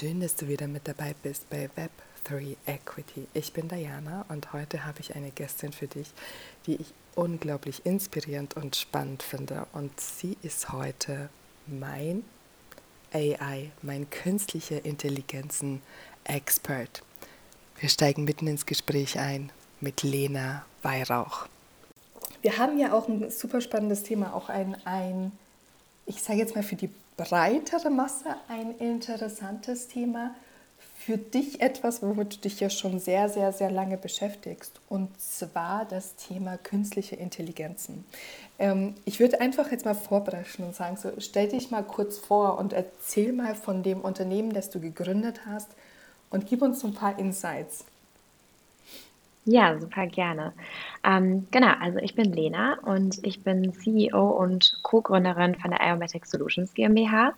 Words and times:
Schön, 0.00 0.20
dass 0.20 0.34
du 0.34 0.48
wieder 0.48 0.66
mit 0.66 0.88
dabei 0.88 1.14
bist 1.22 1.50
bei 1.50 1.68
Web3 1.76 2.56
Equity. 2.64 3.26
Ich 3.34 3.52
bin 3.52 3.68
Diana 3.68 4.24
und 4.30 4.54
heute 4.54 4.86
habe 4.86 5.00
ich 5.00 5.14
eine 5.14 5.30
Gästin 5.30 5.74
für 5.74 5.88
dich, 5.88 6.14
die 6.64 6.76
ich 6.76 6.94
unglaublich 7.16 7.84
inspirierend 7.84 8.56
und 8.56 8.76
spannend 8.76 9.22
finde. 9.22 9.66
Und 9.74 10.00
sie 10.00 10.38
ist 10.40 10.72
heute 10.72 11.28
mein 11.66 12.24
AI, 13.12 13.72
mein 13.82 14.08
künstliche 14.08 14.76
Intelligenzen-Expert. 14.76 17.02
Wir 17.78 17.90
steigen 17.90 18.24
mitten 18.24 18.46
ins 18.46 18.64
Gespräch 18.64 19.18
ein 19.18 19.52
mit 19.82 20.02
Lena 20.02 20.64
Weihrauch. 20.80 21.46
Wir 22.40 22.56
haben 22.56 22.78
ja 22.78 22.94
auch 22.94 23.06
ein 23.06 23.30
super 23.30 23.60
spannendes 23.60 24.02
Thema, 24.02 24.32
auch 24.32 24.48
ein, 24.48 24.76
ein 24.86 25.32
ich 26.06 26.22
sage 26.22 26.38
jetzt 26.38 26.54
mal 26.54 26.64
für 26.64 26.76
die 26.76 26.88
breitere 27.20 27.90
Masse 27.90 28.34
ein 28.48 28.74
interessantes 28.78 29.88
Thema, 29.88 30.34
für 30.96 31.18
dich 31.18 31.60
etwas, 31.60 32.02
womit 32.02 32.36
du 32.36 32.38
dich 32.40 32.60
ja 32.60 32.70
schon 32.70 32.98
sehr, 32.98 33.28
sehr, 33.28 33.52
sehr 33.52 33.70
lange 33.70 33.96
beschäftigst, 33.96 34.80
und 34.88 35.08
zwar 35.20 35.84
das 35.84 36.14
Thema 36.16 36.56
künstliche 36.58 37.16
Intelligenzen. 37.16 38.04
Ähm, 38.58 38.94
ich 39.04 39.20
würde 39.20 39.40
einfach 39.40 39.70
jetzt 39.70 39.84
mal 39.84 39.94
vorbrechen 39.94 40.64
und 40.64 40.74
sagen, 40.74 40.96
so, 40.96 41.10
stell 41.18 41.48
dich 41.48 41.70
mal 41.70 41.82
kurz 41.82 42.18
vor 42.18 42.58
und 42.58 42.72
erzähl 42.72 43.32
mal 43.32 43.54
von 43.54 43.82
dem 43.82 44.00
Unternehmen, 44.00 44.52
das 44.52 44.70
du 44.70 44.80
gegründet 44.80 45.40
hast 45.46 45.68
und 46.30 46.46
gib 46.46 46.62
uns 46.62 46.84
ein 46.84 46.94
paar 46.94 47.18
Insights. 47.18 47.84
Ja, 49.44 49.78
super 49.78 50.06
gerne. 50.06 50.52
Ähm, 51.02 51.46
genau, 51.50 51.72
also 51.80 51.98
ich 51.98 52.14
bin 52.14 52.32
Lena 52.32 52.78
und 52.84 53.18
ich 53.26 53.42
bin 53.42 53.72
CEO 53.72 54.30
und 54.30 54.78
Co-Gründerin 54.82 55.54
von 55.54 55.70
der 55.70 55.80
Iomatic 55.80 56.26
Solutions 56.26 56.74
GmbH. 56.74 57.32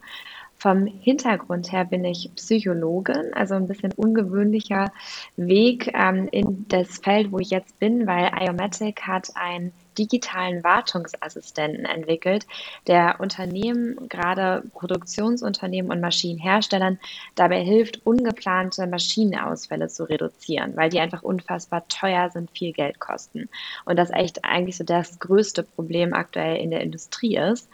Vom 0.57 0.87
Hintergrund 0.87 1.73
her 1.73 1.85
bin 1.85 2.05
ich 2.05 2.31
Psychologin, 2.37 3.33
also 3.35 3.55
ein 3.55 3.69
bisschen 3.69 3.93
ungewöhnlicher 3.93 4.93
Weg 5.37 5.93
ähm, 5.95 6.29
in 6.31 6.67
das 6.69 6.99
Feld, 6.99 7.33
wo 7.33 7.39
ich 7.39 7.51
jetzt 7.51 7.79
bin, 7.79 8.07
weil 8.07 8.31
Iomatic 8.41 9.03
hat 9.07 9.31
einen 9.37 9.73
digitalen 9.99 10.63
Wartungsassistenten 10.65 11.85
entwickelt, 11.85 12.47
der 12.87 13.17
Unternehmen, 13.21 14.09
gerade 14.09 14.63
Produktionsunternehmen 14.75 15.91
und 15.91 16.01
Maschinenherstellern, 16.01 16.99
dabei 17.35 17.63
hilft, 17.63 18.07
ungeplante 18.07 18.87
Maschinenausfälle 18.87 19.89
zu 19.89 20.09
reduzieren, 20.09 20.77
weil 20.77 20.91
die 20.91 21.01
einfach 21.01 21.23
unfassbar 21.23 21.87
teuer 21.89 22.31
sind, 22.31 22.51
viel 22.51 22.73
Geld 22.73 22.99
kosten. 22.99 23.49
Und 23.85 23.97
das 23.97 24.11
echt 24.11 24.45
eigentlich 24.45 24.77
so 24.77 24.85
das 24.85 25.19
größte 25.19 25.63
Problem 25.63 26.13
aktuell 26.15 26.57
in 26.57 26.71
der 26.71 26.81
Industrie 26.81 27.37
ist. 27.37 27.69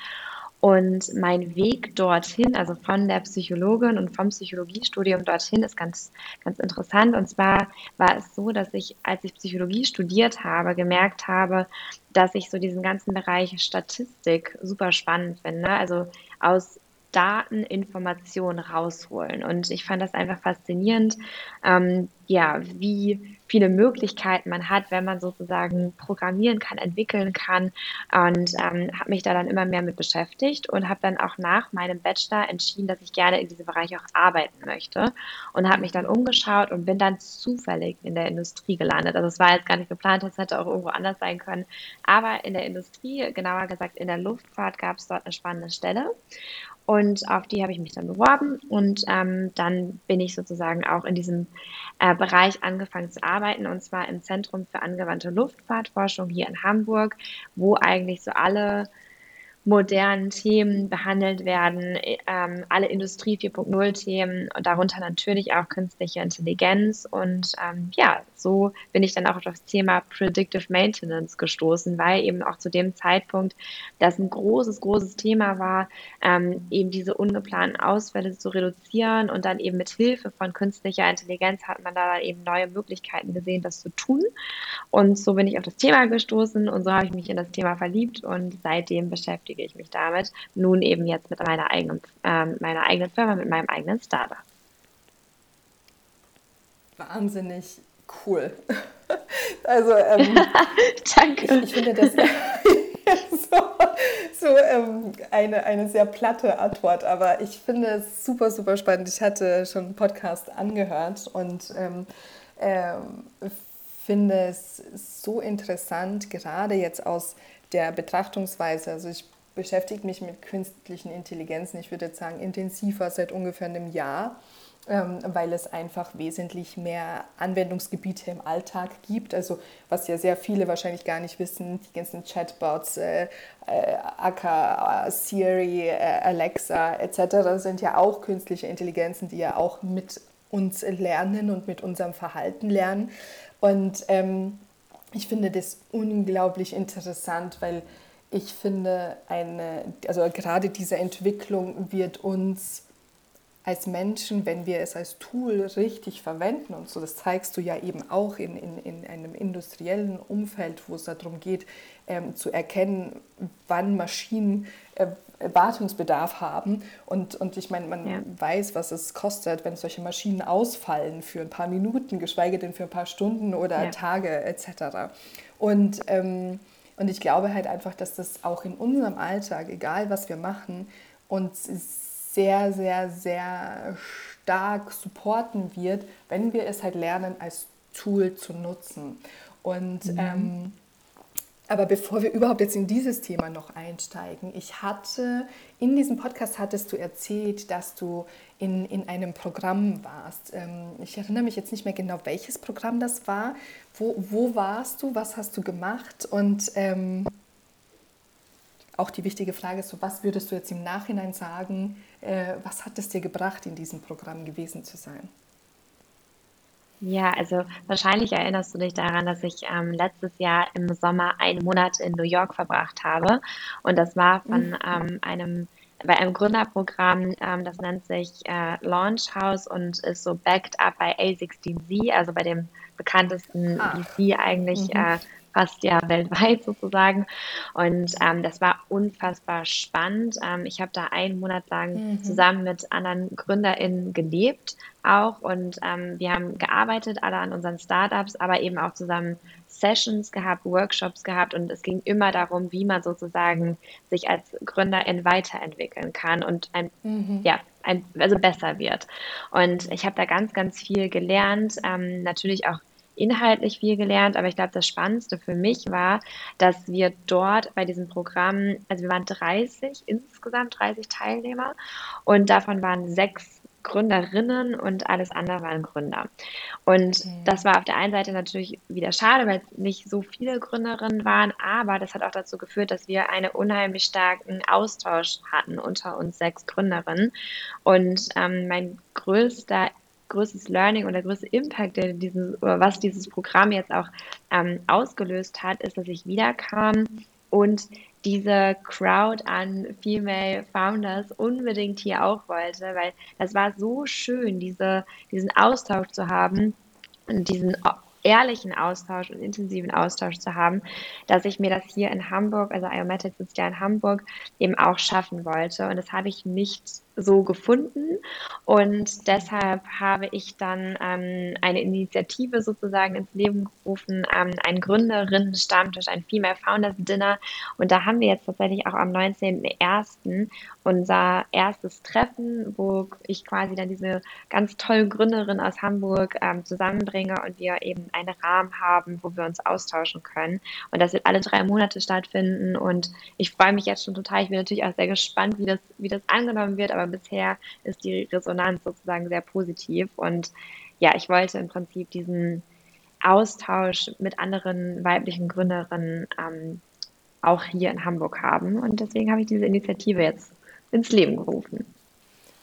Und 0.60 1.14
mein 1.14 1.54
Weg 1.54 1.94
dorthin, 1.94 2.56
also 2.56 2.74
von 2.74 3.06
der 3.06 3.20
Psychologin 3.20 3.96
und 3.96 4.14
vom 4.14 4.30
Psychologiestudium 4.30 5.24
dorthin, 5.24 5.62
ist 5.62 5.76
ganz, 5.76 6.10
ganz 6.44 6.58
interessant. 6.58 7.14
Und 7.14 7.28
zwar 7.28 7.68
war 7.96 8.16
es 8.16 8.34
so, 8.34 8.50
dass 8.50 8.68
ich, 8.72 8.96
als 9.04 9.22
ich 9.22 9.34
Psychologie 9.34 9.84
studiert 9.84 10.42
habe, 10.42 10.74
gemerkt 10.74 11.28
habe, 11.28 11.66
dass 12.12 12.34
ich 12.34 12.50
so 12.50 12.58
diesen 12.58 12.82
ganzen 12.82 13.14
Bereich 13.14 13.54
Statistik 13.62 14.58
super 14.60 14.90
spannend 14.90 15.38
finde. 15.40 15.70
Also 15.70 16.08
aus 16.40 16.80
Daten, 17.12 17.62
Informationen 17.62 18.58
rausholen. 18.58 19.44
Und 19.44 19.70
ich 19.70 19.84
fand 19.84 20.02
das 20.02 20.12
einfach 20.12 20.40
faszinierend, 20.40 21.16
ähm, 21.64 22.08
ja, 22.26 22.60
wie 22.62 23.37
viele 23.48 23.68
Möglichkeiten 23.68 24.50
man 24.50 24.68
hat, 24.68 24.90
wenn 24.90 25.04
man 25.04 25.20
sozusagen 25.20 25.94
programmieren 25.96 26.58
kann, 26.58 26.78
entwickeln 26.78 27.32
kann. 27.32 27.72
Und 28.12 28.52
ähm, 28.54 28.90
habe 28.98 29.10
mich 29.10 29.22
da 29.22 29.32
dann 29.32 29.48
immer 29.48 29.64
mehr 29.64 29.82
mit 29.82 29.96
beschäftigt 29.96 30.68
und 30.68 30.88
habe 30.88 31.00
dann 31.02 31.16
auch 31.18 31.38
nach 31.38 31.72
meinem 31.72 32.00
Bachelor 32.00 32.48
entschieden, 32.48 32.86
dass 32.86 33.00
ich 33.00 33.12
gerne 33.12 33.40
in 33.40 33.48
diesem 33.48 33.66
Bereich 33.66 33.96
auch 33.96 34.04
arbeiten 34.12 34.64
möchte. 34.64 35.12
Und 35.52 35.68
habe 35.68 35.80
mich 35.80 35.92
dann 35.92 36.06
umgeschaut 36.06 36.70
und 36.70 36.84
bin 36.84 36.98
dann 36.98 37.18
zufällig 37.18 37.96
in 38.02 38.14
der 38.14 38.26
Industrie 38.26 38.76
gelandet. 38.76 39.16
Also 39.16 39.28
es 39.28 39.38
war 39.38 39.54
jetzt 39.54 39.66
gar 39.66 39.76
nicht 39.76 39.88
geplant, 39.88 40.22
das 40.22 40.38
hätte 40.38 40.60
auch 40.60 40.66
irgendwo 40.66 40.88
anders 40.88 41.18
sein 41.18 41.38
können. 41.38 41.64
Aber 42.04 42.44
in 42.44 42.54
der 42.54 42.66
Industrie, 42.66 43.32
genauer 43.32 43.66
gesagt 43.66 43.96
in 43.96 44.06
der 44.06 44.18
Luftfahrt, 44.18 44.78
gab 44.78 44.98
es 44.98 45.08
dort 45.08 45.24
eine 45.24 45.32
spannende 45.32 45.70
Stelle. 45.70 46.14
Und 46.88 47.28
auf 47.28 47.46
die 47.46 47.62
habe 47.62 47.70
ich 47.70 47.78
mich 47.78 47.92
dann 47.92 48.06
beworben. 48.06 48.60
Und 48.70 49.04
ähm, 49.08 49.52
dann 49.54 50.00
bin 50.06 50.20
ich 50.20 50.34
sozusagen 50.34 50.86
auch 50.86 51.04
in 51.04 51.14
diesem 51.14 51.46
äh, 51.98 52.14
Bereich 52.14 52.62
angefangen 52.62 53.10
zu 53.10 53.22
arbeiten. 53.22 53.66
Und 53.66 53.82
zwar 53.82 54.08
im 54.08 54.22
Zentrum 54.22 54.66
für 54.72 54.80
angewandte 54.80 55.28
Luftfahrtforschung 55.28 56.30
hier 56.30 56.48
in 56.48 56.62
Hamburg, 56.62 57.14
wo 57.56 57.74
eigentlich 57.74 58.22
so 58.22 58.30
alle 58.30 58.88
modernen 59.68 60.30
Themen 60.30 60.88
behandelt 60.88 61.44
werden, 61.44 61.98
ähm, 62.26 62.64
alle 62.70 62.86
Industrie 62.86 63.36
4.0 63.36 63.92
Themen 63.92 64.48
und 64.56 64.64
darunter 64.64 64.98
natürlich 64.98 65.52
auch 65.52 65.68
künstliche 65.68 66.20
Intelligenz. 66.20 67.06
Und 67.10 67.52
ähm, 67.62 67.90
ja, 67.94 68.22
so 68.34 68.72
bin 68.92 69.02
ich 69.02 69.12
dann 69.12 69.26
auch 69.26 69.36
auf 69.36 69.42
das 69.42 69.64
Thema 69.66 70.00
Predictive 70.08 70.64
Maintenance 70.70 71.36
gestoßen, 71.36 71.98
weil 71.98 72.24
eben 72.24 72.42
auch 72.42 72.56
zu 72.56 72.70
dem 72.70 72.96
Zeitpunkt 72.96 73.54
das 73.98 74.18
ein 74.18 74.30
großes, 74.30 74.80
großes 74.80 75.16
Thema 75.16 75.58
war, 75.58 75.90
ähm, 76.22 76.66
eben 76.70 76.90
diese 76.90 77.12
ungeplanten 77.12 77.78
Ausfälle 77.78 78.38
zu 78.38 78.48
reduzieren 78.48 79.28
und 79.28 79.44
dann 79.44 79.58
eben 79.58 79.76
mit 79.76 79.90
Hilfe 79.90 80.30
von 80.30 80.54
künstlicher 80.54 81.10
Intelligenz 81.10 81.64
hat 81.64 81.84
man 81.84 81.94
da 81.94 82.18
eben 82.18 82.42
neue 82.42 82.68
Möglichkeiten 82.68 83.34
gesehen, 83.34 83.60
das 83.60 83.82
zu 83.82 83.90
tun. 83.90 84.22
Und 84.90 85.18
so 85.18 85.34
bin 85.34 85.46
ich 85.46 85.58
auf 85.58 85.64
das 85.64 85.76
Thema 85.76 86.06
gestoßen 86.06 86.70
und 86.70 86.84
so 86.84 86.90
habe 86.90 87.04
ich 87.04 87.12
mich 87.12 87.28
in 87.28 87.36
das 87.36 87.50
Thema 87.50 87.76
verliebt 87.76 88.24
und 88.24 88.56
seitdem 88.62 89.10
beschäftige 89.10 89.57
beschäftige 89.58 89.64
ich 89.64 89.74
mich 89.74 89.90
damit. 89.90 90.32
Nun 90.54 90.82
eben 90.82 91.06
jetzt 91.06 91.30
mit 91.30 91.44
meiner 91.44 91.70
eigenen, 91.70 92.00
ähm, 92.24 92.56
meiner 92.60 92.86
eigenen 92.86 93.10
Firma, 93.10 93.34
mit 93.34 93.48
meinem 93.48 93.68
eigenen 93.68 94.00
Startup. 94.00 94.38
Wahnsinnig 96.96 97.78
cool. 98.26 98.52
also, 99.64 99.92
ähm, 99.96 100.34
danke. 101.16 101.44
Ich, 101.44 101.62
ich, 101.62 101.74
finde 101.74 101.94
das 101.94 102.12
so, 103.50 104.46
so 104.46 104.56
ähm, 104.56 105.12
eine, 105.30 105.64
eine 105.64 105.88
sehr 105.88 106.06
platte 106.06 106.58
Antwort, 106.58 107.04
aber 107.04 107.40
ich 107.40 107.58
finde 107.58 107.88
es 107.88 108.24
super, 108.24 108.50
super 108.50 108.76
spannend. 108.76 109.08
Ich 109.08 109.20
hatte 109.20 109.66
schon 109.66 109.86
einen 109.86 109.94
Podcast 109.94 110.50
angehört 110.50 111.28
und 111.32 111.72
ähm, 111.76 112.06
ähm, 112.60 113.24
finde 114.04 114.34
es 114.48 114.82
so 115.22 115.40
interessant, 115.40 116.30
gerade 116.30 116.74
jetzt 116.74 117.06
aus 117.06 117.36
der 117.72 117.92
Betrachtungsweise. 117.92 118.92
Also 118.92 119.08
ich 119.08 119.24
beschäftige 119.58 120.06
mich 120.06 120.22
mit 120.22 120.40
künstlichen 120.40 121.10
Intelligenzen, 121.10 121.80
ich 121.80 121.90
würde 121.90 122.06
jetzt 122.06 122.20
sagen 122.20 122.38
intensiver 122.38 123.10
seit 123.10 123.32
ungefähr 123.32 123.66
einem 123.66 123.90
Jahr, 123.90 124.36
ähm, 124.88 125.18
weil 125.24 125.52
es 125.52 125.66
einfach 125.66 126.10
wesentlich 126.12 126.76
mehr 126.76 127.24
Anwendungsgebiete 127.38 128.30
im 128.30 128.40
Alltag 128.40 128.90
gibt. 129.08 129.34
Also 129.34 129.58
was 129.88 130.06
ja 130.06 130.16
sehr 130.16 130.36
viele 130.36 130.68
wahrscheinlich 130.68 131.04
gar 131.04 131.18
nicht 131.18 131.40
wissen, 131.40 131.80
die 131.80 131.92
ganzen 131.92 132.22
Chatbots, 132.22 132.98
äh, 132.98 133.24
äh, 133.66 133.96
Aka, 134.16 135.10
Siri, 135.10 135.88
äh, 135.88 136.20
Alexa 136.22 136.94
etc. 136.94 137.60
sind 137.60 137.80
ja 137.80 137.96
auch 137.96 138.20
künstliche 138.20 138.68
Intelligenzen, 138.68 139.28
die 139.28 139.38
ja 139.38 139.56
auch 139.56 139.82
mit 139.82 140.20
uns 140.50 140.82
lernen 140.82 141.50
und 141.50 141.66
mit 141.66 141.82
unserem 141.82 142.14
Verhalten 142.14 142.70
lernen. 142.70 143.10
Und 143.58 144.04
ähm, 144.06 144.60
ich 145.12 145.26
finde 145.26 145.50
das 145.50 145.78
unglaublich 145.90 146.76
interessant, 146.76 147.56
weil 147.58 147.82
ich 148.30 148.52
finde, 148.52 149.16
eine, 149.26 149.84
also 150.06 150.28
gerade 150.32 150.68
diese 150.68 150.96
Entwicklung 150.96 151.90
wird 151.90 152.18
uns 152.18 152.82
als 153.64 153.86
Menschen, 153.86 154.46
wenn 154.46 154.64
wir 154.64 154.80
es 154.80 154.96
als 154.96 155.18
Tool 155.18 155.60
richtig 155.76 156.22
verwenden, 156.22 156.72
und 156.72 156.88
so 156.88 157.00
das 157.00 157.16
zeigst 157.16 157.54
du 157.56 157.60
ja 157.60 157.76
eben 157.76 158.10
auch 158.10 158.38
in, 158.38 158.56
in, 158.56 158.78
in 158.78 159.06
einem 159.06 159.34
industriellen 159.34 160.18
Umfeld, 160.18 160.82
wo 160.88 160.94
es 160.94 161.04
darum 161.04 161.38
geht, 161.38 161.66
ähm, 162.06 162.34
zu 162.34 162.50
erkennen, 162.50 163.20
wann 163.66 163.96
Maschinen 163.96 164.66
äh, 164.94 165.08
Wartungsbedarf 165.40 166.40
haben. 166.40 166.82
Und, 167.04 167.34
und 167.36 167.56
ich 167.58 167.70
meine, 167.70 167.86
man 167.86 168.08
ja. 168.08 168.20
weiß, 168.38 168.74
was 168.74 168.90
es 168.90 169.12
kostet, 169.14 169.64
wenn 169.64 169.76
solche 169.76 170.00
Maschinen 170.00 170.40
ausfallen 170.40 171.22
für 171.22 171.42
ein 171.42 171.50
paar 171.50 171.68
Minuten, 171.68 172.18
geschweige 172.18 172.58
denn 172.58 172.72
für 172.72 172.84
ein 172.84 172.90
paar 172.90 173.06
Stunden 173.06 173.54
oder 173.54 173.84
ja. 173.84 173.90
Tage 173.90 174.44
etc. 174.44 175.12
Und 175.58 176.00
ähm, 176.06 176.58
und 176.98 177.08
ich 177.08 177.20
glaube 177.20 177.52
halt 177.54 177.66
einfach, 177.66 177.94
dass 177.94 178.14
das 178.14 178.44
auch 178.44 178.64
in 178.64 178.74
unserem 178.74 179.18
Alltag, 179.18 179.68
egal 179.68 180.10
was 180.10 180.28
wir 180.28 180.36
machen, 180.36 180.88
uns 181.28 181.68
sehr, 182.34 182.72
sehr, 182.72 183.10
sehr 183.10 183.96
stark 184.42 184.92
supporten 184.92 185.76
wird, 185.76 186.04
wenn 186.28 186.52
wir 186.52 186.66
es 186.66 186.82
halt 186.82 186.94
lernen, 186.94 187.36
als 187.38 187.66
Tool 187.94 188.34
zu 188.34 188.52
nutzen. 188.52 189.18
Und 189.62 190.06
mhm. 190.06 190.18
ähm, 190.18 190.72
aber 191.70 191.84
bevor 191.84 192.22
wir 192.22 192.32
überhaupt 192.32 192.62
jetzt 192.62 192.74
in 192.74 192.86
dieses 192.86 193.20
Thema 193.20 193.50
noch 193.50 193.76
einsteigen, 193.76 194.52
ich 194.56 194.80
hatte, 194.80 195.46
in 195.78 195.96
diesem 195.96 196.16
Podcast 196.16 196.58
hattest 196.58 196.90
du 196.92 196.96
erzählt, 196.96 197.70
dass 197.70 197.94
du 197.94 198.24
in, 198.58 198.86
in 198.86 199.08
einem 199.08 199.32
Programm 199.34 200.02
warst. 200.04 200.52
Ähm, 200.54 200.92
ich 201.02 201.16
erinnere 201.18 201.44
mich 201.44 201.56
jetzt 201.56 201.72
nicht 201.72 201.84
mehr 201.84 201.94
genau, 201.94 202.20
welches 202.24 202.58
Programm 202.58 203.00
das 203.00 203.26
war. 203.26 203.54
Wo, 203.94 204.14
wo 204.18 204.54
warst 204.54 205.02
du? 205.02 205.14
Was 205.14 205.36
hast 205.36 205.56
du 205.56 205.62
gemacht? 205.62 206.26
Und 206.30 206.72
ähm, 206.74 207.26
auch 208.96 209.10
die 209.10 209.24
wichtige 209.24 209.52
Frage 209.52 209.80
ist, 209.80 209.90
so, 209.90 210.02
was 210.02 210.24
würdest 210.24 210.50
du 210.50 210.56
jetzt 210.56 210.70
im 210.72 210.82
Nachhinein 210.82 211.32
sagen, 211.32 211.96
äh, 212.20 212.54
was 212.64 212.84
hat 212.84 212.98
es 212.98 213.08
dir 213.08 213.20
gebracht, 213.20 213.66
in 213.66 213.76
diesem 213.76 214.00
Programm 214.02 214.44
gewesen 214.44 214.84
zu 214.84 214.96
sein? 214.96 215.28
Ja, 217.00 217.30
also 217.32 217.64
wahrscheinlich 217.86 218.32
erinnerst 218.32 218.74
du 218.74 218.78
dich 218.78 218.92
daran, 218.94 219.24
dass 219.26 219.44
ich 219.44 219.62
ähm, 219.70 219.92
letztes 219.92 220.32
Jahr 220.38 220.66
im 220.74 220.92
Sommer 220.94 221.40
einen 221.40 221.62
Monat 221.64 222.00
in 222.00 222.12
New 222.16 222.24
York 222.24 222.54
verbracht 222.56 223.04
habe. 223.04 223.40
Und 223.84 223.96
das 223.96 224.16
war 224.16 224.42
von 224.48 224.70
Mhm. 224.70 224.78
ähm, 224.84 225.18
einem, 225.22 225.68
bei 226.04 226.16
einem 226.16 226.32
Gründerprogramm, 226.32 227.34
ähm, 227.40 227.64
das 227.64 227.78
nennt 227.78 228.06
sich 228.06 228.30
äh, 228.44 228.76
Launch 228.80 229.34
House 229.34 229.66
und 229.66 229.98
ist 230.00 230.22
so 230.22 230.34
backed 230.34 230.78
up 230.78 230.94
bei 230.98 231.18
A16Z, 231.18 232.12
also 232.12 232.32
bei 232.32 232.42
dem 232.42 232.68
bekanntesten 232.96 233.78
VC 233.78 234.38
eigentlich 234.38 234.88
mhm. 234.88 235.00
äh, 235.00 235.18
fast 235.52 235.82
ja 235.84 236.00
weltweit 236.08 236.62
sozusagen. 236.64 237.26
Und 237.74 238.14
ähm, 238.20 238.42
das 238.42 238.60
war 238.60 238.80
unfassbar 238.88 239.64
spannend. 239.64 240.36
Ähm, 240.44 240.66
ich 240.66 240.80
habe 240.80 240.90
da 240.92 241.04
einen 241.06 241.40
Monat 241.40 241.68
lang 241.70 242.02
Mhm. 242.08 242.22
zusammen 242.22 242.64
mit 242.64 242.86
anderen 242.90 243.30
GründerInnen 243.34 244.12
gelebt 244.12 244.76
auch 245.02 245.40
und 245.40 245.78
ähm, 245.82 246.18
wir 246.18 246.32
haben 246.32 246.58
gearbeitet, 246.58 247.18
alle 247.22 247.36
an 247.38 247.52
unseren 247.52 247.78
Startups, 247.78 248.36
aber 248.36 248.60
eben 248.60 248.78
auch 248.78 248.94
zusammen 248.94 249.38
Sessions 249.66 250.32
gehabt, 250.32 250.64
Workshops 250.64 251.22
gehabt 251.24 251.54
und 251.54 251.70
es 251.70 251.82
ging 251.82 252.02
immer 252.04 252.32
darum, 252.32 252.72
wie 252.72 252.84
man 252.84 253.02
sozusagen 253.02 253.78
sich 254.08 254.28
als 254.28 254.54
Gründerin 254.64 255.24
weiterentwickeln 255.24 256.12
kann 256.12 256.42
und 256.44 256.68
ein 256.72 256.90
Mhm. 257.02 257.40
ja, 257.44 257.60
ein, 257.82 258.04
also 258.18 258.36
besser 258.38 258.78
wird. 258.78 259.06
Und 259.50 259.90
ich 259.92 260.04
habe 260.04 260.16
da 260.16 260.24
ganz, 260.26 260.52
ganz 260.52 260.80
viel 260.80 261.08
gelernt, 261.08 261.76
ähm, 261.84 262.22
natürlich 262.22 262.66
auch 262.66 262.78
inhaltlich 263.18 263.80
viel 263.80 263.96
gelernt, 263.96 264.36
aber 264.36 264.48
ich 264.48 264.56
glaube, 264.56 264.72
das 264.72 264.86
Spannendste 264.86 265.38
für 265.38 265.54
mich 265.54 265.86
war, 265.90 266.20
dass 266.58 266.88
wir 266.88 267.12
dort 267.26 267.74
bei 267.74 267.84
diesem 267.84 268.08
Programm, 268.08 268.76
also 268.88 269.02
wir 269.02 269.10
waren 269.10 269.24
30, 269.26 270.04
insgesamt 270.06 270.78
30 270.78 271.08
Teilnehmer 271.08 271.74
und 272.24 272.50
davon 272.50 272.82
waren 272.82 273.08
sechs 273.08 273.62
Gründerinnen 273.84 274.74
und 274.74 275.08
alles 275.08 275.30
andere 275.30 275.62
waren 275.62 275.82
Gründer. 275.82 276.28
Und 276.84 277.32
das 277.44 277.64
Mhm. 277.64 277.64
war 277.64 277.78
auf 277.78 277.84
der 277.84 277.96
einen 277.96 278.12
Seite 278.12 278.32
natürlich 278.32 278.80
wieder 278.88 279.12
schade, 279.12 279.46
weil 279.46 279.62
es 279.64 279.78
nicht 279.78 280.08
so 280.10 280.22
viele 280.22 280.60
Gründerinnen 280.60 281.24
waren, 281.24 281.52
aber 281.62 281.98
das 281.98 282.14
hat 282.14 282.22
auch 282.22 282.30
dazu 282.30 282.58
geführt, 282.58 282.90
dass 282.90 283.08
wir 283.08 283.30
einen 283.30 283.50
unheimlich 283.50 284.04
starken 284.04 284.62
Austausch 284.68 285.38
hatten 285.50 285.78
unter 285.78 286.18
uns 286.18 286.38
sechs 286.38 286.66
Gründerinnen. 286.66 287.32
Und 287.84 288.28
ähm, 288.36 288.68
mein 288.68 288.98
größter 289.14 289.90
größtes 290.28 290.68
Learning 290.68 291.06
und 291.06 291.12
der 291.14 291.22
größte 291.22 291.46
Impact, 291.46 291.96
der 291.96 292.12
dieses, 292.12 292.56
was 292.60 293.00
dieses 293.00 293.28
Programm 293.28 293.72
jetzt 293.72 293.90
auch 293.90 294.08
ähm, 294.50 294.80
ausgelöst 294.86 295.62
hat, 295.62 295.82
ist, 295.82 295.96
dass 295.96 296.08
ich 296.08 296.26
wiederkam 296.26 297.06
und 297.50 297.88
diese 298.24 298.76
Crowd 298.84 299.42
an 299.46 299.86
Female 300.02 300.64
Founders 300.72 301.30
unbedingt 301.32 302.00
hier 302.00 302.24
auch 302.24 302.48
wollte, 302.48 302.94
weil 302.94 303.12
das 303.38 303.54
war 303.54 303.72
so 303.76 304.06
schön, 304.06 304.60
diese, 304.60 305.04
diesen 305.30 305.50
Austausch 305.56 306.08
zu 306.08 306.26
haben 306.26 306.74
und 307.26 307.48
diesen 307.48 307.76
ehrlichen 308.22 308.74
Austausch 308.74 309.30
und 309.30 309.40
intensiven 309.40 309.90
Austausch 309.90 310.38
zu 310.38 310.54
haben, 310.54 310.82
dass 311.26 311.44
ich 311.44 311.60
mir 311.60 311.70
das 311.70 311.84
hier 311.94 312.10
in 312.10 312.30
Hamburg, 312.30 312.72
also 312.72 312.86
Iomatic 312.86 313.34
sitzt 313.38 313.56
ja 313.56 313.66
in 313.68 313.80
Hamburg, 313.80 314.24
eben 314.58 314.74
auch 314.74 314.98
schaffen 314.98 315.44
wollte. 315.44 315.88
Und 315.88 315.96
das 315.96 316.12
habe 316.12 316.28
ich 316.28 316.44
nicht 316.44 316.82
so 317.18 317.42
gefunden. 317.42 318.18
Und 318.64 319.26
deshalb 319.26 319.84
habe 319.86 320.28
ich 320.30 320.56
dann 320.56 320.96
ähm, 321.00 321.56
eine 321.60 321.82
Initiative 321.82 322.62
sozusagen 322.62 323.16
ins 323.16 323.34
Leben 323.34 323.68
gerufen, 323.82 324.26
ähm, 324.34 324.52
einen 324.64 324.80
Gründerinnen-Stammtisch, 324.80 326.08
ein 326.08 326.24
Female 326.28 326.56
Founders 326.56 326.94
Dinner. 326.98 327.38
Und 327.76 327.90
da 327.90 328.04
haben 328.04 328.20
wir 328.20 328.28
jetzt 328.28 328.46
tatsächlich 328.46 328.86
auch 328.86 328.94
am 328.94 329.10
19.01. 329.10 330.48
unser 330.84 331.44
erstes 331.52 332.02
Treffen, 332.02 332.74
wo 332.76 333.08
ich 333.26 333.44
quasi 333.44 333.74
dann 333.74 333.88
diese 333.88 334.22
ganz 334.48 334.76
tollen 334.76 335.10
Gründerinnen 335.10 335.60
aus 335.60 335.82
Hamburg 335.82 336.36
ähm, 336.40 336.64
zusammenbringe 336.64 337.34
und 337.44 337.58
wir 337.58 337.82
eben 337.82 338.08
einen 338.12 338.34
Rahmen 338.42 338.72
haben, 338.80 339.18
wo 339.22 339.34
wir 339.34 339.44
uns 339.44 339.64
austauschen 339.64 340.22
können. 340.22 340.60
Und 340.90 341.00
das 341.00 341.12
wird 341.12 341.26
alle 341.26 341.40
drei 341.40 341.64
Monate 341.64 342.00
stattfinden. 342.00 342.76
Und 342.76 343.10
ich 343.36 343.52
freue 343.52 343.72
mich 343.72 343.86
jetzt 343.86 344.04
schon 344.04 344.14
total. 344.14 344.42
Ich 344.42 344.48
bin 344.48 344.58
natürlich 344.58 344.84
auch 344.84 344.94
sehr 344.94 345.06
gespannt, 345.06 345.58
wie 345.58 345.66
das, 345.66 345.78
wie 345.98 346.08
das 346.08 346.22
angenommen 346.26 346.76
wird. 346.76 346.92
Aber 346.92 347.07
bisher 347.08 347.58
ist 347.84 348.04
die 348.04 348.24
Resonanz 348.32 348.82
sozusagen 348.84 349.28
sehr 349.28 349.40
positiv. 349.40 350.08
Und 350.16 350.52
ja, 350.98 351.14
ich 351.14 351.28
wollte 351.28 351.58
im 351.58 351.68
Prinzip 351.68 352.10
diesen 352.10 352.62
Austausch 353.22 354.10
mit 354.18 354.38
anderen 354.38 355.02
weiblichen 355.04 355.48
Gründerinnen 355.48 356.28
ähm, 356.38 356.80
auch 357.42 357.64
hier 357.64 357.90
in 357.90 358.04
Hamburg 358.04 358.42
haben. 358.42 358.78
Und 358.78 359.00
deswegen 359.00 359.30
habe 359.30 359.40
ich 359.40 359.46
diese 359.46 359.66
Initiative 359.66 360.22
jetzt 360.22 360.52
ins 360.90 361.10
Leben 361.10 361.36
gerufen. 361.36 361.84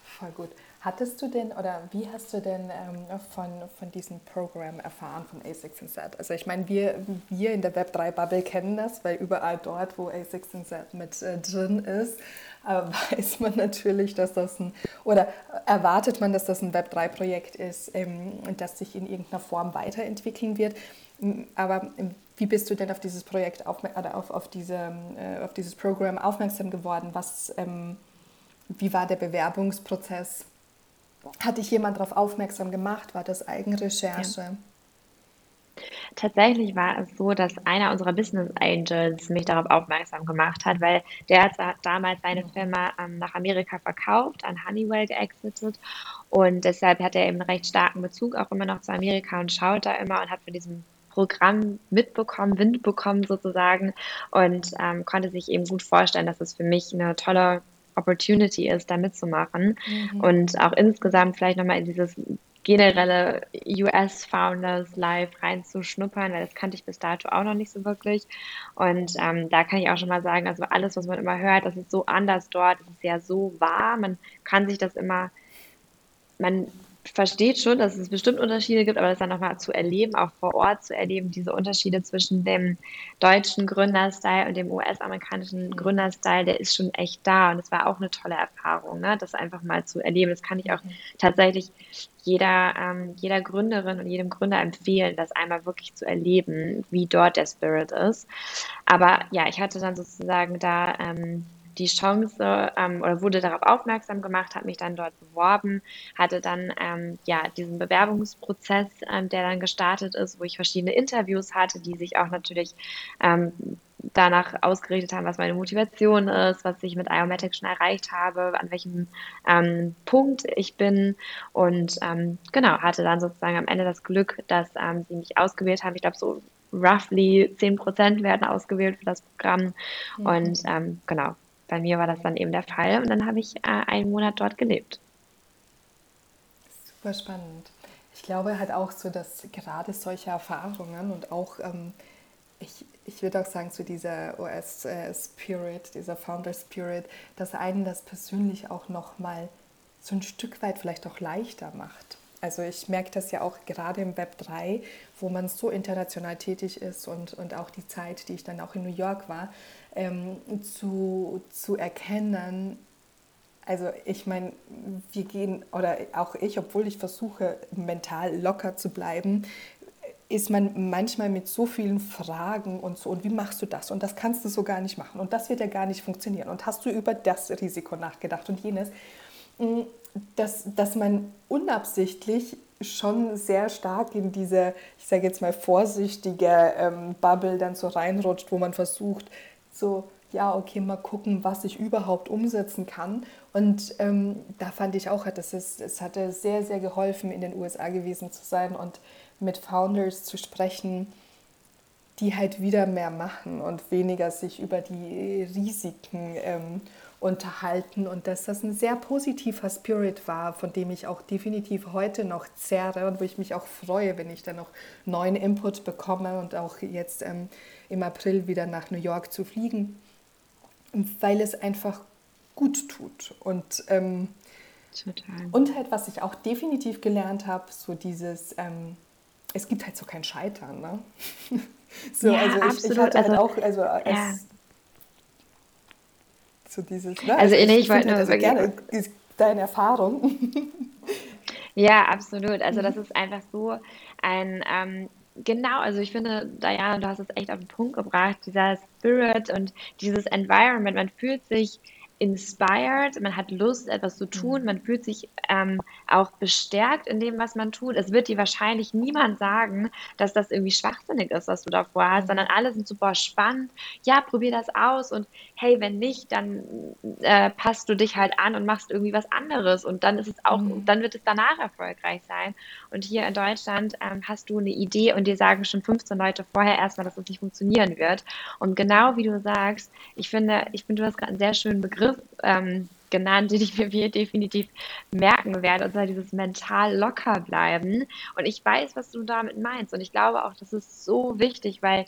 Voll 0.04 0.32
gut. 0.32 0.50
Hattest 0.86 1.20
du 1.20 1.28
denn 1.28 1.52
oder 1.52 1.82
wie 1.92 2.08
hast 2.14 2.32
du 2.32 2.40
denn 2.40 2.70
ähm, 2.70 3.20
von, 3.32 3.50
von 3.80 3.92
diesem 3.92 4.20
Programm 4.20 4.80
erfahren 4.80 5.26
von 5.26 5.42
A16Z? 5.42 6.20
Also 6.20 6.36
ich 6.36 6.46
meine, 6.46 6.70
wir, 6.70 7.04
wir 7.30 7.54
in 7.54 7.64
der 7.64 7.74
Web3-Bubble 7.74 8.44
kennen 8.44 8.78
das, 8.78 9.04
weil 9.04 9.16
überall 9.16 9.60
dort, 9.64 9.98
wo 9.98 10.10
A16Z 10.10 10.96
mit 10.96 11.20
äh, 11.24 11.40
drin 11.40 11.80
ist, 11.80 12.20
weiß 13.12 13.40
man 13.40 13.56
natürlich, 13.56 14.16
dass 14.16 14.34
das 14.34 14.60
ein, 14.60 14.74
oder 15.04 15.28
erwartet 15.66 16.20
man, 16.22 16.34
dass 16.34 16.46
das 16.46 16.62
ein 16.62 16.74
Web3-Projekt 16.74 17.56
ist, 17.56 17.92
ähm, 17.94 18.40
das 18.58 18.78
sich 18.80 18.96
in 18.96 19.08
irgendeiner 19.08 19.40
Form 19.40 19.74
weiterentwickeln 19.74 20.58
wird. 20.58 20.76
Aber 21.56 21.90
ähm, 21.98 22.16
wie 22.38 22.46
bist 22.46 22.70
du 22.70 22.76
denn 22.76 22.92
auf 22.92 23.00
dieses 23.00 23.24
Projekt 23.24 23.66
auf, 23.66 23.84
oder 23.84 24.16
auf, 24.16 24.30
auf, 24.30 24.48
diese, 24.48 24.94
äh, 25.18 25.44
auf 25.44 25.54
dieses 25.54 25.76
Programm 25.76 26.18
aufmerksam 26.18 26.70
geworden? 26.70 27.10
Was, 27.14 27.54
ähm, 27.58 27.98
wie 28.68 28.92
war 28.92 29.08
der 29.08 29.16
Bewerbungsprozess? 29.16 30.46
Hat 31.40 31.58
dich 31.58 31.72
jemand 31.72 31.98
darauf 31.98 32.12
aufmerksam 32.12 32.72
gemacht? 32.72 33.16
War 33.16 33.24
das 33.24 33.48
Ja. 34.52 34.75
Tatsächlich 36.16 36.76
war 36.76 36.98
es 37.00 37.16
so, 37.18 37.34
dass 37.34 37.58
einer 37.66 37.92
unserer 37.92 38.14
Business 38.14 38.50
Angels 38.60 39.30
mich 39.30 39.46
darauf 39.46 39.66
aufmerksam 39.70 40.26
gemacht 40.26 40.66
hat, 40.66 40.80
weil 40.82 41.04
der 41.30 41.44
hat 41.44 41.52
da- 41.58 41.76
damals 41.84 42.22
seine 42.22 42.46
Firma 42.46 42.92
ähm, 43.00 43.18
nach 43.20 43.36
Amerika 43.36 43.80
verkauft, 43.80 44.44
an 44.46 44.58
Honeywell 44.68 45.08
geexitet 45.08 45.80
und 46.30 46.64
deshalb 46.66 47.00
hat 47.00 47.16
er 47.16 47.28
eben 47.28 47.42
einen 47.42 47.50
recht 47.50 47.66
starken 47.68 48.02
Bezug 48.02 48.36
auch 48.36 48.52
immer 48.52 48.66
noch 48.66 48.82
zu 48.82 48.92
Amerika 48.94 49.40
und 49.40 49.52
schaut 49.52 49.86
da 49.86 49.94
immer 49.96 50.22
und 50.22 50.30
hat 50.30 50.44
von 50.44 50.54
diesem 50.54 50.86
Programm 51.10 51.80
mitbekommen, 51.90 52.58
Wind 52.58 52.82
bekommen 52.84 53.24
sozusagen 53.24 53.94
und 54.32 54.72
ähm, 54.80 55.06
konnte 55.06 55.30
sich 55.32 55.50
eben 55.50 55.66
gut 55.66 55.84
vorstellen, 55.84 56.26
dass 56.26 56.42
es 56.42 56.56
für 56.56 56.64
mich 56.64 56.94
eine 56.94 57.16
tolle 57.16 57.64
Opportunity 57.96 58.68
ist, 58.70 58.92
da 58.92 58.98
mitzumachen 58.98 59.78
Mhm. 59.88 60.20
und 60.22 60.60
auch 60.60 60.74
insgesamt 60.74 61.38
vielleicht 61.38 61.58
nochmal 61.58 61.80
in 61.80 61.86
dieses 61.86 62.16
generelle 62.66 63.48
US-Founders 63.66 64.98
Live 64.98 65.32
reinzuschnuppern, 65.42 66.34
weil 66.34 66.46
das 66.46 66.56
kannte 66.56 66.76
ich 66.76 66.84
bis 66.84 67.00
dato 67.00 67.30
auch 67.30 67.44
noch 67.44 67.54
nicht 67.54 67.72
so 67.72 67.86
wirklich. 67.86 68.28
Und 68.76 69.14
ähm, 69.18 69.50
da 69.50 69.64
kann 69.64 69.80
ich 69.80 69.90
auch 69.90 69.98
schon 69.98 70.10
mal 70.10 70.22
sagen, 70.22 70.50
also 70.50 70.64
alles, 70.64 70.98
was 70.98 71.08
man 71.08 71.20
immer 71.20 71.38
hört, 71.38 71.66
das 71.66 71.78
ist 71.78 71.92
so 71.92 72.06
anders 72.08 72.50
dort, 72.50 72.80
das 72.82 72.90
ist 72.90 73.04
ja 73.04 73.20
so 73.22 73.54
wahr, 73.60 73.96
man 73.96 74.18
kann 74.44 74.68
sich 74.68 74.78
das 74.78 74.98
immer 74.98 75.32
man 76.38 76.68
versteht 77.14 77.60
schon, 77.60 77.78
dass 77.78 77.98
es 77.98 78.10
bestimmt 78.10 78.40
Unterschiede 78.40 78.84
gibt, 78.84 78.98
aber 78.98 79.10
das 79.10 79.20
dann 79.20 79.30
nochmal 79.30 79.60
zu 79.60 79.72
erleben, 79.72 80.16
auch 80.16 80.32
vor 80.40 80.56
Ort 80.56 80.84
zu 80.84 80.96
erleben, 80.96 81.32
diese 81.32 81.54
Unterschiede 81.54 82.02
zwischen 82.02 82.44
dem 82.44 82.78
deutschen 83.20 83.68
Gründerstyle 83.68 84.48
und 84.48 84.58
dem 84.58 84.72
US-amerikanischen 84.72 85.76
Gründerstyle, 85.76 86.46
der 86.46 86.60
ist 86.60 86.76
schon 86.76 86.94
echt 86.94 87.22
da 87.24 87.52
und 87.52 87.60
es 87.60 87.72
war 87.72 87.88
auch 87.88 87.98
eine 87.98 88.10
tolle 88.10 88.36
Erfahrung, 88.36 89.00
ne? 89.00 89.18
das 89.20 89.34
einfach 89.36 89.62
mal 89.62 89.86
zu 89.86 90.00
erleben. 90.00 90.32
Das 90.32 90.42
kann 90.42 90.60
ich 90.60 90.72
auch 90.72 90.82
tatsächlich 91.18 91.72
jeder, 92.24 92.74
ähm, 92.78 93.14
jeder 93.18 93.40
Gründerin 93.42 94.00
und 94.00 94.08
jedem 94.08 94.30
Gründer 94.30 94.60
empfehlen, 94.60 95.16
das 95.16 95.32
einmal 95.32 95.66
wirklich 95.66 95.94
zu 95.94 96.06
erleben, 96.06 96.84
wie 96.90 97.06
dort 97.06 97.38
der 97.38 97.46
Spirit 97.46 97.92
ist. 97.92 98.28
Aber 98.86 99.20
ja, 99.32 99.48
ich 99.48 99.60
hatte 99.60 99.80
dann 99.80 99.96
sozusagen 99.96 100.58
da 100.58 100.96
ähm, 101.00 101.46
die 101.78 101.88
Chance 101.88 102.72
ähm, 102.78 103.02
oder 103.02 103.22
wurde 103.22 103.42
darauf 103.42 103.62
aufmerksam 103.62 104.22
gemacht, 104.22 104.56
habe 104.56 104.66
mich 104.66 104.78
dann 104.78 104.96
dort 104.96 105.18
beworben, 105.20 105.82
hatte 106.18 106.42
dann 106.42 106.74
ähm, 106.80 107.20
ja 107.26 107.44
diesen 107.56 107.80
Bewerbungsprozess, 107.80 108.88
ähm, 109.12 109.30
der 109.30 109.44
dann 109.44 109.60
gestartet 109.60 110.16
ist, 110.16 110.40
wo 110.40 110.44
ich 110.44 110.56
verschiedene 110.56 110.96
Interviews 110.96 111.54
hatte, 111.54 111.80
die 111.80 111.98
sich 111.98 112.18
auch 112.18 112.30
natürlich 112.30 112.74
ähm, 113.22 113.52
danach 114.14 114.56
ausgerichtet 114.62 115.14
haben, 115.14 115.26
was 115.26 115.38
meine 115.38 115.54
Motivation 115.54 116.28
ist, 116.28 116.64
was 116.64 116.82
ich 116.84 116.96
mit 116.96 117.10
Iomatic 117.10 117.56
schon 117.56 117.70
erreicht 117.70 118.12
habe, 118.12 118.60
an 118.60 118.72
welchem 118.72 119.08
ähm, 119.48 119.96
Punkt 120.06 120.44
ich 120.56 120.76
bin. 120.76 121.16
Und 121.54 121.98
ähm, 122.02 122.38
genau, 122.52 122.80
hatte 122.80 123.04
dann 123.04 123.20
sozusagen 123.20 123.58
am 123.58 123.68
Ende 123.68 123.84
das 123.84 124.04
Glück, 124.04 124.38
dass 124.48 124.70
ähm, 124.76 125.06
sie 125.08 125.16
mich 125.16 125.38
ausgewählt 125.38 125.84
haben. 125.84 125.96
Ich 125.96 126.02
glaube, 126.02 126.18
so 126.18 126.42
roughly 126.72 127.56
10% 127.58 128.24
werden 128.24 128.46
ausgewählt 128.46 128.98
für 129.00 129.06
das 129.06 129.22
Programm. 129.22 129.74
Und 130.18 130.62
ähm, 130.66 131.02
genau, 131.08 131.36
bei 131.68 131.80
mir 131.80 131.98
war 131.98 132.08
das 132.08 132.22
dann 132.22 132.38
eben 132.38 132.52
der 132.52 132.64
Fall 132.64 133.00
und 133.00 133.10
dann 133.10 133.26
habe 133.26 133.40
ich 133.40 133.56
äh, 133.58 133.62
einen 133.64 134.12
Monat 134.12 134.40
dort 134.40 134.58
gelebt. 134.58 135.00
Super 136.86 137.14
spannend. 137.14 137.72
Ich 138.14 138.24
glaube 138.24 138.58
halt 138.60 138.72
auch 138.72 138.92
so, 138.92 139.10
dass 139.10 139.48
gerade 139.52 139.94
solche 139.94 140.30
Erfahrungen 140.30 141.12
und 141.12 141.32
auch 141.32 141.60
ähm, 141.60 141.94
ich, 142.60 142.86
ich 143.06 143.22
würde 143.22 143.42
auch 143.42 143.46
sagen, 143.46 143.72
zu 143.72 143.84
dieser 143.84 144.40
US-Spirit, 144.40 145.88
äh, 145.88 145.92
dieser 145.94 146.16
Founder-Spirit, 146.16 147.06
dass 147.36 147.54
einen 147.54 147.86
das 147.86 148.02
persönlich 148.02 148.72
auch 148.72 148.90
nochmal 148.90 149.50
so 150.02 150.16
ein 150.16 150.22
Stück 150.22 150.62
weit 150.62 150.80
vielleicht 150.80 151.06
auch 151.08 151.20
leichter 151.20 151.72
macht. 151.76 152.18
Also 152.46 152.62
ich 152.62 152.90
merke 152.90 153.10
das 153.10 153.32
ja 153.32 153.42
auch 153.42 153.58
gerade 153.66 154.02
im 154.02 154.16
Web 154.18 154.38
3, 154.38 154.84
wo 155.20 155.30
man 155.30 155.48
so 155.48 155.72
international 155.72 156.36
tätig 156.36 156.80
ist 156.80 157.08
und, 157.08 157.34
und 157.34 157.56
auch 157.56 157.72
die 157.72 157.88
Zeit, 157.88 158.30
die 158.30 158.34
ich 158.34 158.44
dann 158.44 158.60
auch 158.60 158.76
in 158.76 158.84
New 158.84 158.96
York 158.96 159.28
war, 159.28 159.52
ähm, 159.96 160.38
zu, 160.62 161.42
zu 161.50 161.76
erkennen, 161.76 162.78
also 163.66 163.90
ich 164.06 164.28
meine, 164.28 164.52
wir 165.12 165.24
gehen, 165.24 165.66
oder 165.72 165.98
auch 166.14 166.36
ich, 166.36 166.60
obwohl 166.60 166.86
ich 166.86 167.00
versuche, 167.00 167.58
mental 167.72 168.40
locker 168.40 168.78
zu 168.78 168.90
bleiben, 168.90 169.42
ist 170.30 170.52
man 170.52 170.92
manchmal 170.92 171.30
mit 171.30 171.48
so 171.48 171.66
vielen 171.66 172.00
Fragen 172.00 172.80
und 172.80 173.00
so, 173.00 173.10
und 173.10 173.24
wie 173.24 173.30
machst 173.30 173.60
du 173.64 173.66
das? 173.66 173.90
Und 173.90 174.04
das 174.04 174.16
kannst 174.16 174.46
du 174.46 174.50
so 174.50 174.62
gar 174.62 174.82
nicht 174.82 175.00
machen. 175.00 175.20
Und 175.20 175.34
das 175.34 175.50
wird 175.50 175.62
ja 175.62 175.68
gar 175.68 175.88
nicht 175.88 176.04
funktionieren. 176.04 176.50
Und 176.50 176.68
hast 176.68 176.86
du 176.86 176.92
über 176.92 177.16
das 177.16 177.50
Risiko 177.50 177.96
nachgedacht 177.96 178.48
und 178.50 178.60
jenes? 178.60 178.92
Dass, 180.36 180.64
dass 180.76 180.96
man 180.96 181.32
unabsichtlich 181.50 182.58
schon 182.82 183.38
sehr 183.38 183.70
stark 183.70 184.16
in 184.16 184.32
diese, 184.32 184.74
ich 184.98 185.08
sage 185.08 185.24
jetzt 185.24 185.42
mal, 185.42 185.54
vorsichtige 185.54 186.74
ähm, 186.78 187.16
Bubble 187.20 187.58
dann 187.58 187.76
so 187.76 187.88
reinrutscht, 187.88 188.52
wo 188.52 188.58
man 188.58 188.74
versucht, 188.74 189.26
so, 189.72 190.06
ja, 190.32 190.54
okay, 190.54 190.82
mal 190.82 190.98
gucken, 190.98 191.44
was 191.44 191.64
ich 191.64 191.80
überhaupt 191.80 192.30
umsetzen 192.30 192.86
kann. 192.86 193.26
Und 193.54 193.96
ähm, 194.00 194.38
da 194.58 194.72
fand 194.72 194.96
ich 194.96 195.10
auch, 195.10 195.26
dass 195.30 195.54
es, 195.54 195.80
es 195.80 196.02
hatte 196.02 196.32
sehr, 196.32 196.64
sehr 196.64 196.80
geholfen, 196.80 197.32
in 197.32 197.42
den 197.42 197.56
USA 197.56 197.90
gewesen 197.90 198.32
zu 198.32 198.44
sein 198.44 198.76
und 198.76 199.00
mit 199.40 199.58
Founders 199.58 200.24
zu 200.24 200.38
sprechen, 200.38 201.08
die 202.20 202.36
halt 202.36 202.62
wieder 202.62 202.86
mehr 202.86 203.12
machen 203.12 203.62
und 203.62 203.92
weniger 203.92 204.32
sich 204.32 204.60
über 204.60 204.82
die 204.82 205.44
Risiken 205.44 206.36
ähm, 206.38 206.82
unterhalten 207.20 208.08
und 208.08 208.28
dass 208.28 208.44
das 208.44 208.64
ein 208.64 208.74
sehr 208.74 208.96
positiver 208.96 209.70
Spirit 209.70 210.28
war, 210.28 210.54
von 210.54 210.74
dem 210.74 210.92
ich 210.92 211.08
auch 211.08 211.22
definitiv 211.22 211.94
heute 211.94 212.26
noch 212.26 212.46
zehre 212.56 213.08
und 213.08 213.20
wo 213.20 213.24
ich 213.24 213.38
mich 213.38 213.54
auch 213.54 213.66
freue, 213.66 214.18
wenn 214.18 214.30
ich 214.30 214.44
dann 214.44 214.58
noch 214.58 214.70
neuen 215.06 215.36
Input 215.36 215.84
bekomme 215.84 216.40
und 216.40 216.56
auch 216.56 216.80
jetzt 216.80 217.22
ähm, 217.22 217.50
im 217.90 218.04
April 218.04 218.48
wieder 218.48 218.66
nach 218.66 218.92
New 218.92 219.00
York 219.00 219.32
zu 219.32 219.44
fliegen, 219.46 220.00
weil 221.20 221.42
es 221.42 221.56
einfach 221.56 222.02
gut 222.56 222.90
tut 222.90 223.34
und 223.40 223.84
ähm, 223.88 224.30
Total. 225.04 225.48
Und 225.52 225.76
halt, 225.76 225.92
was 225.92 226.08
ich 226.08 226.22
auch 226.22 226.36
definitiv 226.36 227.02
gelernt 227.02 227.48
habe, 227.48 227.66
so 227.70 227.96
dieses, 227.96 228.56
ähm, 228.58 228.96
es 229.54 229.68
gibt 229.68 229.86
halt 229.86 229.98
so 229.98 230.06
kein 230.06 230.24
Scheitern. 230.24 230.80
Ne? 230.82 231.00
so, 232.14 232.30
ja, 232.30 232.40
also 232.40 232.86
ich, 232.86 232.92
ich 232.92 232.98
hatte 232.98 233.18
halt 233.18 233.30
also, 233.30 233.42
auch, 233.42 233.58
also 233.58 233.82
ja. 233.82 234.36
So 236.68 236.82
dieses, 236.82 237.22
ne? 237.24 237.38
Also, 237.38 237.56
also 237.56 237.72
ich, 237.72 237.80
ich 237.80 237.90
wollte 237.90 238.08
nur 238.08 238.18
also 238.18 238.38
gerne 238.38 238.74
deine 239.38 239.62
Erfahrung. 239.62 240.38
ja, 241.76 242.06
absolut. 242.06 242.62
Also 242.62 242.82
das 242.82 242.98
ist 242.98 243.16
einfach 243.16 243.42
so 243.52 243.78
ein 244.22 244.64
ähm, 244.72 245.10
Genau, 245.44 245.82
also 245.82 246.00
ich 246.00 246.14
finde, 246.14 246.46
Diana, 246.46 246.98
du 246.98 247.08
hast 247.08 247.20
es 247.20 247.28
echt 247.36 247.52
auf 247.52 247.60
den 247.60 247.68
Punkt 247.68 247.94
gebracht, 247.96 248.38
dieser 248.46 248.78
Spirit 248.78 249.50
und 249.50 249.74
dieses 250.00 250.26
Environment, 250.28 250.96
man 250.96 251.10
fühlt 251.10 251.46
sich 251.48 251.82
inspired, 252.18 253.20
man 253.20 253.36
hat 253.36 253.52
Lust, 253.52 253.90
etwas 253.90 254.18
zu 254.18 254.26
tun, 254.26 254.62
mhm. 254.62 254.66
man 254.66 254.82
fühlt 254.82 255.04
sich 255.04 255.30
ähm, 255.50 255.82
auch 256.08 256.32
bestärkt 256.32 257.08
in 257.08 257.20
dem, 257.20 257.38
was 257.38 257.56
man 257.56 257.72
tut. 257.72 257.96
Es 257.96 258.12
wird 258.12 258.30
dir 258.30 258.38
wahrscheinlich 258.38 258.94
niemand 258.94 259.38
sagen, 259.38 259.92
dass 260.16 260.32
das 260.32 260.50
irgendwie 260.50 260.72
schwachsinnig 260.72 261.32
ist, 261.32 261.48
was 261.48 261.64
du 261.64 261.70
davor 261.70 262.10
hast, 262.10 262.28
sondern 262.28 262.48
alle 262.48 262.72
sind 262.74 262.88
super 262.88 263.16
spannend. 263.16 263.72
Ja, 264.04 264.22
probier 264.22 264.52
das 264.52 264.74
aus 264.74 265.12
und 265.12 265.28
hey, 265.56 265.80
wenn 265.82 266.00
nicht, 266.00 266.32
dann 266.32 266.64
äh, 267.20 267.50
passt 267.50 267.90
du 267.90 267.96
dich 267.96 268.16
halt 268.16 268.40
an 268.40 268.56
und 268.56 268.66
machst 268.66 268.92
irgendwie 268.92 269.14
was 269.14 269.30
anderes 269.32 269.84
und 269.84 270.04
dann 270.04 270.18
ist 270.18 270.28
es 270.28 270.36
auch, 270.46 270.60
mhm. 270.60 270.86
dann 270.86 271.02
wird 271.02 271.16
es 271.16 271.22
danach 271.26 271.60
erfolgreich 271.60 272.22
sein. 272.28 272.56
Und 272.92 273.04
hier 273.04 273.28
in 273.28 273.34
Deutschland 273.34 273.96
ähm, 274.00 274.22
hast 274.26 274.50
du 274.50 274.60
eine 274.60 274.70
Idee 274.70 275.14
und 275.14 275.26
dir 275.26 275.36
sagen 275.36 275.66
schon 275.66 275.82
15 275.82 276.18
Leute 276.18 276.46
vorher 276.54 276.78
erstmal, 276.78 277.04
dass 277.04 277.18
es 277.18 277.28
nicht 277.28 277.40
funktionieren 277.40 277.98
wird. 277.98 278.24
Und 278.60 278.76
genau 278.76 279.18
wie 279.18 279.24
du 279.24 279.40
sagst, 279.42 279.92
ich 280.16 280.30
finde, 280.30 280.68
ich 280.72 280.86
finde, 280.86 281.02
du 281.02 281.08
hast 281.08 281.18
gerade 281.18 281.32
einen 281.32 281.40
sehr 281.40 281.54
schönen 281.54 281.82
Begriff 281.82 282.05
Begriff 282.06 282.22
ähm, 282.44 282.90
genannt, 283.10 283.52
den 283.52 283.62
ich 283.62 283.78
mir 283.78 284.10
definitiv 284.10 284.68
merken 285.12 285.62
werde, 285.62 285.86
und 285.86 285.92
zwar 285.92 286.06
dieses 286.06 286.34
mental 286.34 286.96
locker 286.96 287.40
bleiben. 287.40 288.06
Und 288.38 288.46
ich 288.46 288.64
weiß, 288.64 288.96
was 288.96 289.12
du 289.12 289.24
damit 289.24 289.58
meinst. 289.58 289.94
Und 289.94 290.02
ich 290.02 290.12
glaube 290.12 290.44
auch, 290.44 290.54
das 290.56 290.74
ist 290.74 291.06
so 291.06 291.40
wichtig, 291.40 291.82
weil 291.82 292.06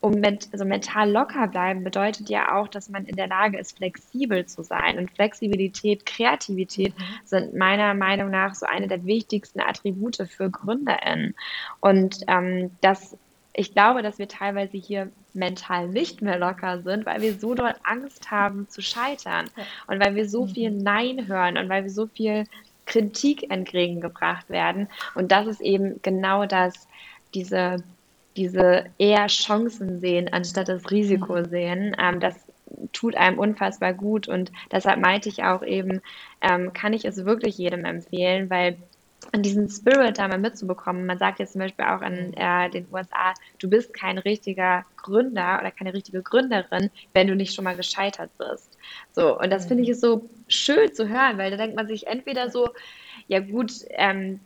um 0.00 0.22
also 0.52 0.66
mental 0.66 1.10
locker 1.10 1.48
bleiben 1.48 1.82
bedeutet 1.82 2.28
ja 2.28 2.54
auch, 2.54 2.68
dass 2.68 2.90
man 2.90 3.06
in 3.06 3.16
der 3.16 3.26
Lage 3.26 3.58
ist, 3.58 3.78
flexibel 3.78 4.44
zu 4.44 4.62
sein. 4.62 4.98
Und 4.98 5.10
Flexibilität, 5.12 6.04
Kreativität 6.04 6.92
sind 7.24 7.54
meiner 7.54 7.94
Meinung 7.94 8.30
nach 8.30 8.54
so 8.54 8.66
eine 8.66 8.86
der 8.86 9.06
wichtigsten 9.06 9.60
Attribute 9.60 10.18
für 10.28 10.50
GründerInnen. 10.50 11.34
Und 11.80 12.18
ähm, 12.28 12.70
das 12.82 13.16
ich 13.54 13.72
glaube, 13.72 14.02
dass 14.02 14.18
wir 14.18 14.28
teilweise 14.28 14.76
hier 14.76 15.10
mental 15.32 15.88
nicht 15.88 16.22
mehr 16.22 16.38
locker 16.38 16.82
sind, 16.82 17.06
weil 17.06 17.22
wir 17.22 17.34
so 17.34 17.54
dort 17.54 17.76
Angst 17.84 18.30
haben 18.30 18.68
zu 18.68 18.82
scheitern 18.82 19.48
und 19.86 20.04
weil 20.04 20.16
wir 20.16 20.28
so 20.28 20.44
mhm. 20.44 20.48
viel 20.48 20.70
Nein 20.72 21.28
hören 21.28 21.56
und 21.56 21.68
weil 21.68 21.84
wir 21.84 21.90
so 21.90 22.06
viel 22.08 22.44
Kritik 22.84 23.50
entgegengebracht 23.50 24.50
werden. 24.50 24.88
Und 25.14 25.32
das 25.32 25.46
ist 25.46 25.60
eben 25.60 26.02
genau 26.02 26.46
das, 26.46 26.88
diese, 27.32 27.76
diese 28.36 28.86
eher 28.98 29.28
Chancen 29.28 30.00
sehen, 30.00 30.32
anstatt 30.32 30.68
das 30.68 30.90
Risiko 30.90 31.36
mhm. 31.36 31.48
sehen. 31.48 31.96
Ähm, 31.98 32.20
das 32.20 32.34
tut 32.92 33.16
einem 33.16 33.38
unfassbar 33.38 33.94
gut 33.94 34.26
und 34.26 34.50
deshalb 34.72 35.00
meinte 35.00 35.28
ich 35.28 35.44
auch 35.44 35.62
eben, 35.62 36.00
ähm, 36.40 36.72
kann 36.72 36.92
ich 36.92 37.04
es 37.04 37.24
wirklich 37.24 37.56
jedem 37.56 37.84
empfehlen, 37.84 38.50
weil 38.50 38.76
und 39.32 39.42
diesen 39.42 39.68
Spirit 39.68 40.18
da 40.18 40.28
mal 40.28 40.38
mitzubekommen. 40.38 41.06
Man 41.06 41.18
sagt 41.18 41.38
jetzt 41.38 41.52
zum 41.52 41.60
Beispiel 41.60 41.84
auch 41.84 42.02
in 42.02 42.34
äh, 42.34 42.70
den 42.70 42.86
USA, 42.92 43.34
du 43.58 43.68
bist 43.68 43.94
kein 43.94 44.18
richtiger 44.18 44.84
Gründer 44.96 45.58
oder 45.60 45.70
keine 45.70 45.94
richtige 45.94 46.22
Gründerin, 46.22 46.90
wenn 47.12 47.26
du 47.26 47.36
nicht 47.36 47.54
schon 47.54 47.64
mal 47.64 47.76
gescheitert 47.76 48.30
bist. 48.38 48.78
So, 49.12 49.38
und 49.38 49.50
das 49.50 49.66
finde 49.66 49.82
ich 49.82 49.90
ist 49.90 50.00
so 50.00 50.28
schön 50.48 50.92
zu 50.92 51.08
hören, 51.08 51.38
weil 51.38 51.50
da 51.50 51.56
denkt 51.56 51.76
man 51.76 51.86
sich 51.86 52.06
entweder 52.06 52.50
so, 52.50 52.68
ja 53.26 53.40
gut, 53.40 53.72
ähm, 53.90 54.40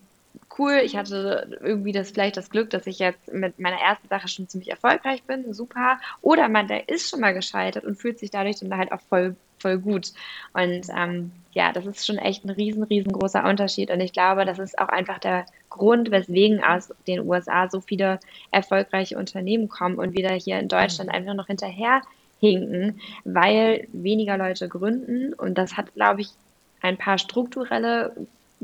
cool, 0.59 0.81
ich 0.83 0.97
hatte 0.97 1.59
irgendwie 1.61 1.93
das 1.93 2.11
vielleicht 2.11 2.37
das 2.37 2.51
Glück, 2.51 2.71
dass 2.71 2.87
ich 2.87 2.99
jetzt 2.99 3.33
mit 3.33 3.59
meiner 3.59 3.79
ersten 3.79 4.09
Sache 4.09 4.29
schon 4.29 4.49
ziemlich 4.49 4.71
erfolgreich 4.71 5.23
bin, 5.25 5.53
super. 5.53 6.01
Oder 6.21 6.49
man, 6.49 6.69
der 6.69 6.89
ist 6.89 7.11
schon 7.11 7.21
mal 7.21 7.35
gescheitert 7.35 7.85
und 7.85 7.97
fühlt 7.97 8.19
sich 8.19 8.31
dadurch 8.31 8.61
dann 8.61 8.77
halt 8.77 8.93
auch 8.93 9.01
voll 9.01 9.37
voll 9.59 9.79
gut. 9.79 10.13
Und 10.53 10.87
ähm, 10.97 11.33
ja, 11.53 11.73
das 11.73 11.87
ist 11.87 12.07
schon 12.07 12.19
echt 12.19 12.45
ein 12.45 12.51
riesen, 12.51 12.83
riesengroßer 12.83 13.45
Unterschied. 13.45 13.91
Und 13.91 14.01
ich 14.01 14.13
glaube, 14.13 14.45
das 14.45 14.59
ist 14.59 14.79
auch 14.79 14.89
einfach 14.89 15.19
der 15.19 15.47
Grund, 15.71 16.11
weswegen 16.11 16.63
aus 16.63 16.93
den 17.07 17.21
USA 17.29 17.69
so 17.69 17.81
viele 17.81 18.21
erfolgreiche 18.51 19.19
Unternehmen 19.19 19.69
kommen 19.69 19.97
und 19.97 20.17
wieder 20.17 20.33
hier 20.35 20.59
in 20.59 20.69
Deutschland 20.69 21.11
einfach 21.11 21.35
noch 21.35 21.47
hinterher 21.47 22.03
hinken, 22.41 23.01
weil 23.25 23.89
weniger 23.93 24.39
Leute 24.39 24.69
gründen. 24.69 25.35
Und 25.35 25.59
das 25.59 25.77
hat, 25.77 25.95
glaube 25.95 26.21
ich, 26.23 26.29
ein 26.81 26.97
paar 26.97 27.19
strukturelle 27.19 28.15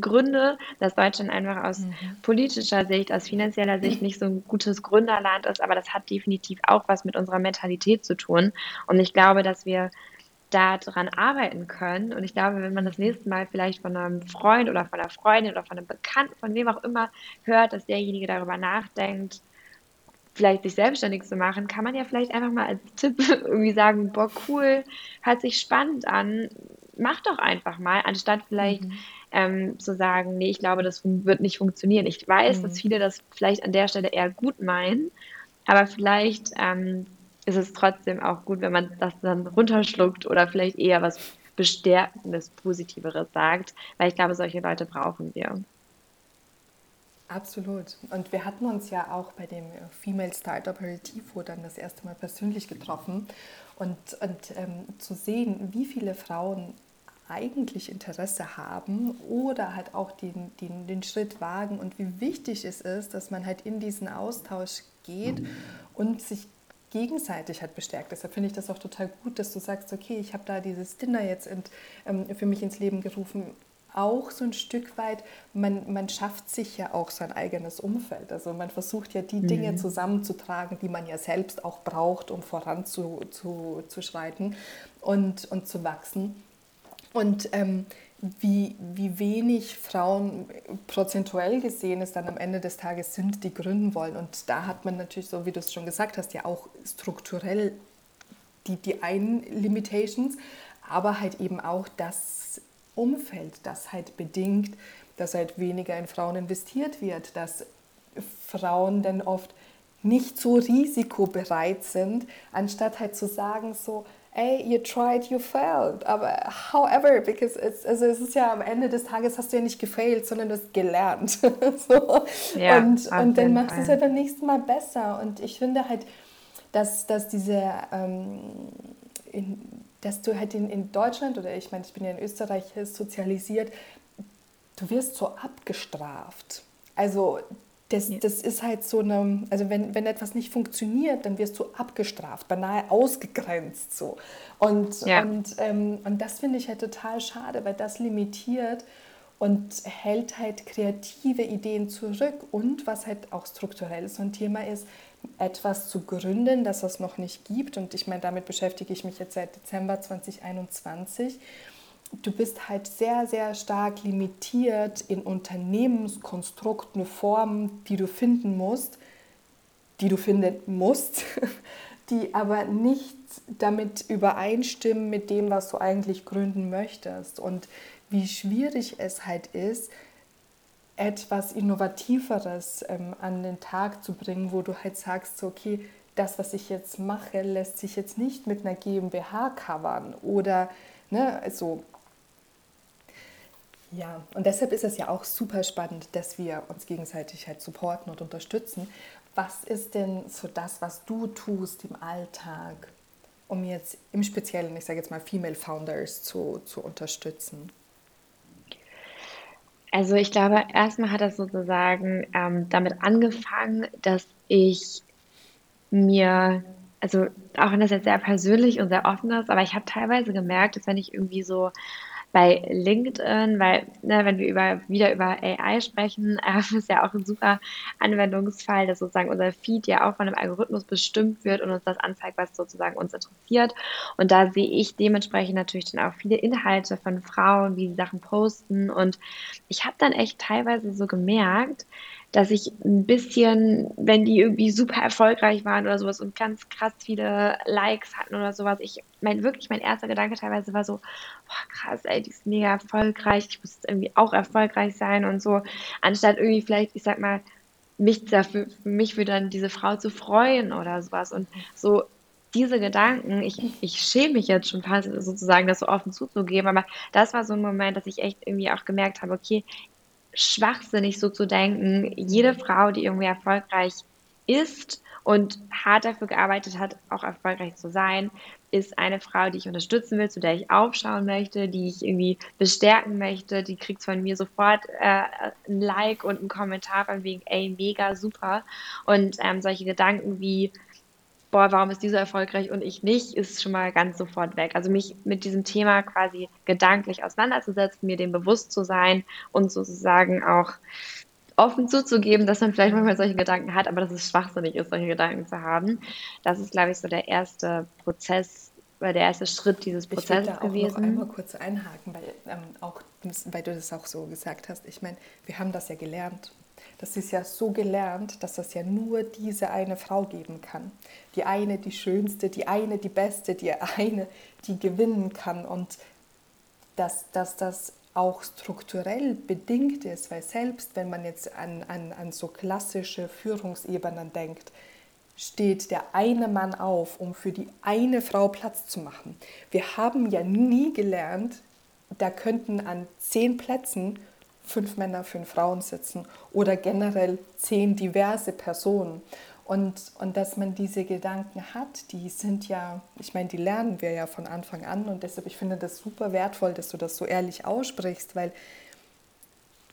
Gründe, 0.00 0.58
dass 0.80 0.94
Deutschland 0.94 1.30
einfach 1.30 1.62
aus 1.64 1.80
mhm. 1.80 1.94
politischer 2.22 2.84
Sicht, 2.84 3.12
aus 3.12 3.28
finanzieller 3.28 3.78
Sicht 3.78 4.02
nicht 4.02 4.18
so 4.18 4.26
ein 4.26 4.44
gutes 4.46 4.82
Gründerland 4.82 5.46
ist, 5.46 5.62
aber 5.62 5.74
das 5.74 5.94
hat 5.94 6.10
definitiv 6.10 6.58
auch 6.64 6.84
was 6.88 7.04
mit 7.04 7.16
unserer 7.16 7.38
Mentalität 7.38 8.04
zu 8.04 8.16
tun. 8.16 8.52
Und 8.86 8.98
ich 8.98 9.12
glaube, 9.12 9.42
dass 9.42 9.66
wir 9.66 9.90
daran 10.54 11.08
arbeiten 11.08 11.66
können. 11.66 12.12
Und 12.12 12.24
ich 12.24 12.32
glaube, 12.32 12.62
wenn 12.62 12.74
man 12.74 12.84
das 12.84 12.98
nächste 12.98 13.28
Mal 13.28 13.46
vielleicht 13.50 13.82
von 13.82 13.96
einem 13.96 14.22
Freund 14.22 14.70
oder 14.70 14.84
von 14.84 15.00
einer 15.00 15.10
Freundin 15.10 15.52
oder 15.52 15.64
von 15.64 15.78
einem 15.78 15.86
Bekannten, 15.86 16.34
von 16.36 16.54
wem 16.54 16.68
auch 16.68 16.82
immer 16.84 17.10
hört, 17.42 17.72
dass 17.72 17.86
derjenige 17.86 18.26
darüber 18.26 18.56
nachdenkt, 18.56 19.40
vielleicht 20.34 20.64
sich 20.64 20.74
selbstständig 20.74 21.22
zu 21.24 21.36
machen, 21.36 21.68
kann 21.68 21.84
man 21.84 21.94
ja 21.94 22.04
vielleicht 22.04 22.34
einfach 22.34 22.50
mal 22.50 22.66
als 22.66 22.80
Tipp 22.96 23.18
irgendwie 23.28 23.72
sagen, 23.72 24.12
boah, 24.12 24.30
cool, 24.48 24.84
hört 25.22 25.40
sich 25.40 25.60
spannend 25.60 26.06
an, 26.08 26.48
mach 26.96 27.20
doch 27.20 27.38
einfach 27.38 27.78
mal, 27.78 28.02
anstatt 28.04 28.40
vielleicht 28.48 28.84
mhm. 28.84 28.98
ähm, 29.32 29.78
zu 29.78 29.94
sagen, 29.94 30.36
nee, 30.38 30.50
ich 30.50 30.58
glaube, 30.58 30.82
das 30.82 31.02
wird 31.04 31.40
nicht 31.40 31.58
funktionieren. 31.58 32.06
Ich 32.06 32.26
weiß, 32.26 32.58
mhm. 32.58 32.62
dass 32.62 32.80
viele 32.80 32.98
das 32.98 33.22
vielleicht 33.30 33.64
an 33.64 33.72
der 33.72 33.88
Stelle 33.88 34.08
eher 34.08 34.30
gut 34.30 34.60
meinen, 34.60 35.10
aber 35.66 35.86
vielleicht 35.86 36.50
ähm, 36.58 37.06
ist 37.46 37.56
es 37.56 37.72
trotzdem 37.72 38.22
auch 38.22 38.44
gut, 38.44 38.60
wenn 38.60 38.72
man 38.72 38.96
das 38.98 39.12
dann 39.22 39.46
runterschluckt 39.46 40.26
oder 40.26 40.48
vielleicht 40.48 40.78
eher 40.78 41.02
was 41.02 41.18
Bestärkendes, 41.56 42.50
Positiveres 42.50 43.28
sagt, 43.32 43.74
weil 43.98 44.08
ich 44.08 44.14
glaube, 44.14 44.34
solche 44.34 44.60
Leute 44.60 44.86
brauchen 44.86 45.34
wir. 45.34 45.62
Absolut. 47.28 47.96
Und 48.10 48.32
wir 48.32 48.44
hatten 48.44 48.66
uns 48.66 48.90
ja 48.90 49.10
auch 49.10 49.32
bei 49.32 49.46
dem 49.46 49.64
Female 50.00 50.32
Startup 50.32 50.74
Aperitivo 50.74 51.42
dann 51.42 51.62
das 51.62 51.78
erste 51.78 52.04
Mal 52.04 52.14
persönlich 52.14 52.68
getroffen 52.68 53.26
und, 53.76 53.96
und 54.20 54.56
ähm, 54.56 54.84
zu 54.98 55.14
sehen, 55.14 55.70
wie 55.72 55.86
viele 55.86 56.14
Frauen 56.14 56.74
eigentlich 57.28 57.90
Interesse 57.90 58.56
haben 58.58 59.12
oder 59.28 59.74
halt 59.74 59.94
auch 59.94 60.12
den, 60.12 60.52
den, 60.60 60.86
den 60.86 61.02
Schritt 61.02 61.40
wagen 61.40 61.78
und 61.78 61.98
wie 61.98 62.20
wichtig 62.20 62.64
es 62.64 62.82
ist, 62.82 63.14
dass 63.14 63.30
man 63.30 63.46
halt 63.46 63.62
in 63.64 63.80
diesen 63.80 64.08
Austausch 64.08 64.82
geht 65.04 65.42
und 65.94 66.20
sich 66.20 66.46
gegenseitig 66.94 67.60
halt 67.60 67.74
bestärkt. 67.74 68.12
Deshalb 68.12 68.32
finde 68.32 68.46
ich 68.46 68.52
das 68.52 68.70
auch 68.70 68.78
total 68.78 69.10
gut, 69.24 69.40
dass 69.40 69.52
du 69.52 69.58
sagst, 69.58 69.92
okay, 69.92 70.16
ich 70.16 70.32
habe 70.32 70.44
da 70.46 70.60
dieses 70.60 70.96
Dinner 70.96 71.22
jetzt 71.22 71.48
in, 71.48 71.64
ähm, 72.06 72.26
für 72.36 72.46
mich 72.46 72.62
ins 72.62 72.78
Leben 72.78 73.00
gerufen, 73.00 73.50
auch 73.92 74.30
so 74.30 74.44
ein 74.44 74.52
Stück 74.52 74.96
weit, 74.96 75.24
man, 75.54 75.92
man 75.92 76.08
schafft 76.08 76.48
sich 76.48 76.78
ja 76.78 76.94
auch 76.94 77.10
sein 77.10 77.32
eigenes 77.32 77.80
Umfeld. 77.80 78.32
Also 78.32 78.52
man 78.52 78.70
versucht 78.70 79.12
ja 79.12 79.22
die 79.22 79.40
mhm. 79.40 79.48
Dinge 79.48 79.74
zusammenzutragen, 79.76 80.78
die 80.80 80.88
man 80.88 81.08
ja 81.08 81.18
selbst 81.18 81.64
auch 81.64 81.82
braucht, 81.82 82.30
um 82.30 82.42
voranzuschreiten 82.42 84.52
zu, 84.52 84.58
und, 85.00 85.50
und 85.50 85.66
zu 85.66 85.82
wachsen. 85.82 86.40
Und 87.12 87.48
ähm, 87.52 87.86
wie, 88.40 88.74
wie 88.78 89.18
wenig 89.18 89.76
Frauen 89.76 90.46
prozentuell 90.86 91.60
gesehen 91.60 92.00
es 92.00 92.12
dann 92.12 92.26
am 92.26 92.38
Ende 92.38 92.58
des 92.58 92.78
Tages 92.78 93.14
sind, 93.14 93.44
die 93.44 93.52
gründen 93.52 93.94
wollen. 93.94 94.16
Und 94.16 94.48
da 94.48 94.66
hat 94.66 94.86
man 94.86 94.96
natürlich, 94.96 95.28
so 95.28 95.44
wie 95.44 95.52
du 95.52 95.60
es 95.60 95.72
schon 95.72 95.84
gesagt 95.84 96.16
hast, 96.16 96.32
ja 96.32 96.46
auch 96.46 96.68
strukturell 96.86 97.72
die, 98.66 98.76
die 98.76 99.02
einen 99.02 99.42
Limitations, 99.42 100.38
aber 100.88 101.20
halt 101.20 101.38
eben 101.40 101.60
auch 101.60 101.86
das 101.98 102.62
Umfeld, 102.94 103.52
das 103.64 103.92
halt 103.92 104.16
bedingt, 104.16 104.74
dass 105.18 105.34
halt 105.34 105.58
weniger 105.58 105.98
in 105.98 106.06
Frauen 106.06 106.36
investiert 106.36 107.02
wird, 107.02 107.36
dass 107.36 107.66
Frauen 108.46 109.02
dann 109.02 109.20
oft 109.20 109.54
nicht 110.02 110.38
so 110.38 110.54
risikobereit 110.54 111.84
sind, 111.84 112.26
anstatt 112.52 113.00
halt 113.00 113.16
zu 113.16 113.26
sagen 113.26 113.74
so, 113.74 114.06
ey, 114.34 114.62
you 114.66 114.78
tried, 114.78 115.30
you 115.30 115.38
failed. 115.38 116.04
Aber 116.06 116.36
however, 116.72 117.20
because 117.20 117.56
it's, 117.56 117.86
also 117.86 118.04
es 118.04 118.20
ist 118.20 118.34
ja 118.34 118.52
am 118.52 118.60
Ende 118.60 118.88
des 118.88 119.04
Tages 119.04 119.38
hast 119.38 119.52
du 119.52 119.56
ja 119.56 119.62
nicht 119.62 119.78
gefailt, 119.78 120.26
sondern 120.26 120.48
du 120.48 120.54
hast 120.54 120.74
gelernt. 120.74 121.30
so. 121.88 122.24
ja, 122.56 122.78
und, 122.78 123.06
und 123.10 123.38
dann 123.38 123.52
machst 123.52 123.76
du 123.76 123.80
es 123.80 123.88
ja 123.88 123.96
beim 123.96 124.14
nächsten 124.14 124.46
Mal 124.46 124.58
besser. 124.58 125.20
Und 125.22 125.40
ich 125.40 125.58
finde 125.58 125.88
halt, 125.88 126.06
dass, 126.72 127.06
dass 127.06 127.28
diese 127.28 127.72
ähm, 127.92 128.40
in, 129.30 129.60
dass 130.00 130.22
du 130.22 130.38
halt 130.38 130.54
in, 130.54 130.68
in 130.70 130.92
Deutschland 130.92 131.38
oder 131.38 131.54
ich 131.56 131.72
meine, 131.72 131.84
ich 131.84 131.92
bin 131.92 132.04
ja 132.04 132.10
in 132.10 132.18
Österreich 132.18 132.64
sozialisiert, 132.84 133.72
du 134.76 134.90
wirst 134.90 135.16
so 135.16 135.28
abgestraft. 135.28 136.62
Also 136.94 137.40
das, 137.90 138.08
ja. 138.08 138.18
das 138.18 138.40
ist 138.40 138.62
halt 138.62 138.82
so 138.82 139.00
eine, 139.00 139.42
also 139.50 139.68
wenn, 139.68 139.94
wenn 139.94 140.06
etwas 140.06 140.34
nicht 140.34 140.52
funktioniert, 140.52 141.26
dann 141.26 141.38
wirst 141.38 141.58
du 141.58 141.66
abgestraft, 141.76 142.48
beinahe 142.48 142.84
ausgegrenzt 142.90 143.96
so. 143.96 144.16
Und, 144.58 145.02
ja. 145.02 145.22
und, 145.22 145.56
ähm, 145.58 145.98
und 146.04 146.20
das 146.20 146.40
finde 146.40 146.58
ich 146.58 146.68
halt 146.68 146.80
total 146.80 147.20
schade, 147.20 147.64
weil 147.64 147.74
das 147.74 147.98
limitiert 147.98 148.84
und 149.38 149.82
hält 149.84 150.38
halt 150.38 150.64
kreative 150.64 151.42
Ideen 151.42 151.88
zurück. 151.88 152.34
Und 152.50 152.86
was 152.86 153.06
halt 153.06 153.32
auch 153.32 153.46
strukturell 153.46 154.08
so 154.08 154.22
ein 154.22 154.32
Thema 154.32 154.66
ist, 154.66 154.86
etwas 155.38 155.88
zu 155.88 156.00
gründen, 156.00 156.64
das 156.64 156.82
es 156.82 157.00
noch 157.00 157.18
nicht 157.18 157.44
gibt. 157.44 157.76
Und 157.76 157.94
ich 157.94 158.06
meine, 158.06 158.20
damit 158.20 158.46
beschäftige 158.46 158.92
ich 158.92 159.04
mich 159.04 159.18
jetzt 159.18 159.34
seit 159.34 159.56
Dezember 159.56 160.00
2021. 160.00 161.38
Du 162.22 162.30
bist 162.32 162.68
halt 162.68 162.86
sehr, 162.86 163.26
sehr 163.26 163.54
stark 163.54 164.02
limitiert 164.04 165.02
in 165.02 165.22
Unternehmenskonstrukten, 165.22 167.06
Formen, 167.06 167.82
die 167.88 167.96
du 167.96 168.06
finden 168.06 168.56
musst, 168.56 168.98
die 170.00 170.08
du 170.08 170.16
finden 170.16 170.76
musst, 170.76 171.24
die 172.10 172.34
aber 172.34 172.64
nicht 172.64 173.16
damit 173.46 174.04
übereinstimmen 174.08 175.10
mit 175.10 175.30
dem, 175.30 175.50
was 175.50 175.70
du 175.70 175.78
eigentlich 175.78 176.24
gründen 176.24 176.70
möchtest. 176.70 177.40
Und 177.40 177.68
wie 178.10 178.28
schwierig 178.28 178.96
es 178.98 179.26
halt 179.26 179.48
ist, 179.48 179.90
etwas 180.96 181.52
Innovativeres 181.52 182.84
ähm, 182.88 183.16
an 183.20 183.42
den 183.42 183.58
Tag 183.60 184.04
zu 184.04 184.12
bringen, 184.12 184.52
wo 184.52 184.62
du 184.62 184.74
halt 184.74 184.96
sagst, 184.96 185.38
so, 185.38 185.48
okay, 185.48 185.80
das, 186.14 186.38
was 186.38 186.54
ich 186.54 186.68
jetzt 186.68 186.98
mache, 186.98 187.42
lässt 187.42 187.78
sich 187.78 187.96
jetzt 187.96 188.18
nicht 188.18 188.46
mit 188.46 188.64
einer 188.64 188.76
GmbH 188.76 189.50
covern 189.50 190.14
oder 190.22 190.70
ne, 191.10 191.40
also 191.42 191.82
ja, 193.96 194.22
und 194.34 194.46
deshalb 194.46 194.72
ist 194.72 194.84
es 194.84 194.96
ja 194.96 195.08
auch 195.08 195.24
super 195.24 195.62
spannend, 195.62 196.08
dass 196.12 196.38
wir 196.38 196.62
uns 196.68 196.86
gegenseitig 196.86 197.46
halt 197.46 197.60
supporten 197.60 198.10
und 198.10 198.20
unterstützen. 198.20 198.88
Was 199.34 199.64
ist 199.64 199.94
denn 199.94 200.28
so 200.28 200.48
das, 200.48 200.80
was 200.80 201.04
du 201.04 201.26
tust 201.26 201.84
im 201.84 202.00
Alltag, 202.00 202.88
um 203.48 203.64
jetzt 203.64 203.98
im 204.12 204.22
Speziellen, 204.22 204.76
ich 204.76 204.84
sage 204.84 204.98
jetzt 204.98 205.10
mal, 205.10 205.20
Female 205.20 205.54
Founders 205.54 206.22
zu, 206.22 206.60
zu 206.64 206.80
unterstützen? 206.80 207.70
Also 209.90 210.16
ich 210.16 210.32
glaube, 210.32 210.64
erstmal 210.72 211.10
hat 211.10 211.20
das 211.20 211.36
sozusagen 211.36 212.26
ähm, 212.34 212.68
damit 212.68 212.94
angefangen, 213.02 213.86
dass 214.02 214.26
ich 214.48 215.02
mir, 215.90 216.64
also 217.00 217.26
auch 217.56 217.70
wenn 217.70 217.80
das 217.80 217.90
jetzt 217.90 218.04
sehr 218.04 218.18
persönlich 218.18 218.80
und 218.80 218.88
sehr 218.88 219.04
offen 219.04 219.30
ist, 219.30 219.50
aber 219.50 219.62
ich 219.62 219.74
habe 219.74 219.84
teilweise 219.84 220.32
gemerkt, 220.32 220.76
dass 220.76 220.86
wenn 220.86 220.96
ich 220.96 221.14
irgendwie 221.14 221.44
so 221.44 221.70
bei 222.34 222.66
LinkedIn, 222.68 223.60
weil 223.60 223.86
ne, 224.02 224.24
wenn 224.24 224.38
wir 224.38 224.48
über, 224.48 224.80
wieder 224.88 225.12
über 225.14 225.40
AI 225.40 225.80
sprechen, 225.80 226.38
äh, 226.44 226.76
ist 226.76 226.90
ja 226.90 227.06
auch 227.06 227.14
ein 227.14 227.24
super 227.24 227.60
Anwendungsfall, 228.00 228.88
dass 228.88 228.98
sozusagen 228.98 229.30
unser 229.30 229.52
Feed 229.52 229.86
ja 229.86 230.10
auch 230.10 230.16
von 230.16 230.26
einem 230.26 230.36
Algorithmus 230.36 230.82
bestimmt 230.82 231.44
wird 231.44 231.60
und 231.60 231.70
uns 231.70 231.84
das 231.84 231.96
anzeigt, 231.98 232.36
was 232.36 232.54
sozusagen 232.56 232.96
uns 232.96 233.14
interessiert. 233.14 233.72
Und 234.16 234.32
da 234.32 234.50
sehe 234.50 234.66
ich 234.66 234.96
dementsprechend 234.96 235.54
natürlich 235.54 235.92
dann 235.92 236.04
auch 236.04 236.14
viele 236.14 236.34
Inhalte 236.36 236.96
von 236.96 237.22
Frauen, 237.22 237.76
wie 237.76 237.88
sie 237.88 237.94
Sachen 237.94 238.20
posten. 238.20 238.90
Und 238.90 239.20
ich 239.68 239.84
habe 239.84 239.94
dann 239.98 240.12
echt 240.12 240.40
teilweise 240.40 240.92
so 240.92 241.06
gemerkt, 241.06 241.86
dass 242.34 242.50
ich 242.50 242.72
ein 242.84 243.06
bisschen, 243.06 243.92
wenn 243.96 244.24
die 244.24 244.40
irgendwie 244.40 244.72
super 244.72 245.00
erfolgreich 245.00 245.64
waren 245.64 245.86
oder 245.86 246.00
sowas 246.00 246.20
und 246.20 246.34
ganz 246.34 246.68
krass 246.68 246.92
viele 246.98 247.56
Likes 247.64 248.16
hatten 248.16 248.34
oder 248.34 248.52
sowas, 248.52 248.78
ich 248.80 249.04
mein 249.20 249.44
wirklich 249.44 249.70
mein 249.70 249.80
erster 249.80 250.08
Gedanke 250.08 250.34
teilweise 250.34 250.72
war 250.72 250.82
so, 250.82 250.94
boah, 250.94 251.68
krass, 251.72 252.04
ey, 252.04 252.22
die 252.22 252.30
ist 252.30 252.44
mega 252.44 252.72
erfolgreich, 252.72 253.46
ich 253.48 253.60
muss 253.60 253.74
jetzt 253.76 253.88
irgendwie 253.88 254.10
auch 254.16 254.32
erfolgreich 254.32 254.96
sein 254.96 255.24
und 255.24 255.40
so, 255.40 255.62
anstatt 256.00 256.38
irgendwie 256.38 256.62
vielleicht, 256.62 256.96
ich 256.96 257.04
sag 257.04 257.20
mal, 257.20 257.40
mich 257.98 258.24
dafür, 258.24 258.66
mich 258.82 259.14
für 259.14 259.24
dann 259.24 259.48
diese 259.48 259.70
Frau 259.70 259.94
zu 259.94 260.10
freuen 260.10 260.72
oder 260.72 261.00
sowas. 261.04 261.30
Und 261.30 261.46
so 261.76 262.02
diese 262.52 262.80
Gedanken, 262.80 263.42
ich, 263.42 263.58
ich 263.80 264.00
schäme 264.00 264.34
mich 264.34 264.48
jetzt 264.48 264.68
schon 264.68 264.82
fast 264.82 265.08
sozusagen, 265.22 265.68
das 265.68 265.78
so 265.78 265.86
offen 265.86 266.10
zuzugeben, 266.10 266.66
aber 266.66 266.84
das 267.12 267.32
war 267.32 267.44
so 267.44 267.52
ein 267.52 267.62
Moment, 267.62 267.96
dass 267.96 268.06
ich 268.06 268.18
echt 268.18 268.38
irgendwie 268.44 268.72
auch 268.72 268.84
gemerkt 268.84 269.22
habe, 269.22 269.32
okay, 269.34 269.64
schwachsinnig 270.34 271.18
so 271.20 271.28
zu 271.28 271.46
denken, 271.46 272.12
jede 272.16 272.54
Frau, 272.54 272.90
die 272.90 273.04
irgendwie 273.04 273.26
erfolgreich 273.26 273.94
ist 274.46 275.02
und 275.22 275.58
hart 275.70 276.04
dafür 276.04 276.26
gearbeitet 276.26 276.78
hat, 276.78 276.96
auch 277.08 277.24
erfolgreich 277.24 277.76
zu 277.76 277.90
sein, 277.90 278.30
ist 278.70 278.98
eine 278.98 279.20
Frau, 279.20 279.50
die 279.50 279.58
ich 279.58 279.68
unterstützen 279.68 280.18
will, 280.18 280.30
zu 280.30 280.40
der 280.40 280.54
ich 280.54 280.70
aufschauen 280.70 281.24
möchte, 281.24 281.68
die 281.68 281.88
ich 281.88 282.04
irgendwie 282.04 282.38
bestärken 282.58 283.18
möchte. 283.18 283.62
Die 283.62 283.76
kriegt 283.76 284.02
von 284.02 284.22
mir 284.22 284.36
sofort 284.36 284.80
äh, 285.00 285.22
ein 285.68 285.80
Like 285.80 286.24
und 286.24 286.40
einen 286.40 286.48
Kommentar 286.48 287.04
von 287.04 287.22
wegen, 287.22 287.42
ey, 287.46 287.74
mega 287.78 288.16
super. 288.16 288.64
Und 289.06 289.36
ähm, 289.40 289.62
solche 289.62 289.84
Gedanken 289.84 290.40
wie, 290.40 290.72
boah, 291.54 291.70
warum 291.70 291.90
ist 291.90 292.02
dieser 292.02 292.18
erfolgreich 292.18 292.72
und 292.72 292.82
ich 292.82 293.04
nicht, 293.04 293.34
ist 293.34 293.62
schon 293.62 293.70
mal 293.70 293.92
ganz 293.92 294.18
sofort 294.18 294.56
weg. 294.56 294.72
Also 294.74 294.90
mich 294.90 295.14
mit 295.22 295.44
diesem 295.44 295.62
Thema 295.62 296.02
quasi 296.02 296.48
gedanklich 296.64 297.22
auseinanderzusetzen, 297.22 298.04
mir 298.04 298.16
dem 298.16 298.32
bewusst 298.32 298.72
zu 298.72 298.82
sein 298.82 299.22
und 299.52 299.70
sozusagen 299.70 300.42
auch 300.42 300.72
offen 301.54 301.86
zuzugeben, 301.86 302.48
dass 302.48 302.60
man 302.60 302.72
vielleicht 302.72 302.92
manchmal 302.92 303.16
solche 303.16 303.36
Gedanken 303.36 303.72
hat, 303.72 303.86
aber 303.86 304.00
dass 304.00 304.10
es 304.10 304.28
schwachsinnig 304.28 304.74
ist, 304.74 304.90
solche 304.90 305.06
Gedanken 305.06 305.46
zu 305.46 305.60
haben. 305.60 306.00
Das 306.42 306.58
ist, 306.58 306.72
glaube 306.72 306.90
ich, 306.90 306.98
so 306.98 307.06
der 307.06 307.28
erste 307.28 307.86
Prozess, 308.02 308.72
oder 308.98 309.12
der 309.12 309.22
erste 309.22 309.46
Schritt 309.46 309.84
dieses 309.84 310.08
Prozesses 310.08 310.48
ich 310.48 310.54
da 310.54 310.56
auch 310.56 310.60
gewesen. 310.60 311.02
Noch 311.02 311.08
einmal 311.08 311.26
kurz 311.26 311.54
einhaken, 311.54 312.14
weil, 312.14 312.34
ähm, 312.48 312.64
auch, 312.80 313.00
weil 313.44 313.62
du 313.62 313.72
das 313.72 313.92
auch 313.92 314.06
so 314.06 314.26
gesagt 314.26 314.68
hast. 314.68 314.88
Ich 314.88 315.02
meine, 315.02 315.18
wir 315.46 315.56
haben 315.60 315.70
das 315.70 315.88
ja 315.88 315.94
gelernt 315.94 316.50
das 316.98 317.16
ist 317.16 317.32
ja 317.32 317.44
so 317.44 317.70
gelernt, 317.70 318.42
dass 318.42 318.54
das 318.54 318.74
ja 318.74 318.82
nur 318.82 319.22
diese 319.22 319.70
eine 319.70 319.96
Frau 319.96 320.24
geben 320.24 320.60
kann. 320.60 320.92
Die 321.34 321.44
eine, 321.44 321.78
die 321.78 321.92
schönste, 321.92 322.48
die 322.48 322.68
eine, 322.68 322.98
die 322.98 323.08
beste, 323.08 323.54
die 323.54 323.72
eine, 323.72 324.26
die 324.66 324.78
gewinnen 324.78 325.32
kann. 325.32 325.64
Und 325.64 325.98
dass, 326.96 327.24
dass 327.32 327.56
das 327.56 327.92
auch 328.14 328.44
strukturell 328.44 329.34
bedingt 329.34 330.04
ist, 330.04 330.30
weil 330.30 330.42
selbst 330.42 330.90
wenn 330.94 331.10
man 331.10 331.24
jetzt 331.24 331.54
an, 331.56 331.84
an, 331.88 332.12
an 332.12 332.30
so 332.30 332.46
klassische 332.46 333.28
Führungsebenen 333.28 334.32
denkt, 334.32 334.70
steht 335.36 335.90
der 335.90 336.04
eine 336.12 336.46
Mann 336.46 336.74
auf, 336.74 337.18
um 337.18 337.34
für 337.34 337.50
die 337.50 337.68
eine 337.82 338.22
Frau 338.22 338.46
Platz 338.46 338.86
zu 338.86 339.00
machen. 339.00 339.36
Wir 339.72 339.96
haben 339.96 340.30
ja 340.30 340.44
nie 340.44 340.92
gelernt, 340.92 341.56
da 342.18 342.30
könnten 342.30 342.86
an 342.86 343.08
zehn 343.18 343.56
Plätzen 343.56 344.20
fünf 344.64 344.96
Männer, 344.96 345.24
fünf 345.24 345.50
Frauen 345.50 345.82
sitzen 345.82 346.26
oder 346.52 346.76
generell 346.76 347.38
zehn 347.56 347.96
diverse 347.96 348.52
Personen. 348.52 349.22
Und, 349.64 350.12
und 350.18 350.36
dass 350.36 350.58
man 350.58 350.74
diese 350.74 351.04
Gedanken 351.04 351.62
hat, 351.72 352.12
die 352.12 352.28
sind 352.28 352.68
ja, 352.68 353.00
ich 353.18 353.32
meine, 353.32 353.48
die 353.48 353.56
lernen 353.56 354.02
wir 354.02 354.10
ja 354.10 354.26
von 354.26 354.46
Anfang 354.46 354.84
an 354.84 355.06
und 355.06 355.22
deshalb, 355.22 355.46
ich 355.46 355.56
finde 355.56 355.78
das 355.78 355.98
super 355.98 356.32
wertvoll, 356.32 356.74
dass 356.74 356.90
du 356.90 356.98
das 356.98 357.16
so 357.16 357.24
ehrlich 357.24 357.64
aussprichst, 357.64 358.36
weil 358.36 358.52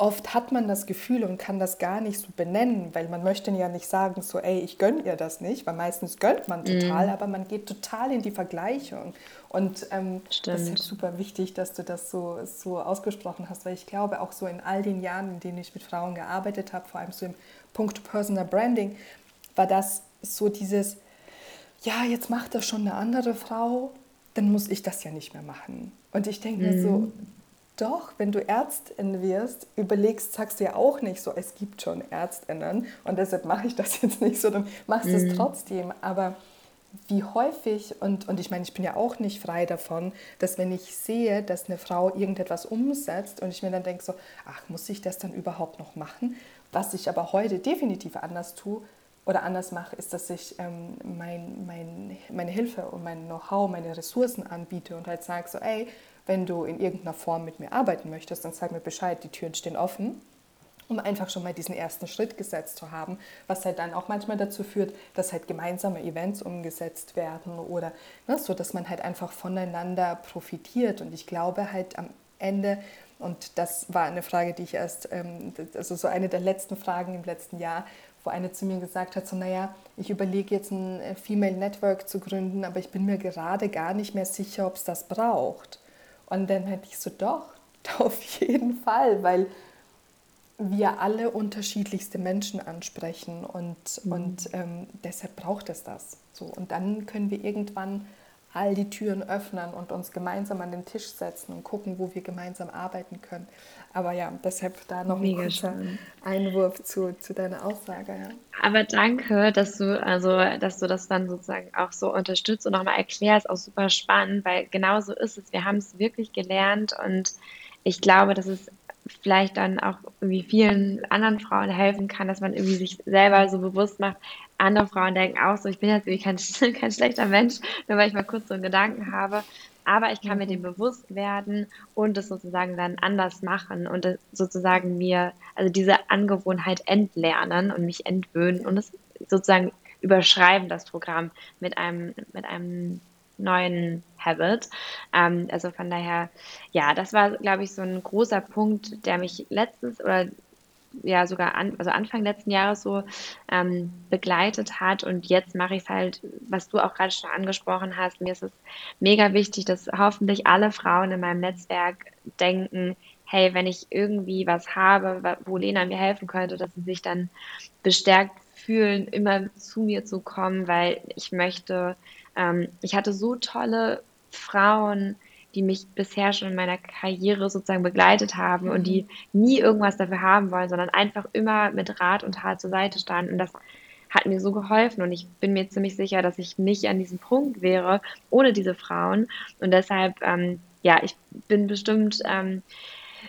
oft 0.01 0.33
hat 0.33 0.51
man 0.51 0.67
das 0.67 0.87
Gefühl 0.87 1.23
und 1.23 1.37
kann 1.37 1.59
das 1.59 1.77
gar 1.77 2.01
nicht 2.01 2.19
so 2.19 2.29
benennen, 2.35 2.89
weil 2.93 3.07
man 3.07 3.23
möchte 3.23 3.51
ja 3.51 3.69
nicht 3.69 3.87
sagen, 3.87 4.23
so, 4.23 4.39
ey, 4.39 4.59
ich 4.59 4.79
gönne 4.79 5.03
ihr 5.03 5.15
das 5.15 5.41
nicht, 5.41 5.67
weil 5.67 5.75
meistens 5.75 6.17
gönnt 6.17 6.47
man 6.47 6.65
total, 6.65 7.07
mm. 7.07 7.09
aber 7.11 7.27
man 7.27 7.47
geht 7.47 7.67
total 7.67 8.11
in 8.11 8.23
die 8.23 8.31
Vergleichung. 8.31 9.13
Und 9.47 9.85
ähm, 9.91 10.21
das 10.43 10.61
ist 10.61 10.79
super 10.79 11.19
wichtig, 11.19 11.53
dass 11.53 11.73
du 11.73 11.83
das 11.83 12.09
so, 12.09 12.39
so 12.45 12.81
ausgesprochen 12.81 13.47
hast, 13.47 13.63
weil 13.63 13.75
ich 13.75 13.85
glaube, 13.85 14.21
auch 14.21 14.31
so 14.31 14.47
in 14.47 14.59
all 14.59 14.81
den 14.81 15.03
Jahren, 15.03 15.35
in 15.35 15.39
denen 15.39 15.59
ich 15.59 15.75
mit 15.75 15.83
Frauen 15.83 16.15
gearbeitet 16.15 16.73
habe, 16.73 16.89
vor 16.89 16.99
allem 16.99 17.11
so 17.11 17.27
im 17.27 17.35
Punkt 17.73 18.03
Personal 18.03 18.45
Branding, 18.45 18.97
war 19.55 19.67
das 19.67 20.03
so 20.21 20.49
dieses, 20.49 20.97
ja, 21.83 22.03
jetzt 22.03 22.29
macht 22.29 22.55
das 22.55 22.65
schon 22.65 22.81
eine 22.81 22.93
andere 22.93 23.33
Frau, 23.33 23.91
dann 24.33 24.51
muss 24.51 24.67
ich 24.67 24.81
das 24.81 25.03
ja 25.03 25.11
nicht 25.11 25.33
mehr 25.33 25.43
machen. 25.43 25.91
Und 26.11 26.27
ich 26.27 26.39
denke 26.39 26.63
mir 26.63 26.81
so, 26.81 26.89
mhm. 26.89 27.13
Doch, 27.81 28.13
wenn 28.19 28.31
du 28.31 28.47
Ärztin 28.47 29.23
wirst, 29.23 29.65
überlegst, 29.75 30.33
sagst 30.33 30.59
du 30.59 30.65
ja 30.65 30.75
auch 30.75 31.01
nicht 31.01 31.19
so, 31.19 31.33
es 31.35 31.55
gibt 31.55 31.81
schon 31.81 32.03
Ärztinnen 32.11 32.85
und 33.03 33.17
deshalb 33.17 33.45
mache 33.45 33.65
ich 33.65 33.75
das 33.75 34.03
jetzt 34.03 34.21
nicht 34.21 34.39
so, 34.39 34.51
dann 34.51 34.67
machst 34.85 35.07
du 35.07 35.17
mhm. 35.17 35.29
es 35.29 35.35
trotzdem. 35.35 35.93
Aber 36.01 36.35
wie 37.07 37.23
häufig, 37.23 37.95
und, 37.99 38.27
und 38.27 38.39
ich 38.39 38.51
meine, 38.51 38.63
ich 38.63 38.75
bin 38.75 38.83
ja 38.83 38.95
auch 38.95 39.17
nicht 39.17 39.41
frei 39.41 39.65
davon, 39.65 40.11
dass 40.37 40.59
wenn 40.59 40.71
ich 40.71 40.95
sehe, 40.95 41.41
dass 41.41 41.69
eine 41.69 41.79
Frau 41.79 42.13
irgendetwas 42.13 42.67
umsetzt 42.67 43.41
und 43.41 43.49
ich 43.49 43.63
mir 43.63 43.71
dann 43.71 43.81
denke 43.81 44.03
so, 44.03 44.13
ach, 44.45 44.61
muss 44.67 44.87
ich 44.87 45.01
das 45.01 45.17
dann 45.17 45.33
überhaupt 45.33 45.79
noch 45.79 45.95
machen? 45.95 46.35
Was 46.71 46.93
ich 46.93 47.09
aber 47.09 47.31
heute 47.31 47.57
definitiv 47.57 48.15
anders 48.15 48.53
tue 48.53 48.83
oder 49.25 49.43
anders 49.43 49.71
mache, 49.71 49.95
ist, 49.95 50.13
dass 50.13 50.29
ich 50.29 50.55
ähm, 50.57 50.97
mein, 51.03 51.65
mein, 51.65 52.17
meine 52.29 52.51
Hilfe 52.51 52.83
und 52.83 53.03
mein 53.03 53.25
Know-how, 53.25 53.69
meine 53.69 53.95
Ressourcen 53.95 54.45
anbiete 54.45 54.97
und 54.97 55.07
halt 55.07 55.23
sage 55.23 55.47
so, 55.47 55.59
ey, 55.59 55.87
wenn 56.25 56.45
du 56.45 56.63
in 56.63 56.79
irgendeiner 56.79 57.13
Form 57.13 57.45
mit 57.45 57.59
mir 57.59 57.71
arbeiten 57.71 58.09
möchtest, 58.09 58.45
dann 58.45 58.53
sag 58.53 58.71
mir 58.71 58.79
Bescheid, 58.79 59.23
die 59.23 59.29
Türen 59.29 59.53
stehen 59.53 59.77
offen, 59.77 60.21
um 60.87 60.99
einfach 60.99 61.29
schon 61.29 61.43
mal 61.43 61.53
diesen 61.53 61.75
ersten 61.75 62.07
Schritt 62.07 62.37
gesetzt 62.37 62.77
zu 62.77 62.91
haben, 62.91 63.19
was 63.47 63.65
halt 63.65 63.79
dann 63.79 63.93
auch 63.93 64.07
manchmal 64.07 64.37
dazu 64.37 64.63
führt, 64.63 64.93
dass 65.13 65.31
halt 65.33 65.47
gemeinsame 65.47 66.01
Events 66.01 66.41
umgesetzt 66.41 67.15
werden 67.15 67.59
oder 67.59 67.91
ne, 68.27 68.39
so, 68.39 68.53
dass 68.53 68.73
man 68.73 68.89
halt 68.89 69.01
einfach 69.01 69.31
voneinander 69.31 70.15
profitiert. 70.15 71.01
Und 71.01 71.13
ich 71.13 71.27
glaube 71.27 71.71
halt 71.71 71.97
am 71.97 72.09
Ende, 72.39 72.79
und 73.19 73.57
das 73.57 73.85
war 73.93 74.05
eine 74.05 74.23
Frage, 74.23 74.53
die 74.53 74.63
ich 74.63 74.73
erst, 74.73 75.09
ähm, 75.11 75.53
also 75.75 75.95
so 75.95 76.07
eine 76.07 76.27
der 76.27 76.39
letzten 76.39 76.75
Fragen 76.75 77.13
im 77.13 77.23
letzten 77.23 77.59
Jahr, 77.59 77.85
wo 78.23 78.29
eine 78.29 78.51
zu 78.51 78.65
mir 78.65 78.79
gesagt 78.79 79.15
hat, 79.15 79.27
so 79.27 79.35
naja, 79.35 79.73
ich 79.97 80.09
überlege 80.09 80.55
jetzt 80.55 80.71
ein 80.71 80.99
äh, 80.99 81.15
Female 81.15 81.55
Network 81.55 82.07
zu 82.07 82.19
gründen, 82.19 82.65
aber 82.65 82.79
ich 82.79 82.89
bin 82.89 83.05
mir 83.05 83.17
gerade 83.17 83.69
gar 83.69 83.93
nicht 83.93 84.15
mehr 84.15 84.25
sicher, 84.25 84.67
ob 84.67 84.75
es 84.75 84.83
das 84.83 85.07
braucht. 85.07 85.79
Und 86.27 86.49
dann 86.49 86.63
hätte 86.63 86.87
ich 86.89 86.97
so, 86.97 87.09
doch, 87.09 87.45
auf 87.99 88.21
jeden 88.39 88.77
Fall, 88.83 89.23
weil 89.23 89.47
wir 90.57 90.99
alle 90.99 91.31
unterschiedlichste 91.31 92.19
Menschen 92.19 92.59
ansprechen 92.59 93.43
und, 93.43 94.05
mhm. 94.05 94.11
und 94.11 94.49
ähm, 94.53 94.87
deshalb 95.03 95.35
braucht 95.35 95.69
es 95.69 95.83
das. 95.83 96.17
So, 96.33 96.45
und 96.45 96.71
dann 96.71 97.05
können 97.05 97.31
wir 97.31 97.43
irgendwann 97.43 98.05
all 98.53 98.75
die 98.75 98.89
Türen 98.89 99.23
öffnen 99.23 99.73
und 99.73 99.91
uns 99.91 100.11
gemeinsam 100.11 100.61
an 100.61 100.71
den 100.71 100.85
Tisch 100.85 101.07
setzen 101.13 101.53
und 101.53 101.63
gucken, 101.63 101.97
wo 101.99 102.13
wir 102.13 102.21
gemeinsam 102.21 102.69
arbeiten 102.69 103.21
können. 103.21 103.47
Aber 103.93 104.13
ja, 104.13 104.31
deshalb 104.43 104.87
da 104.87 105.03
noch 105.03 105.19
Mega 105.19 105.41
ein 105.41 105.43
kurzer 105.43 105.73
schön. 105.73 105.99
Einwurf 106.23 106.81
zu, 106.83 107.13
zu 107.19 107.33
deiner 107.33 107.65
Aussage. 107.65 108.13
Ja. 108.13 108.29
Aber 108.61 108.83
danke, 108.83 109.51
dass 109.51 109.77
du, 109.77 110.01
also, 110.01 110.29
dass 110.59 110.79
du 110.79 110.87
das 110.87 111.07
dann 111.07 111.29
sozusagen 111.29 111.69
auch 111.75 111.91
so 111.91 112.13
unterstützt 112.13 112.65
und 112.65 112.73
nochmal 112.73 112.97
erklärst, 112.97 113.49
auch 113.49 113.57
super 113.57 113.89
spannend, 113.89 114.45
weil 114.45 114.67
genau 114.71 115.01
so 115.01 115.13
ist 115.13 115.37
es. 115.37 115.51
Wir 115.51 115.65
haben 115.65 115.77
es 115.77 115.99
wirklich 115.99 116.31
gelernt 116.31 116.93
und 117.05 117.33
ich 117.83 117.99
glaube, 117.99 118.33
dass 118.33 118.45
es 118.45 118.71
vielleicht 119.21 119.57
dann 119.57 119.79
auch 119.79 119.97
irgendwie 120.21 120.43
vielen 120.43 121.03
anderen 121.09 121.39
Frauen 121.39 121.69
helfen 121.69 122.07
kann, 122.07 122.27
dass 122.27 122.39
man 122.39 122.53
irgendwie 122.53 122.75
sich 122.75 122.97
selber 123.05 123.49
so 123.49 123.57
bewusst 123.57 123.99
macht, 123.99 124.17
andere 124.61 124.87
Frauen 124.87 125.15
denken 125.15 125.39
auch 125.39 125.57
so, 125.57 125.67
ich 125.69 125.79
bin 125.79 125.89
jetzt 125.89 126.07
irgendwie 126.07 126.23
kein, 126.23 126.37
kein 126.79 126.91
schlechter 126.91 127.25
Mensch, 127.25 127.55
nur 127.87 127.97
weil 127.97 128.07
ich 128.07 128.13
mal 128.13 128.23
kurz 128.23 128.47
so 128.47 128.53
einen 128.53 128.63
Gedanken 128.63 129.11
habe. 129.11 129.43
Aber 129.85 130.11
ich 130.11 130.21
kann 130.21 130.37
mir 130.37 130.47
dem 130.47 130.59
mhm. 130.59 130.73
bewusst 130.73 131.13
werden 131.13 131.67
und 131.95 132.17
es 132.17 132.27
sozusagen 132.27 132.77
dann 132.77 132.97
anders 132.99 133.41
machen 133.41 133.87
und 133.87 134.07
sozusagen 134.31 134.97
mir, 134.97 135.33
also 135.55 135.71
diese 135.71 136.09
Angewohnheit 136.09 136.81
entlernen 136.85 137.71
und 137.71 137.85
mich 137.85 138.05
entwöhnen 138.05 138.65
und 138.65 138.77
es 138.77 138.91
sozusagen 139.27 139.71
überschreiben, 140.01 140.67
das 140.67 140.85
Programm 140.85 141.31
mit 141.59 141.77
einem, 141.77 142.13
mit 142.33 142.45
einem 142.45 143.01
neuen 143.37 144.03
Habit. 144.17 144.69
Ähm, 145.13 145.47
also 145.51 145.71
von 145.71 145.89
daher, 145.89 146.29
ja, 146.71 146.93
das 146.93 147.13
war, 147.13 147.31
glaube 147.31 147.63
ich, 147.63 147.73
so 147.73 147.81
ein 147.81 148.01
großer 148.03 148.41
Punkt, 148.41 149.05
der 149.05 149.17
mich 149.17 149.45
letztes 149.49 149.99
oder 149.99 150.27
ja 151.03 151.25
sogar 151.27 151.55
an, 151.55 151.75
also 151.77 151.91
Anfang 151.91 152.23
letzten 152.23 152.51
Jahres 152.51 152.81
so 152.81 153.03
ähm, 153.51 153.91
begleitet 154.09 154.79
hat. 154.79 155.03
Und 155.03 155.27
jetzt 155.27 155.55
mache 155.55 155.75
ich 155.75 155.83
es 155.83 155.89
halt, 155.89 156.21
was 156.49 156.67
du 156.69 156.79
auch 156.79 156.93
gerade 156.93 157.11
schon 157.11 157.29
angesprochen 157.29 157.97
hast. 157.97 158.21
Mir 158.21 158.33
ist 158.33 158.43
es 158.43 158.51
mega 158.99 159.33
wichtig, 159.33 159.65
dass 159.65 159.89
hoffentlich 159.97 160.47
alle 160.47 160.71
Frauen 160.71 161.11
in 161.11 161.19
meinem 161.19 161.39
Netzwerk 161.39 162.05
denken, 162.39 162.95
hey, 163.25 163.53
wenn 163.53 163.65
ich 163.65 163.87
irgendwie 163.89 164.45
was 164.45 164.75
habe, 164.75 165.37
wo 165.45 165.57
Lena 165.57 165.85
mir 165.85 165.97
helfen 165.97 166.27
könnte, 166.27 166.57
dass 166.57 166.73
sie 166.75 166.81
sich 166.81 167.01
dann 167.01 167.29
bestärkt 167.81 168.33
fühlen, 168.53 169.07
immer 169.07 169.53
zu 169.55 169.81
mir 169.81 170.03
zu 170.05 170.19
kommen, 170.19 170.67
weil 170.67 171.01
ich 171.15 171.31
möchte, 171.31 171.95
ähm, 172.35 172.67
ich 172.81 172.93
hatte 172.93 173.13
so 173.13 173.35
tolle 173.35 174.03
Frauen, 174.31 175.15
die 175.55 175.61
mich 175.61 175.87
bisher 175.95 176.33
schon 176.33 176.49
in 176.49 176.55
meiner 176.55 176.77
Karriere 176.77 177.49
sozusagen 177.49 177.83
begleitet 177.83 178.35
haben 178.35 178.69
und 178.69 178.87
die 178.87 179.03
mhm. 179.33 179.41
nie 179.41 179.59
irgendwas 179.59 179.97
dafür 179.97 180.21
haben 180.21 180.51
wollen, 180.51 180.69
sondern 180.69 180.89
einfach 180.89 181.25
immer 181.33 181.71
mit 181.71 181.99
Rat 181.99 182.23
und 182.23 182.35
Tat 182.35 182.61
zur 182.61 182.69
Seite 182.69 182.99
standen. 182.99 183.33
Und 183.33 183.37
das 183.37 183.53
hat 184.09 184.25
mir 184.25 184.39
so 184.39 184.51
geholfen 184.51 185.01
und 185.01 185.11
ich 185.11 185.27
bin 185.39 185.53
mir 185.53 185.69
ziemlich 185.69 185.95
sicher, 185.95 186.21
dass 186.21 186.37
ich 186.37 186.57
nicht 186.57 186.85
an 186.87 186.99
diesem 186.99 187.17
Punkt 187.17 187.61
wäre 187.61 188.01
ohne 188.29 188.53
diese 188.53 188.75
Frauen. 188.75 189.27
Und 189.59 189.71
deshalb, 189.71 190.15
ähm, 190.21 190.59
ja, 190.83 191.01
ich 191.03 191.15
bin 191.47 191.67
bestimmt 191.67 192.19
ähm, 192.25 192.61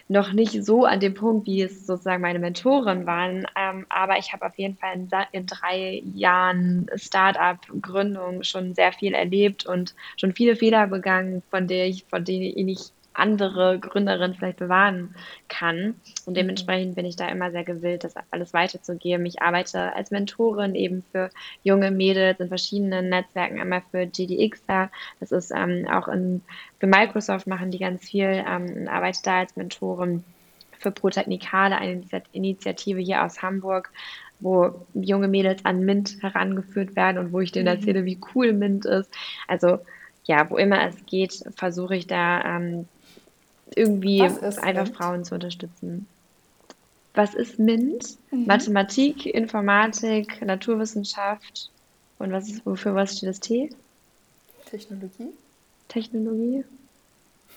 noch 0.08 0.32
nicht 0.32 0.64
so 0.64 0.84
an 0.84 1.00
dem 1.00 1.14
Punkt, 1.14 1.46
wie 1.46 1.62
es 1.62 1.86
sozusagen 1.86 2.22
meine 2.22 2.38
Mentoren 2.38 3.06
waren. 3.06 3.46
Ähm, 3.56 3.86
aber 3.88 4.18
ich 4.18 4.32
habe 4.32 4.46
auf 4.46 4.56
jeden 4.58 4.76
Fall 4.76 4.94
in, 4.94 5.08
in 5.32 5.46
drei 5.46 6.02
Jahren 6.14 6.86
Startup-Gründung 6.94 8.42
schon 8.42 8.74
sehr 8.74 8.92
viel 8.92 9.14
erlebt 9.14 9.66
und 9.66 9.94
schon 10.16 10.32
viele 10.32 10.56
Fehler 10.56 10.86
begangen, 10.86 11.42
von, 11.50 11.66
der 11.66 11.86
ich, 11.86 12.04
von 12.08 12.24
denen 12.24 12.68
ich 12.68 12.92
andere 13.14 13.78
Gründerinnen 13.78 14.34
vielleicht 14.34 14.58
bewahren 14.58 15.14
kann. 15.48 15.94
Und 16.26 16.36
dementsprechend 16.36 16.94
bin 16.94 17.04
ich 17.04 17.16
da 17.16 17.28
immer 17.28 17.50
sehr 17.50 17.64
gewillt, 17.64 18.04
das 18.04 18.14
alles 18.30 18.52
weiterzugeben. 18.52 19.26
Ich 19.26 19.42
arbeite 19.42 19.94
als 19.94 20.10
Mentorin 20.10 20.74
eben 20.74 21.02
für 21.12 21.30
junge 21.62 21.90
Mädels 21.90 22.40
in 22.40 22.48
verschiedenen 22.48 23.08
Netzwerken, 23.08 23.60
einmal 23.60 23.82
für 23.90 24.06
GDX 24.06 24.64
da. 24.66 24.90
Das 25.20 25.32
ist 25.32 25.52
ähm, 25.54 25.86
auch 25.90 26.08
in, 26.08 26.42
für 26.78 26.86
Microsoft 26.86 27.46
machen 27.46 27.70
die 27.70 27.78
ganz 27.78 28.04
viel 28.04 28.44
ähm, 28.46 28.72
und 28.76 28.88
arbeite 28.88 29.20
da 29.22 29.40
als 29.40 29.56
Mentorin 29.56 30.24
für 30.78 30.90
Protechnikale, 30.90 31.76
eine 31.76 32.02
Initiative 32.32 33.00
hier 33.00 33.24
aus 33.24 33.40
Hamburg, 33.40 33.90
wo 34.40 34.84
junge 34.94 35.28
Mädels 35.28 35.64
an 35.64 35.84
Mint 35.84 36.16
herangeführt 36.20 36.96
werden 36.96 37.18
und 37.18 37.32
wo 37.32 37.40
ich 37.40 37.52
denen 37.52 37.72
mhm. 37.72 37.78
erzähle, 37.78 38.04
wie 38.04 38.18
cool 38.34 38.52
Mint 38.52 38.84
ist. 38.84 39.10
Also 39.46 39.78
ja, 40.24 40.48
wo 40.50 40.56
immer 40.56 40.86
es 40.86 41.06
geht, 41.06 41.44
versuche 41.56 41.96
ich 41.96 42.06
da 42.06 42.56
ähm, 42.56 42.86
irgendwie 43.76 44.22
einfach 44.22 44.84
MINT? 44.84 44.96
Frauen 44.96 45.24
zu 45.24 45.34
unterstützen. 45.34 46.06
Was 47.14 47.34
ist 47.34 47.58
MINT? 47.58 48.16
Mhm. 48.30 48.46
Mathematik, 48.46 49.26
Informatik, 49.26 50.40
Naturwissenschaft 50.42 51.70
und 52.18 52.32
was 52.32 52.48
ist, 52.48 52.64
wofür 52.64 52.94
was 52.94 53.16
steht 53.16 53.28
das 53.28 53.40
T? 53.40 53.70
Technologie. 54.70 55.32
Technologie. 55.88 56.64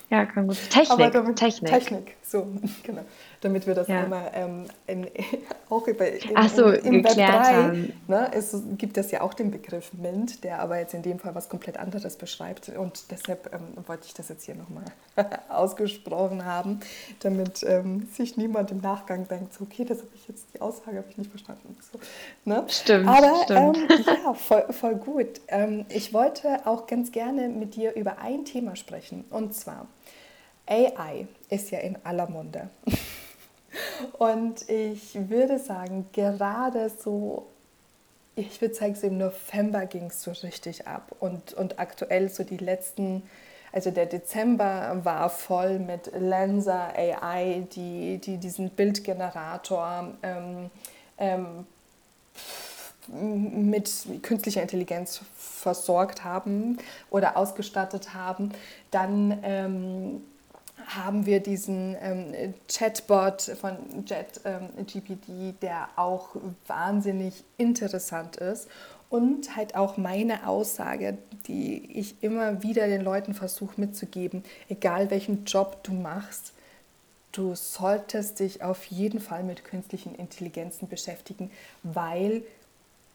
Ja, 0.10 0.26
kann 0.26 0.48
gut. 0.48 0.58
Technik. 0.70 1.36
Technik. 1.36 1.72
Technik, 1.72 2.16
so, 2.24 2.48
genau. 2.84 3.06
Damit 3.46 3.68
wir 3.68 3.76
das 3.76 3.88
ja. 3.88 4.02
einmal 4.02 4.32
ähm, 4.34 4.66
in, 4.88 5.08
auch 5.70 5.88
über 5.88 6.08
in, 6.08 6.32
Ach 6.34 6.50
so, 6.50 6.70
in, 6.70 6.96
im 6.96 7.04
Web 7.04 7.14
3, 7.14 7.24
haben. 7.24 7.94
Ne, 8.08 8.32
es 8.34 8.58
gibt 8.76 8.98
es 8.98 9.12
ja 9.12 9.22
auch 9.22 9.36
den 9.36 9.52
Begriff 9.52 9.94
MINT, 9.94 10.44
der 10.44 10.58
aber 10.62 10.80
jetzt 10.80 10.96
in 10.96 11.04
dem 11.04 11.20
Fall 11.20 11.36
was 11.36 11.48
komplett 11.48 11.78
anderes 11.78 12.16
beschreibt. 12.16 12.70
Und 12.70 13.12
deshalb 13.12 13.54
ähm, 13.54 13.86
wollte 13.86 14.08
ich 14.08 14.16
das 14.16 14.30
jetzt 14.30 14.46
hier 14.46 14.56
nochmal 14.56 14.86
ausgesprochen 15.50 16.44
haben, 16.44 16.80
damit 17.20 17.62
ähm, 17.62 18.08
sich 18.12 18.36
niemand 18.36 18.72
im 18.72 18.80
Nachgang 18.80 19.28
denkt, 19.28 19.54
so, 19.54 19.66
okay, 19.66 19.86
das 19.86 20.00
habe 20.00 20.10
ich 20.16 20.28
jetzt, 20.28 20.48
die 20.56 20.62
Aussage 20.62 20.98
habe 20.98 21.08
ich 21.12 21.18
nicht 21.20 21.30
verstanden. 21.30 21.78
So, 21.92 22.00
ne? 22.46 22.64
Stimmt, 22.68 23.08
aber, 23.08 23.44
stimmt. 23.44 23.78
Ähm, 23.78 24.06
ja, 24.08 24.34
voll, 24.34 24.66
voll 24.72 24.96
gut. 24.96 25.40
Ähm, 25.50 25.86
ich 25.90 26.16
wollte 26.16 26.66
auch 26.66 26.88
ganz 26.88 27.12
gerne 27.12 27.48
mit 27.50 27.76
dir 27.76 27.94
über 27.96 28.18
ein 28.18 28.44
Thema 28.44 28.76
sprechen. 28.76 29.24
Und 29.30 29.54
zwar, 29.54 29.86
AI 30.68 31.28
ist 31.52 31.70
ja 31.70 31.78
in 31.78 31.96
aller 32.04 32.28
Munde. 32.28 32.72
Und 34.18 34.70
ich 34.70 35.30
würde 35.30 35.60
sagen, 35.60 36.08
gerade 36.14 36.90
so, 36.90 37.48
ich 38.36 38.62
würde 38.62 38.76
sagen, 38.76 38.96
so 38.96 39.08
im 39.08 39.18
November 39.18 39.86
ging 39.86 40.08
es 40.08 40.22
so 40.22 40.32
richtig 40.32 40.88
ab. 40.88 41.16
Und, 41.20 41.54
und 41.54 41.80
aktuell 41.80 42.30
so 42.30 42.44
die 42.44 42.58
letzten, 42.58 43.24
Also 43.72 43.92
der 43.92 44.06
Dezember 44.06 45.02
war 45.04 45.30
voll 45.30 45.80
mit 45.80 46.12
Lensa 46.18 46.88
AI, 46.96 47.68
die, 47.76 48.20
die 48.20 48.38
diesen 48.38 48.70
Bildgenerator 48.70 50.14
ähm, 50.24 50.70
ähm, 51.18 51.66
mit 53.08 53.92
künstlicher 54.24 54.62
Intelligenz 54.62 55.22
versorgt 55.36 56.24
haben 56.24 56.78
oder 57.10 57.36
ausgestattet 57.36 58.14
haben. 58.14 58.52
Dann 58.92 59.40
ähm, 59.44 60.24
haben 60.88 61.26
wir 61.26 61.40
diesen 61.40 61.96
ähm, 62.02 62.54
Chatbot 62.68 63.42
von 63.60 63.78
JetGPT, 64.06 65.30
ähm, 65.30 65.56
der 65.62 65.90
auch 65.96 66.30
wahnsinnig 66.68 67.44
interessant 67.58 68.38
ist. 68.38 68.68
Und 69.10 69.56
halt 69.56 69.76
auch 69.76 69.98
meine 69.98 70.48
Aussage, 70.48 71.18
die 71.48 72.00
ich 72.00 72.16
immer 72.22 72.64
wieder 72.64 72.88
den 72.88 73.02
Leuten 73.02 73.34
versuche 73.34 73.80
mitzugeben, 73.80 74.44
egal 74.68 75.12
welchen 75.12 75.46
Job 75.46 75.84
du 75.84 75.94
machst, 75.94 76.54
du 77.32 77.54
solltest 77.56 78.40
dich 78.40 78.64
auf 78.64 78.86
jeden 78.86 79.20
Fall 79.20 79.44
mit 79.44 79.64
künstlichen 79.64 80.16
Intelligenzen 80.16 80.88
beschäftigen, 80.88 81.52
weil 81.84 82.44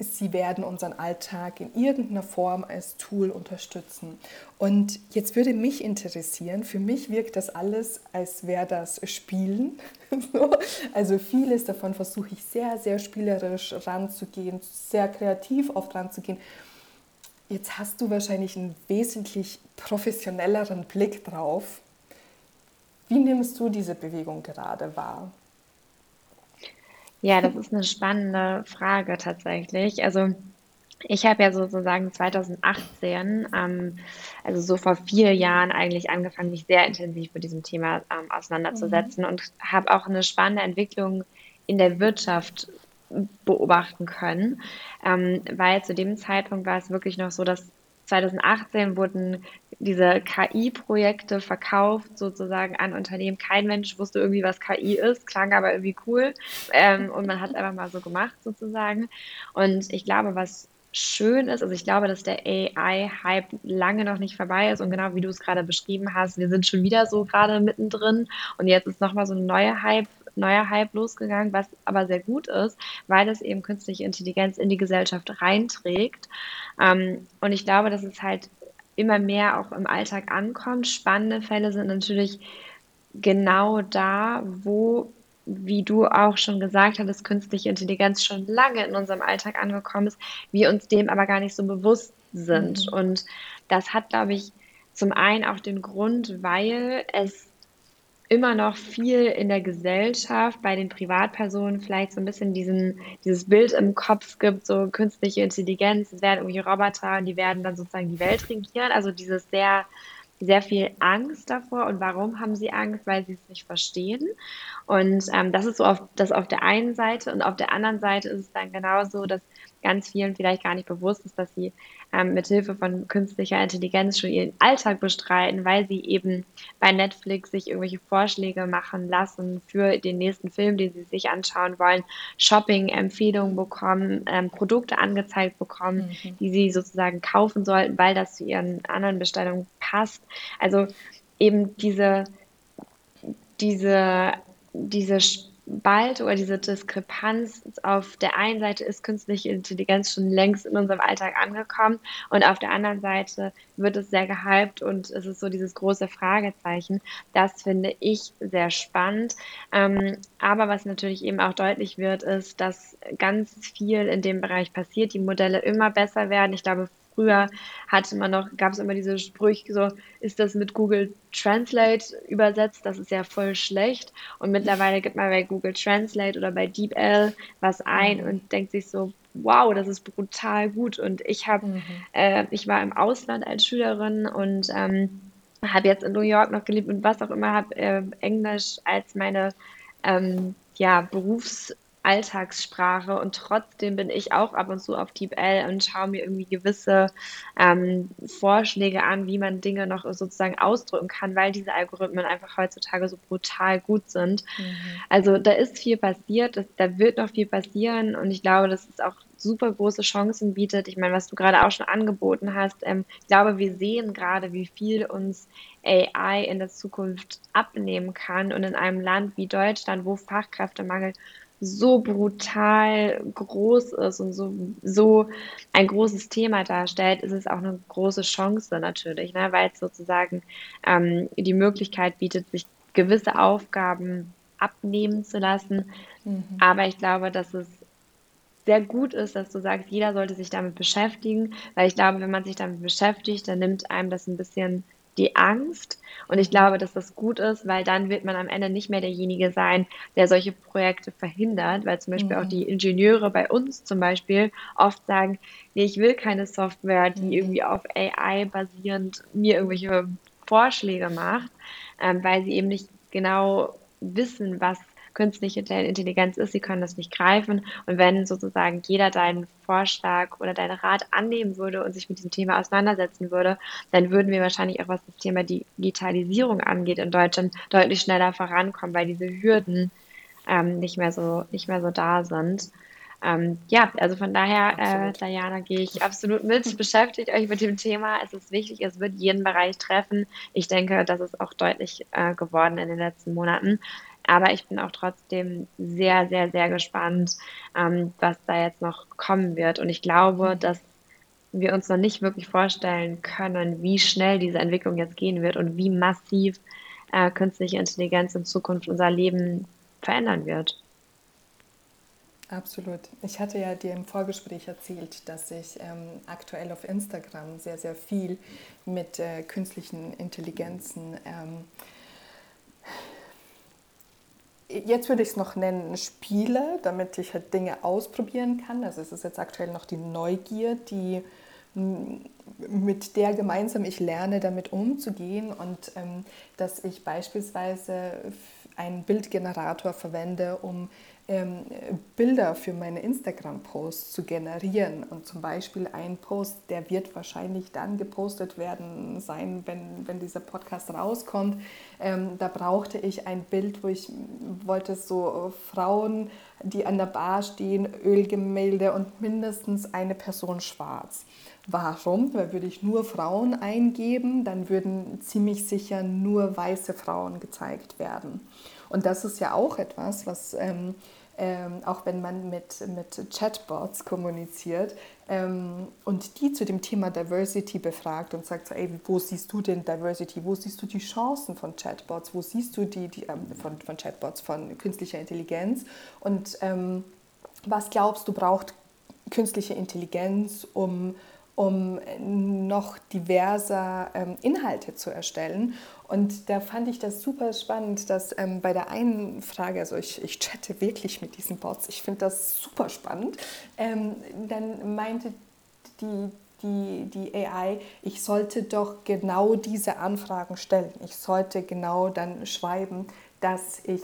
sie 0.01 0.33
werden 0.33 0.65
unseren 0.65 0.95
Alltag 0.95 1.61
in 1.61 1.75
irgendeiner 1.75 2.23
Form 2.23 2.65
als 2.65 2.97
Tool 2.97 3.31
unterstützen. 3.31 4.19
Und 4.59 4.99
jetzt 5.11 5.37
würde 5.37 5.53
mich 5.53 5.85
interessieren, 5.85 6.65
für 6.65 6.79
mich 6.79 7.11
wirkt 7.11 7.37
das 7.37 7.51
alles, 7.51 8.01
als 8.13 8.47
wäre 8.47 8.67
das 8.67 9.01
Spielen. 9.05 9.79
also 10.95 11.19
vieles 11.19 11.65
davon 11.65 11.95
versuche 11.95 12.31
ich 12.33 12.43
sehr, 12.43 12.79
sehr 12.79 12.99
spielerisch 12.99 13.75
ranzugehen, 13.87 14.61
sehr 14.63 15.09
kreativ 15.09 15.71
oft 15.75 15.95
ranzugehen. 15.95 16.39
Jetzt 17.49 17.79
hast 17.79 18.01
du 18.01 18.09
wahrscheinlich 18.11 18.57
einen 18.57 18.77
wesentlich 18.89 19.59
professionelleren 19.77 20.85
Blick 20.85 21.25
drauf. 21.25 21.81
Wie 23.09 23.19
nimmst 23.19 23.59
du 23.59 23.69
diese 23.69 23.95
Bewegung 23.95 24.43
gerade 24.43 24.95
wahr? 24.97 25.33
Ja, 27.23 27.41
das 27.41 27.55
ist 27.55 27.73
eine 27.73 27.85
spannende 27.85 28.65
Frage 28.67 29.19
tatsächlich. 29.19 30.03
Also 30.03 30.35
ich 31.03 31.27
habe 31.27 31.43
ja 31.43 31.53
sozusagen 31.53 32.13
2018, 32.13 33.49
ähm, 33.55 33.99
also 34.45 34.61
so 34.61 34.77
vor 34.77 34.97
vier 34.97 35.35
Jahren 35.35 35.73
eigentlich 35.73 36.11
angefangen, 36.11 36.51
mich 36.51 36.67
sehr 36.67 36.87
intensiv 36.87 37.33
mit 37.35 37.45
diesem 37.45 37.63
Thema 37.63 38.03
ähm, 38.11 38.31
auseinanderzusetzen 38.31 39.25
mhm. 39.25 39.31
und 39.31 39.43
habe 39.61 39.91
auch 39.95 40.07
eine 40.07 40.23
spannende 40.23 40.63
Entwicklung 40.63 41.25
in 41.67 41.79
der 41.79 42.01
Wirtschaft 42.01 42.69
beobachten 43.45 44.07
können, 44.07 44.63
ähm, 45.05 45.43
weil 45.53 45.83
zu 45.85 45.95
dem 45.95 46.17
Zeitpunkt 46.17 46.67
war 46.67 46.79
es 46.79 46.91
wirklich 46.91 47.19
noch 47.19 47.31
so, 47.31 47.45
dass 47.45 47.71
2018 48.11 48.96
wurden 48.96 49.44
diese 49.79 50.20
KI-Projekte 50.20 51.40
verkauft 51.40 52.18
sozusagen 52.18 52.77
an 52.77 52.92
Unternehmen. 52.92 53.38
Kein 53.38 53.66
Mensch 53.66 53.99
wusste 53.99 54.18
irgendwie, 54.18 54.42
was 54.42 54.61
KI 54.61 54.99
ist, 54.99 55.27
klang 55.27 55.53
aber 55.53 55.73
irgendwie 55.73 55.96
cool. 56.07 56.35
Ähm, 56.73 57.11
und 57.11 57.27
man 57.27 57.40
hat 57.40 57.55
einfach 57.55 57.73
mal 57.73 57.88
so 57.88 58.01
gemacht 58.01 58.35
sozusagen. 58.42 59.09
Und 59.55 59.92
ich 59.92 60.05
glaube, 60.05 60.35
was 60.35 60.68
schön 60.92 61.49
ist, 61.49 61.62
also 61.62 61.73
ich 61.73 61.85
glaube, 61.85 62.09
dass 62.09 62.25
der 62.25 62.40
AI-Hype 62.46 63.46
lange 63.62 64.05
noch 64.05 64.18
nicht 64.18 64.37
vorbei 64.37 64.73
ist. 64.73 64.81
Und 64.81 64.90
genau 64.90 65.14
wie 65.14 65.20
du 65.20 65.29
es 65.29 65.38
gerade 65.38 65.62
beschrieben 65.62 66.14
hast, 66.14 66.37
wir 66.37 66.49
sind 66.49 66.66
schon 66.66 66.83
wieder 66.83 67.07
so 67.07 67.25
gerade 67.25 67.61
mittendrin. 67.61 68.29
Und 68.59 68.66
jetzt 68.66 68.87
ist 68.87 69.01
nochmal 69.01 69.27
so 69.27 69.35
ein 69.35 69.46
neuer 69.46 69.83
Hype 69.83 70.09
neuer 70.37 70.69
Hype 70.69 70.95
losgegangen, 70.95 71.53
was 71.53 71.66
aber 71.85 72.07
sehr 72.07 72.21
gut 72.21 72.49
ist, 72.49 72.79
weil 73.07 73.29
es 73.29 73.40
eben 73.40 73.62
künstliche 73.62 74.05
Intelligenz 74.05 74.59
in 74.59 74.69
die 74.69 74.77
Gesellschaft 74.77 75.40
reinträgt. 75.40 76.29
Ähm, 76.81 77.27
und 77.40 77.53
ich 77.53 77.64
glaube, 77.64 77.90
dass 77.90 78.03
es 78.03 78.23
halt 78.23 78.49
immer 78.97 79.19
mehr 79.19 79.59
auch 79.59 79.73
im 79.73 79.87
Alltag 79.87 80.31
ankommt. 80.31 80.87
Spannende 80.87 81.43
Fälle 81.43 81.73
sind 81.73 81.87
natürlich 81.87 82.38
genau 83.14 83.83
da, 83.83 84.43
wo, 84.45 85.12
wie 85.47 85.83
du 85.83 86.07
auch 86.07 86.37
schon 86.37 86.61
gesagt 86.61 86.99
hattest, 86.99 87.25
künstliche 87.25 87.69
Intelligenz 87.69 88.25
schon 88.25 88.47
lange 88.47 88.87
in 88.87 88.95
unserem 88.95 89.23
Alltag 89.23 89.61
angekommen 89.61 90.07
ist, 90.07 90.19
wir 90.53 90.69
uns 90.69 90.87
dem 90.88 91.09
aber 91.09 91.27
gar 91.27 91.40
nicht 91.40 91.55
so 91.55 91.64
bewusst 91.64 92.12
sind. 92.33 92.87
Mhm. 92.87 92.93
Und 92.93 93.25
das 93.69 93.95
hat, 93.95 94.11
glaube 94.11 94.35
ich, 94.35 94.53
zum 94.93 95.12
einen 95.12 95.45
auch 95.45 95.61
den 95.61 95.83
Grund, 95.83 96.43
weil 96.43 97.05
es 97.12 97.50
immer 98.31 98.55
noch 98.55 98.77
viel 98.77 99.27
in 99.27 99.49
der 99.49 99.61
Gesellschaft, 99.61 100.62
bei 100.62 100.77
den 100.77 100.88
Privatpersonen 100.88 101.81
vielleicht 101.81 102.12
so 102.12 102.21
ein 102.21 102.25
bisschen 102.25 102.55
diesen, 102.55 103.01
dieses 103.25 103.49
Bild 103.49 103.73
im 103.73 103.97
Kopf 103.97 104.38
gibt, 104.38 104.64
so 104.66 104.87
künstliche 104.87 105.43
Intelligenz, 105.43 106.12
es 106.12 106.23
werden 106.23 106.38
irgendwie 106.38 106.61
Roboter 106.61 107.19
und 107.19 107.27
die 107.27 107.37
werden 107.37 107.64
dann 107.64 107.75
sozusagen 107.75 108.09
die 108.09 108.21
Welt 108.21 108.49
regieren. 108.49 108.93
Also 108.93 109.11
dieses 109.11 109.51
sehr, 109.51 109.85
sehr 110.38 110.62
viel 110.62 110.93
Angst 111.01 111.51
davor. 111.51 111.87
Und 111.87 111.99
warum 111.99 112.38
haben 112.38 112.55
sie 112.55 112.73
Angst? 112.73 113.05
Weil 113.05 113.27
sie 113.27 113.33
es 113.33 113.49
nicht 113.49 113.66
verstehen. 113.66 114.29
Und 114.87 115.25
ähm, 115.35 115.51
das 115.51 115.66
ist 115.66 115.79
so 115.79 115.85
auf, 115.85 116.01
das 116.14 116.31
auf 116.31 116.47
der 116.47 116.62
einen 116.62 116.95
Seite. 116.95 117.33
Und 117.33 117.43
auf 117.43 117.57
der 117.57 117.73
anderen 117.73 117.99
Seite 117.99 118.29
ist 118.29 118.40
es 118.40 118.53
dann 118.53 118.71
genauso, 118.71 119.27
dass 119.27 119.40
ganz 119.83 120.11
vielen 120.11 120.37
vielleicht 120.37 120.62
gar 120.62 120.75
nicht 120.75 120.87
bewusst 120.87 121.25
ist, 121.25 121.38
dass 121.38 121.55
sie 121.55 121.73
ähm, 122.12 122.35
mit 122.35 122.47
Hilfe 122.47 122.75
von 122.75 123.09
künstlicher 123.09 123.62
Intelligenz 123.62 124.19
schon 124.19 124.31
ihren 124.31 124.53
Alltag 124.59 125.01
bestreiten, 125.01 125.64
weil 125.64 125.87
sie 125.87 126.05
eben 126.05 126.45
bei 126.79 126.93
Netflix 126.93 127.51
sich 127.51 127.69
irgendwelche 127.69 127.99
Vorschläge 127.99 128.66
machen 128.66 129.09
lassen 129.09 129.62
für 129.66 129.99
den 129.99 130.19
nächsten 130.19 130.51
Film, 130.51 130.77
den 130.77 130.93
sie 130.93 131.05
sich 131.05 131.31
anschauen 131.31 131.79
wollen, 131.79 132.05
Shopping-Empfehlungen 132.38 133.57
bekommen, 133.57 134.25
ähm, 134.27 134.51
Produkte 134.51 134.99
angezeigt 134.99 135.59
bekommen, 135.59 136.16
mhm. 136.23 136.37
die 136.38 136.51
sie 136.51 136.71
sozusagen 136.71 137.21
kaufen 137.21 137.64
sollten, 137.64 137.97
weil 137.99 138.14
das 138.14 138.37
zu 138.37 138.45
ihren 138.45 138.85
anderen 138.87 139.19
Bestellungen 139.19 139.66
passt. 139.79 140.23
Also 140.59 140.87
eben 141.38 141.77
diese, 141.77 142.25
diese, 143.61 144.33
diese 144.73 145.21
bald 145.71 146.21
oder 146.21 146.35
diese 146.35 146.59
Diskrepanz 146.59 147.63
auf 147.83 148.17
der 148.17 148.37
einen 148.37 148.61
Seite 148.61 148.85
ist 148.85 149.03
künstliche 149.03 149.51
Intelligenz 149.51 150.13
schon 150.13 150.29
längst 150.31 150.67
in 150.67 150.77
unserem 150.77 151.01
Alltag 151.01 151.35
angekommen 151.41 152.01
und 152.29 152.45
auf 152.45 152.59
der 152.59 152.71
anderen 152.71 153.01
Seite 153.01 153.53
wird 153.77 153.97
es 153.97 154.11
sehr 154.11 154.27
gehypt 154.27 154.83
und 154.83 155.11
es 155.11 155.27
ist 155.27 155.41
so 155.41 155.49
dieses 155.49 155.75
große 155.75 156.09
Fragezeichen. 156.09 157.01
Das 157.33 157.63
finde 157.63 157.95
ich 158.01 158.33
sehr 158.41 158.71
spannend. 158.71 159.37
Ähm, 159.73 160.19
aber 160.39 160.69
was 160.69 160.85
natürlich 160.85 161.25
eben 161.25 161.41
auch 161.41 161.55
deutlich 161.55 161.99
wird, 161.99 162.23
ist, 162.23 162.61
dass 162.61 162.99
ganz 163.19 163.55
viel 163.75 164.09
in 164.09 164.23
dem 164.23 164.41
Bereich 164.41 164.73
passiert, 164.73 165.15
die 165.15 165.19
Modelle 165.19 165.61
immer 165.61 165.91
besser 165.91 166.31
werden. 166.31 166.53
Ich 166.53 166.63
glaube, 166.63 166.89
früher 167.14 167.49
hatte 167.88 168.16
man 168.16 168.31
noch, 168.31 168.49
gab 168.57 168.73
es 168.73 168.79
immer 168.79 168.94
diese 168.94 169.18
Sprüche, 169.18 169.73
so 169.73 169.88
ist 170.20 170.38
das 170.38 170.55
mit 170.55 170.75
Google 170.75 171.12
Translate 171.33 172.05
übersetzt, 172.29 172.85
das 172.85 172.99
ist 172.99 173.11
ja 173.11 173.25
voll 173.25 173.55
schlecht. 173.55 174.12
Und 174.38 174.51
mittlerweile 174.51 175.01
gibt 175.01 175.16
man 175.16 175.31
bei 175.31 175.42
Google 175.42 175.75
Translate 175.75 176.38
oder 176.38 176.51
bei 176.51 176.66
DeepL 176.66 177.35
was 177.61 177.81
ein 177.83 178.18
mhm. 178.18 178.29
und 178.29 178.53
denkt 178.53 178.73
sich 178.73 178.88
so, 178.88 179.12
wow, 179.35 179.73
das 179.75 179.88
ist 179.88 180.01
brutal 180.01 180.70
gut. 180.70 180.99
Und 180.99 181.20
ich 181.23 181.46
habe, 181.46 181.66
mhm. 181.66 181.83
äh, 182.12 182.46
ich 182.51 182.66
war 182.66 182.83
im 182.83 182.92
Ausland 182.92 183.46
als 183.46 183.64
Schülerin 183.64 184.27
und 184.27 184.68
ähm, 184.75 185.20
habe 185.62 185.88
jetzt 185.88 186.05
in 186.05 186.12
New 186.12 186.20
York 186.20 186.51
noch 186.51 186.64
gelebt 186.64 186.88
und 186.88 187.05
was 187.05 187.20
auch 187.23 187.31
immer, 187.31 187.53
habe 187.53 187.77
äh, 187.77 188.03
Englisch 188.20 188.79
als 188.85 189.14
meine 189.14 189.51
ähm, 190.03 190.55
ja, 190.77 191.03
Berufs- 191.03 191.77
Alltagssprache 192.03 193.21
und 193.21 193.35
trotzdem 193.35 193.95
bin 193.95 194.09
ich 194.09 194.33
auch 194.33 194.55
ab 194.55 194.71
und 194.71 194.79
zu 194.79 194.97
auf 194.97 195.13
DeepL 195.13 195.67
und 195.69 195.85
schaue 195.85 196.09
mir 196.09 196.23
irgendwie 196.23 196.47
gewisse 196.47 197.09
ähm, 197.59 198.09
Vorschläge 198.25 199.03
an, 199.03 199.27
wie 199.27 199.37
man 199.37 199.61
Dinge 199.61 199.87
noch 199.87 200.05
sozusagen 200.05 200.59
ausdrücken 200.59 201.09
kann, 201.09 201.37
weil 201.37 201.53
diese 201.53 201.75
Algorithmen 201.75 202.25
einfach 202.25 202.57
heutzutage 202.57 203.07
so 203.09 203.19
brutal 203.29 203.81
gut 203.81 204.09
sind. 204.09 204.45
Mhm. 204.57 204.77
Also 205.11 205.37
da 205.37 205.53
ist 205.53 205.79
viel 205.79 205.99
passiert, 205.99 206.57
das, 206.57 206.67
da 206.77 206.97
wird 206.99 207.19
noch 207.19 207.31
viel 207.31 207.47
passieren 207.47 208.17
und 208.17 208.31
ich 208.31 208.41
glaube, 208.41 208.69
dass 208.69 208.89
es 208.89 209.01
auch 209.01 209.17
super 209.37 209.71
große 209.71 210.03
Chancen 210.03 210.55
bietet. 210.55 210.89
Ich 210.89 210.97
meine, 210.97 211.15
was 211.15 211.27
du 211.27 211.37
gerade 211.37 211.67
auch 211.67 211.71
schon 211.71 211.87
angeboten 211.87 212.55
hast, 212.55 212.77
ähm, 212.83 213.05
ich 213.21 213.27
glaube, 213.27 213.59
wir 213.59 213.75
sehen 213.75 214.15
gerade, 214.15 214.55
wie 214.55 214.67
viel 214.67 215.05
uns 215.05 215.49
AI 215.85 216.45
in 216.45 216.59
der 216.59 216.69
Zukunft 216.69 217.41
abnehmen 217.53 218.15
kann 218.15 218.53
und 218.55 218.65
in 218.65 218.75
einem 218.75 219.01
Land 219.01 219.37
wie 219.37 219.47
Deutschland, 219.47 220.07
wo 220.07 220.17
Fachkräftemangel 220.17 221.13
so 221.61 222.01
brutal 222.01 223.23
groß 223.35 223.92
ist 223.92 224.20
und 224.20 224.33
so, 224.33 224.53
so 224.83 225.29
ein 225.73 225.87
großes 225.87 226.31
Thema 226.31 226.64
darstellt, 226.64 227.23
ist 227.23 227.33
es 227.33 227.46
auch 227.46 227.59
eine 227.59 227.79
große 227.88 228.23
Chance 228.23 228.81
natürlich, 228.81 229.35
ne? 229.35 229.53
weil 229.53 229.70
es 229.73 229.79
sozusagen 229.79 230.42
ähm, 230.87 231.29
die 231.37 231.53
Möglichkeit 231.53 232.18
bietet, 232.18 232.51
sich 232.51 232.64
gewisse 232.94 233.38
Aufgaben 233.38 234.33
abnehmen 234.59 235.23
zu 235.23 235.38
lassen. 235.38 235.92
Mhm. 236.25 236.44
Aber 236.61 236.87
ich 236.87 236.96
glaube, 236.96 237.31
dass 237.31 237.53
es 237.53 237.68
sehr 238.64 238.81
gut 238.81 239.14
ist, 239.14 239.37
dass 239.37 239.51
du 239.51 239.61
sagst, 239.61 239.90
jeder 239.90 240.12
sollte 240.12 240.35
sich 240.35 240.49
damit 240.49 240.75
beschäftigen, 240.75 241.55
weil 241.75 241.88
ich 241.88 241.94
glaube, 241.94 242.20
wenn 242.20 242.31
man 242.31 242.44
sich 242.44 242.57
damit 242.57 242.83
beschäftigt, 242.83 243.49
dann 243.49 243.59
nimmt 243.59 243.90
einem 243.90 244.11
das 244.11 244.27
ein 244.27 244.37
bisschen 244.37 244.85
die 245.21 245.37
Angst. 245.37 246.01
Und 246.29 246.39
ich 246.39 246.51
glaube, 246.51 246.79
dass 246.79 246.93
das 246.93 247.15
gut 247.15 247.39
ist, 247.39 247.67
weil 247.67 247.85
dann 247.85 248.09
wird 248.09 248.25
man 248.25 248.37
am 248.37 248.49
Ende 248.49 248.71
nicht 248.71 248.89
mehr 248.89 249.01
derjenige 249.01 249.53
sein, 249.53 249.87
der 250.17 250.29
solche 250.29 250.53
Projekte 250.53 251.13
verhindert, 251.13 251.85
weil 251.85 252.01
zum 252.01 252.13
Beispiel 252.13 252.37
mhm. 252.37 252.43
auch 252.43 252.49
die 252.49 252.63
Ingenieure 252.63 253.31
bei 253.31 253.49
uns 253.49 253.85
zum 253.85 254.01
Beispiel 254.01 254.51
oft 254.77 255.05
sagen, 255.07 255.39
nee, 255.75 255.85
ich 255.85 255.99
will 255.99 256.15
keine 256.15 256.47
Software, 256.47 257.11
die 257.11 257.23
mhm. 257.23 257.33
irgendwie 257.33 257.63
auf 257.63 257.83
AI 257.95 258.47
basierend 258.47 259.23
mir 259.35 259.57
irgendwelche 259.57 260.09
Vorschläge 260.47 261.11
macht, 261.11 261.51
ähm, 262.01 262.25
weil 262.25 262.45
sie 262.45 262.53
eben 262.53 262.69
nicht 262.69 262.89
genau 263.11 263.75
wissen, 264.01 264.61
was 264.61 264.79
künstliche 265.14 265.61
Intelligenz 265.61 266.37
ist. 266.37 266.53
Sie 266.53 266.61
können 266.61 266.81
das 266.81 266.96
nicht 266.96 267.11
greifen. 267.11 267.66
Und 267.87 267.99
wenn 267.99 268.27
sozusagen 268.27 268.83
jeder 268.87 269.11
deinen 269.11 269.46
Vorschlag 269.64 270.40
oder 270.40 270.55
deinen 270.55 270.79
Rat 270.79 271.07
annehmen 271.11 271.57
würde 271.57 271.85
und 271.85 271.92
sich 271.92 272.09
mit 272.09 272.18
diesem 272.18 272.31
Thema 272.31 272.59
auseinandersetzen 272.59 273.31
würde, 273.31 273.59
dann 273.92 274.11
würden 274.11 274.33
wir 274.33 274.40
wahrscheinlich 274.40 274.81
auch, 274.81 274.88
was 274.88 275.05
das 275.07 275.16
Thema 275.16 275.42
Digitalisierung 275.44 276.61
angeht, 276.61 276.99
in 276.99 277.11
Deutschland 277.11 277.55
deutlich 277.70 278.01
schneller 278.01 278.33
vorankommen, 278.33 278.94
weil 278.94 279.07
diese 279.07 279.29
Hürden 279.29 279.90
ähm, 280.49 280.81
nicht 280.81 280.99
mehr 280.99 281.12
so 281.12 281.44
nicht 281.51 281.68
mehr 281.68 281.81
so 281.81 281.90
da 281.90 282.25
sind. 282.25 282.70
Ähm, 283.23 283.59
ja, 283.68 283.92
also 283.99 284.16
von 284.16 284.33
daher, 284.33 284.79
äh, 284.79 285.12
Diana, 285.12 285.61
gehe 285.61 285.81
ich 285.81 286.03
absolut 286.03 286.42
mit. 286.44 286.77
Beschäftigt 286.79 287.29
euch 287.31 287.49
mit 287.49 287.61
dem 287.61 287.77
Thema. 287.77 288.18
Es 288.25 288.33
ist 288.33 288.51
wichtig, 288.51 288.81
es 288.81 288.99
wird 288.99 289.14
jeden 289.16 289.44
Bereich 289.44 289.77
treffen. 289.77 290.27
Ich 290.55 290.68
denke, 290.68 291.05
das 291.05 291.20
ist 291.20 291.40
auch 291.40 291.53
deutlich 291.53 292.07
äh, 292.12 292.35
geworden 292.35 292.79
in 292.79 292.88
den 292.88 292.99
letzten 292.99 293.35
Monaten. 293.35 293.79
Aber 294.31 294.53
ich 294.53 294.64
bin 294.69 294.79
auch 294.79 294.93
trotzdem 294.93 295.66
sehr, 295.77 296.29
sehr, 296.29 296.53
sehr 296.53 296.69
gespannt, 296.69 297.37
ähm, 297.77 298.14
was 298.21 298.37
da 298.47 298.62
jetzt 298.62 298.81
noch 298.81 299.09
kommen 299.16 299.57
wird. 299.57 299.81
Und 299.81 299.88
ich 299.88 300.03
glaube, 300.03 300.57
dass 300.57 300.81
wir 301.51 301.75
uns 301.75 301.88
noch 301.88 301.97
nicht 301.97 302.23
wirklich 302.23 302.47
vorstellen 302.47 303.23
können, 303.23 303.83
wie 303.83 303.99
schnell 303.99 304.38
diese 304.38 304.61
Entwicklung 304.61 304.97
jetzt 304.99 305.16
gehen 305.16 305.43
wird 305.43 305.57
und 305.57 305.77
wie 305.77 305.90
massiv 305.90 306.61
äh, 307.11 307.33
künstliche 307.33 307.79
Intelligenz 307.79 308.37
in 308.37 308.45
Zukunft 308.45 308.87
unser 308.87 309.11
Leben 309.11 309.66
verändern 310.01 310.47
wird. 310.47 310.81
Absolut. 312.49 313.01
Ich 313.23 313.40
hatte 313.40 313.59
ja 313.59 313.75
dir 313.75 313.95
im 313.95 314.05
Vorgespräch 314.05 314.69
erzählt, 314.69 315.29
dass 315.29 315.51
ich 315.51 315.77
ähm, 315.81 316.21
aktuell 316.27 316.71
auf 316.71 316.85
Instagram 316.85 317.59
sehr, 317.59 317.79
sehr 317.79 317.97
viel 317.97 318.38
mit 318.85 319.19
äh, 319.19 319.43
künstlichen 319.43 320.14
Intelligenzen 320.19 321.16
ähm, 321.25 321.64
jetzt 324.71 325.09
würde 325.09 325.23
ich 325.23 325.31
es 325.31 325.37
noch 325.37 325.57
nennen, 325.57 325.97
Spiele, 325.97 326.79
damit 326.83 327.19
ich 327.19 327.35
halt 327.35 327.53
Dinge 327.53 327.83
ausprobieren 327.83 328.63
kann. 328.67 328.85
Also 328.85 329.01
es 329.01 329.13
ist 329.13 329.25
jetzt 329.25 329.39
aktuell 329.39 329.73
noch 329.73 329.85
die 329.85 329.97
Neugier, 329.97 330.77
die 330.77 331.23
mit 331.75 333.17
der 333.17 333.35
gemeinsam 333.35 333.85
ich 333.85 334.01
lerne, 334.01 334.41
damit 334.41 334.73
umzugehen 334.73 335.53
und 335.53 335.93
ähm, 335.95 336.25
dass 336.57 336.83
ich 336.83 337.05
beispielsweise 337.05 338.13
einen 338.77 339.05
Bildgenerator 339.05 339.93
verwende, 339.93 340.59
um 340.63 340.89
ähm, 341.31 341.64
Bilder 342.16 342.57
für 342.57 342.73
meine 342.73 343.01
Instagram-Posts 343.03 344.11
zu 344.11 344.25
generieren. 344.25 345.05
Und 345.05 345.27
zum 345.27 345.40
Beispiel 345.40 345.88
ein 345.93 346.16
Post, 346.16 346.59
der 346.69 346.90
wird 346.90 347.14
wahrscheinlich 347.14 347.71
dann 347.71 347.99
gepostet 347.99 348.59
werden 348.59 349.21
sein, 349.21 349.62
wenn, 349.64 350.09
wenn 350.09 350.19
dieser 350.19 350.40
Podcast 350.40 350.93
rauskommt. 350.93 351.62
Ähm, 352.01 352.33
da 352.38 352.49
brauchte 352.49 352.99
ich 352.99 353.29
ein 353.29 353.45
Bild, 353.45 353.85
wo 353.85 353.88
ich 353.88 354.11
wollte 354.66 354.97
so 354.97 355.53
Frauen, 355.71 356.33
die 356.64 356.85
an 356.85 356.99
der 356.99 357.07
Bar 357.07 357.43
stehen, 357.45 357.88
Ölgemälde 358.05 358.93
und 358.93 359.21
mindestens 359.21 359.95
eine 359.95 360.16
Person 360.16 360.61
schwarz. 360.61 361.27
Warum? 361.69 362.35
Weil 362.35 362.53
würde 362.53 362.66
ich 362.66 362.83
nur 362.83 363.05
Frauen 363.05 363.55
eingeben, 363.55 364.43
dann 364.43 364.69
würden 364.69 365.21
ziemlich 365.21 365.69
sicher 365.69 366.03
nur 366.03 366.57
weiße 366.57 366.93
Frauen 366.93 367.38
gezeigt 367.38 368.01
werden. 368.01 368.40
Und 368.88 369.07
das 369.07 369.25
ist 369.25 369.38
ja 369.38 369.55
auch 369.55 369.79
etwas, 369.79 370.27
was 370.27 370.55
ähm, 370.55 370.97
ähm, 371.40 371.81
auch 371.87 372.05
wenn 372.05 372.20
man 372.20 372.50
mit, 372.50 372.87
mit 372.87 373.26
Chatbots 373.35 374.05
kommuniziert 374.05 374.94
ähm, 375.26 375.88
und 376.05 376.38
die 376.38 376.53
zu 376.53 376.66
dem 376.66 376.83
Thema 376.83 377.09
Diversity 377.09 377.79
befragt 377.79 378.35
und 378.35 378.44
sagt 378.44 378.68
so, 378.68 378.74
ey, 378.74 378.90
wo 379.07 379.18
siehst 379.18 379.50
du 379.50 379.62
denn 379.62 379.83
Diversity, 379.83 380.44
wo 380.44 380.55
siehst 380.55 380.83
du 380.83 380.87
die 380.87 380.98
Chancen 380.98 381.57
von 381.57 381.74
Chatbots, 381.74 382.35
wo 382.35 382.42
siehst 382.42 382.76
du 382.76 382.85
die, 382.85 383.09
die 383.09 383.22
ähm, 383.22 383.46
von, 383.61 383.81
von 383.81 383.96
Chatbots, 383.96 384.42
von 384.42 384.76
künstlicher 384.76 385.18
Intelligenz? 385.18 385.87
Und 386.20 386.59
ähm, 386.61 387.05
was 387.64 387.88
glaubst 387.88 388.29
du 388.29 388.35
braucht 388.35 388.74
künstliche 389.31 389.72
Intelligenz, 389.72 390.66
um 390.74 391.14
um 391.61 392.01
noch 392.68 392.96
diverser 393.12 394.11
ähm, 394.14 394.38
Inhalte 394.40 394.94
zu 394.94 395.11
erstellen. 395.11 395.75
Und 396.09 396.49
da 396.49 396.59
fand 396.59 396.88
ich 396.88 396.99
das 396.99 397.20
super 397.20 397.53
spannend, 397.53 398.09
dass 398.09 398.35
ähm, 398.38 398.62
bei 398.62 398.73
der 398.73 398.88
einen 398.88 399.42
Frage, 399.42 399.81
also 399.81 399.96
ich, 399.96 400.25
ich 400.25 400.38
chatte 400.38 400.81
wirklich 400.81 401.20
mit 401.20 401.37
diesen 401.37 401.59
Bots, 401.59 401.90
ich 401.90 402.01
finde 402.01 402.20
das 402.20 402.62
super 402.62 402.88
spannend, 402.88 403.37
ähm, 403.77 404.16
dann 404.49 404.94
meinte 404.94 405.35
die, 406.01 406.31
die, 406.62 407.11
die 407.11 407.35
AI, 407.35 407.79
ich 408.01 408.23
sollte 408.23 408.62
doch 408.62 409.05
genau 409.05 409.55
diese 409.55 409.99
Anfragen 409.99 410.57
stellen. 410.57 410.94
Ich 411.05 411.14
sollte 411.14 411.61
genau 411.61 412.09
dann 412.09 412.46
schreiben, 412.46 413.07
dass 413.42 413.81
ich 413.85 414.01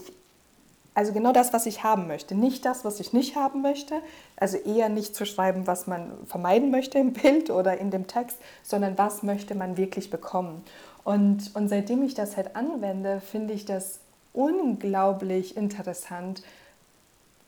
also 0.97 1.13
genau 1.13 1.31
das, 1.31 1.53
was 1.53 1.67
ich 1.67 1.83
haben 1.83 2.07
möchte, 2.07 2.33
nicht 2.33 2.65
das, 2.65 2.83
was 2.83 2.99
ich 2.99 3.13
nicht 3.13 3.35
haben 3.35 3.61
möchte. 3.61 4.01
Also 4.35 4.57
eher 4.57 4.89
nicht 4.89 5.13
zu 5.15 5.27
schreiben, 5.27 5.67
was 5.67 5.85
man 5.85 6.11
vermeiden 6.25 6.71
möchte 6.71 6.97
im 6.97 7.13
Bild 7.13 7.51
oder 7.51 7.77
in 7.77 7.91
dem 7.91 8.07
Text, 8.07 8.39
sondern 8.63 8.97
was 8.97 9.21
möchte 9.21 9.53
man 9.53 9.77
wirklich 9.77 10.09
bekommen. 10.09 10.63
Und, 11.03 11.55
und 11.55 11.67
seitdem 11.67 12.01
ich 12.01 12.15
das 12.15 12.35
halt 12.35 12.55
anwende, 12.55 13.21
finde 13.21 13.53
ich 13.53 13.63
das 13.63 13.99
unglaublich 14.33 15.55
interessant, 15.55 16.41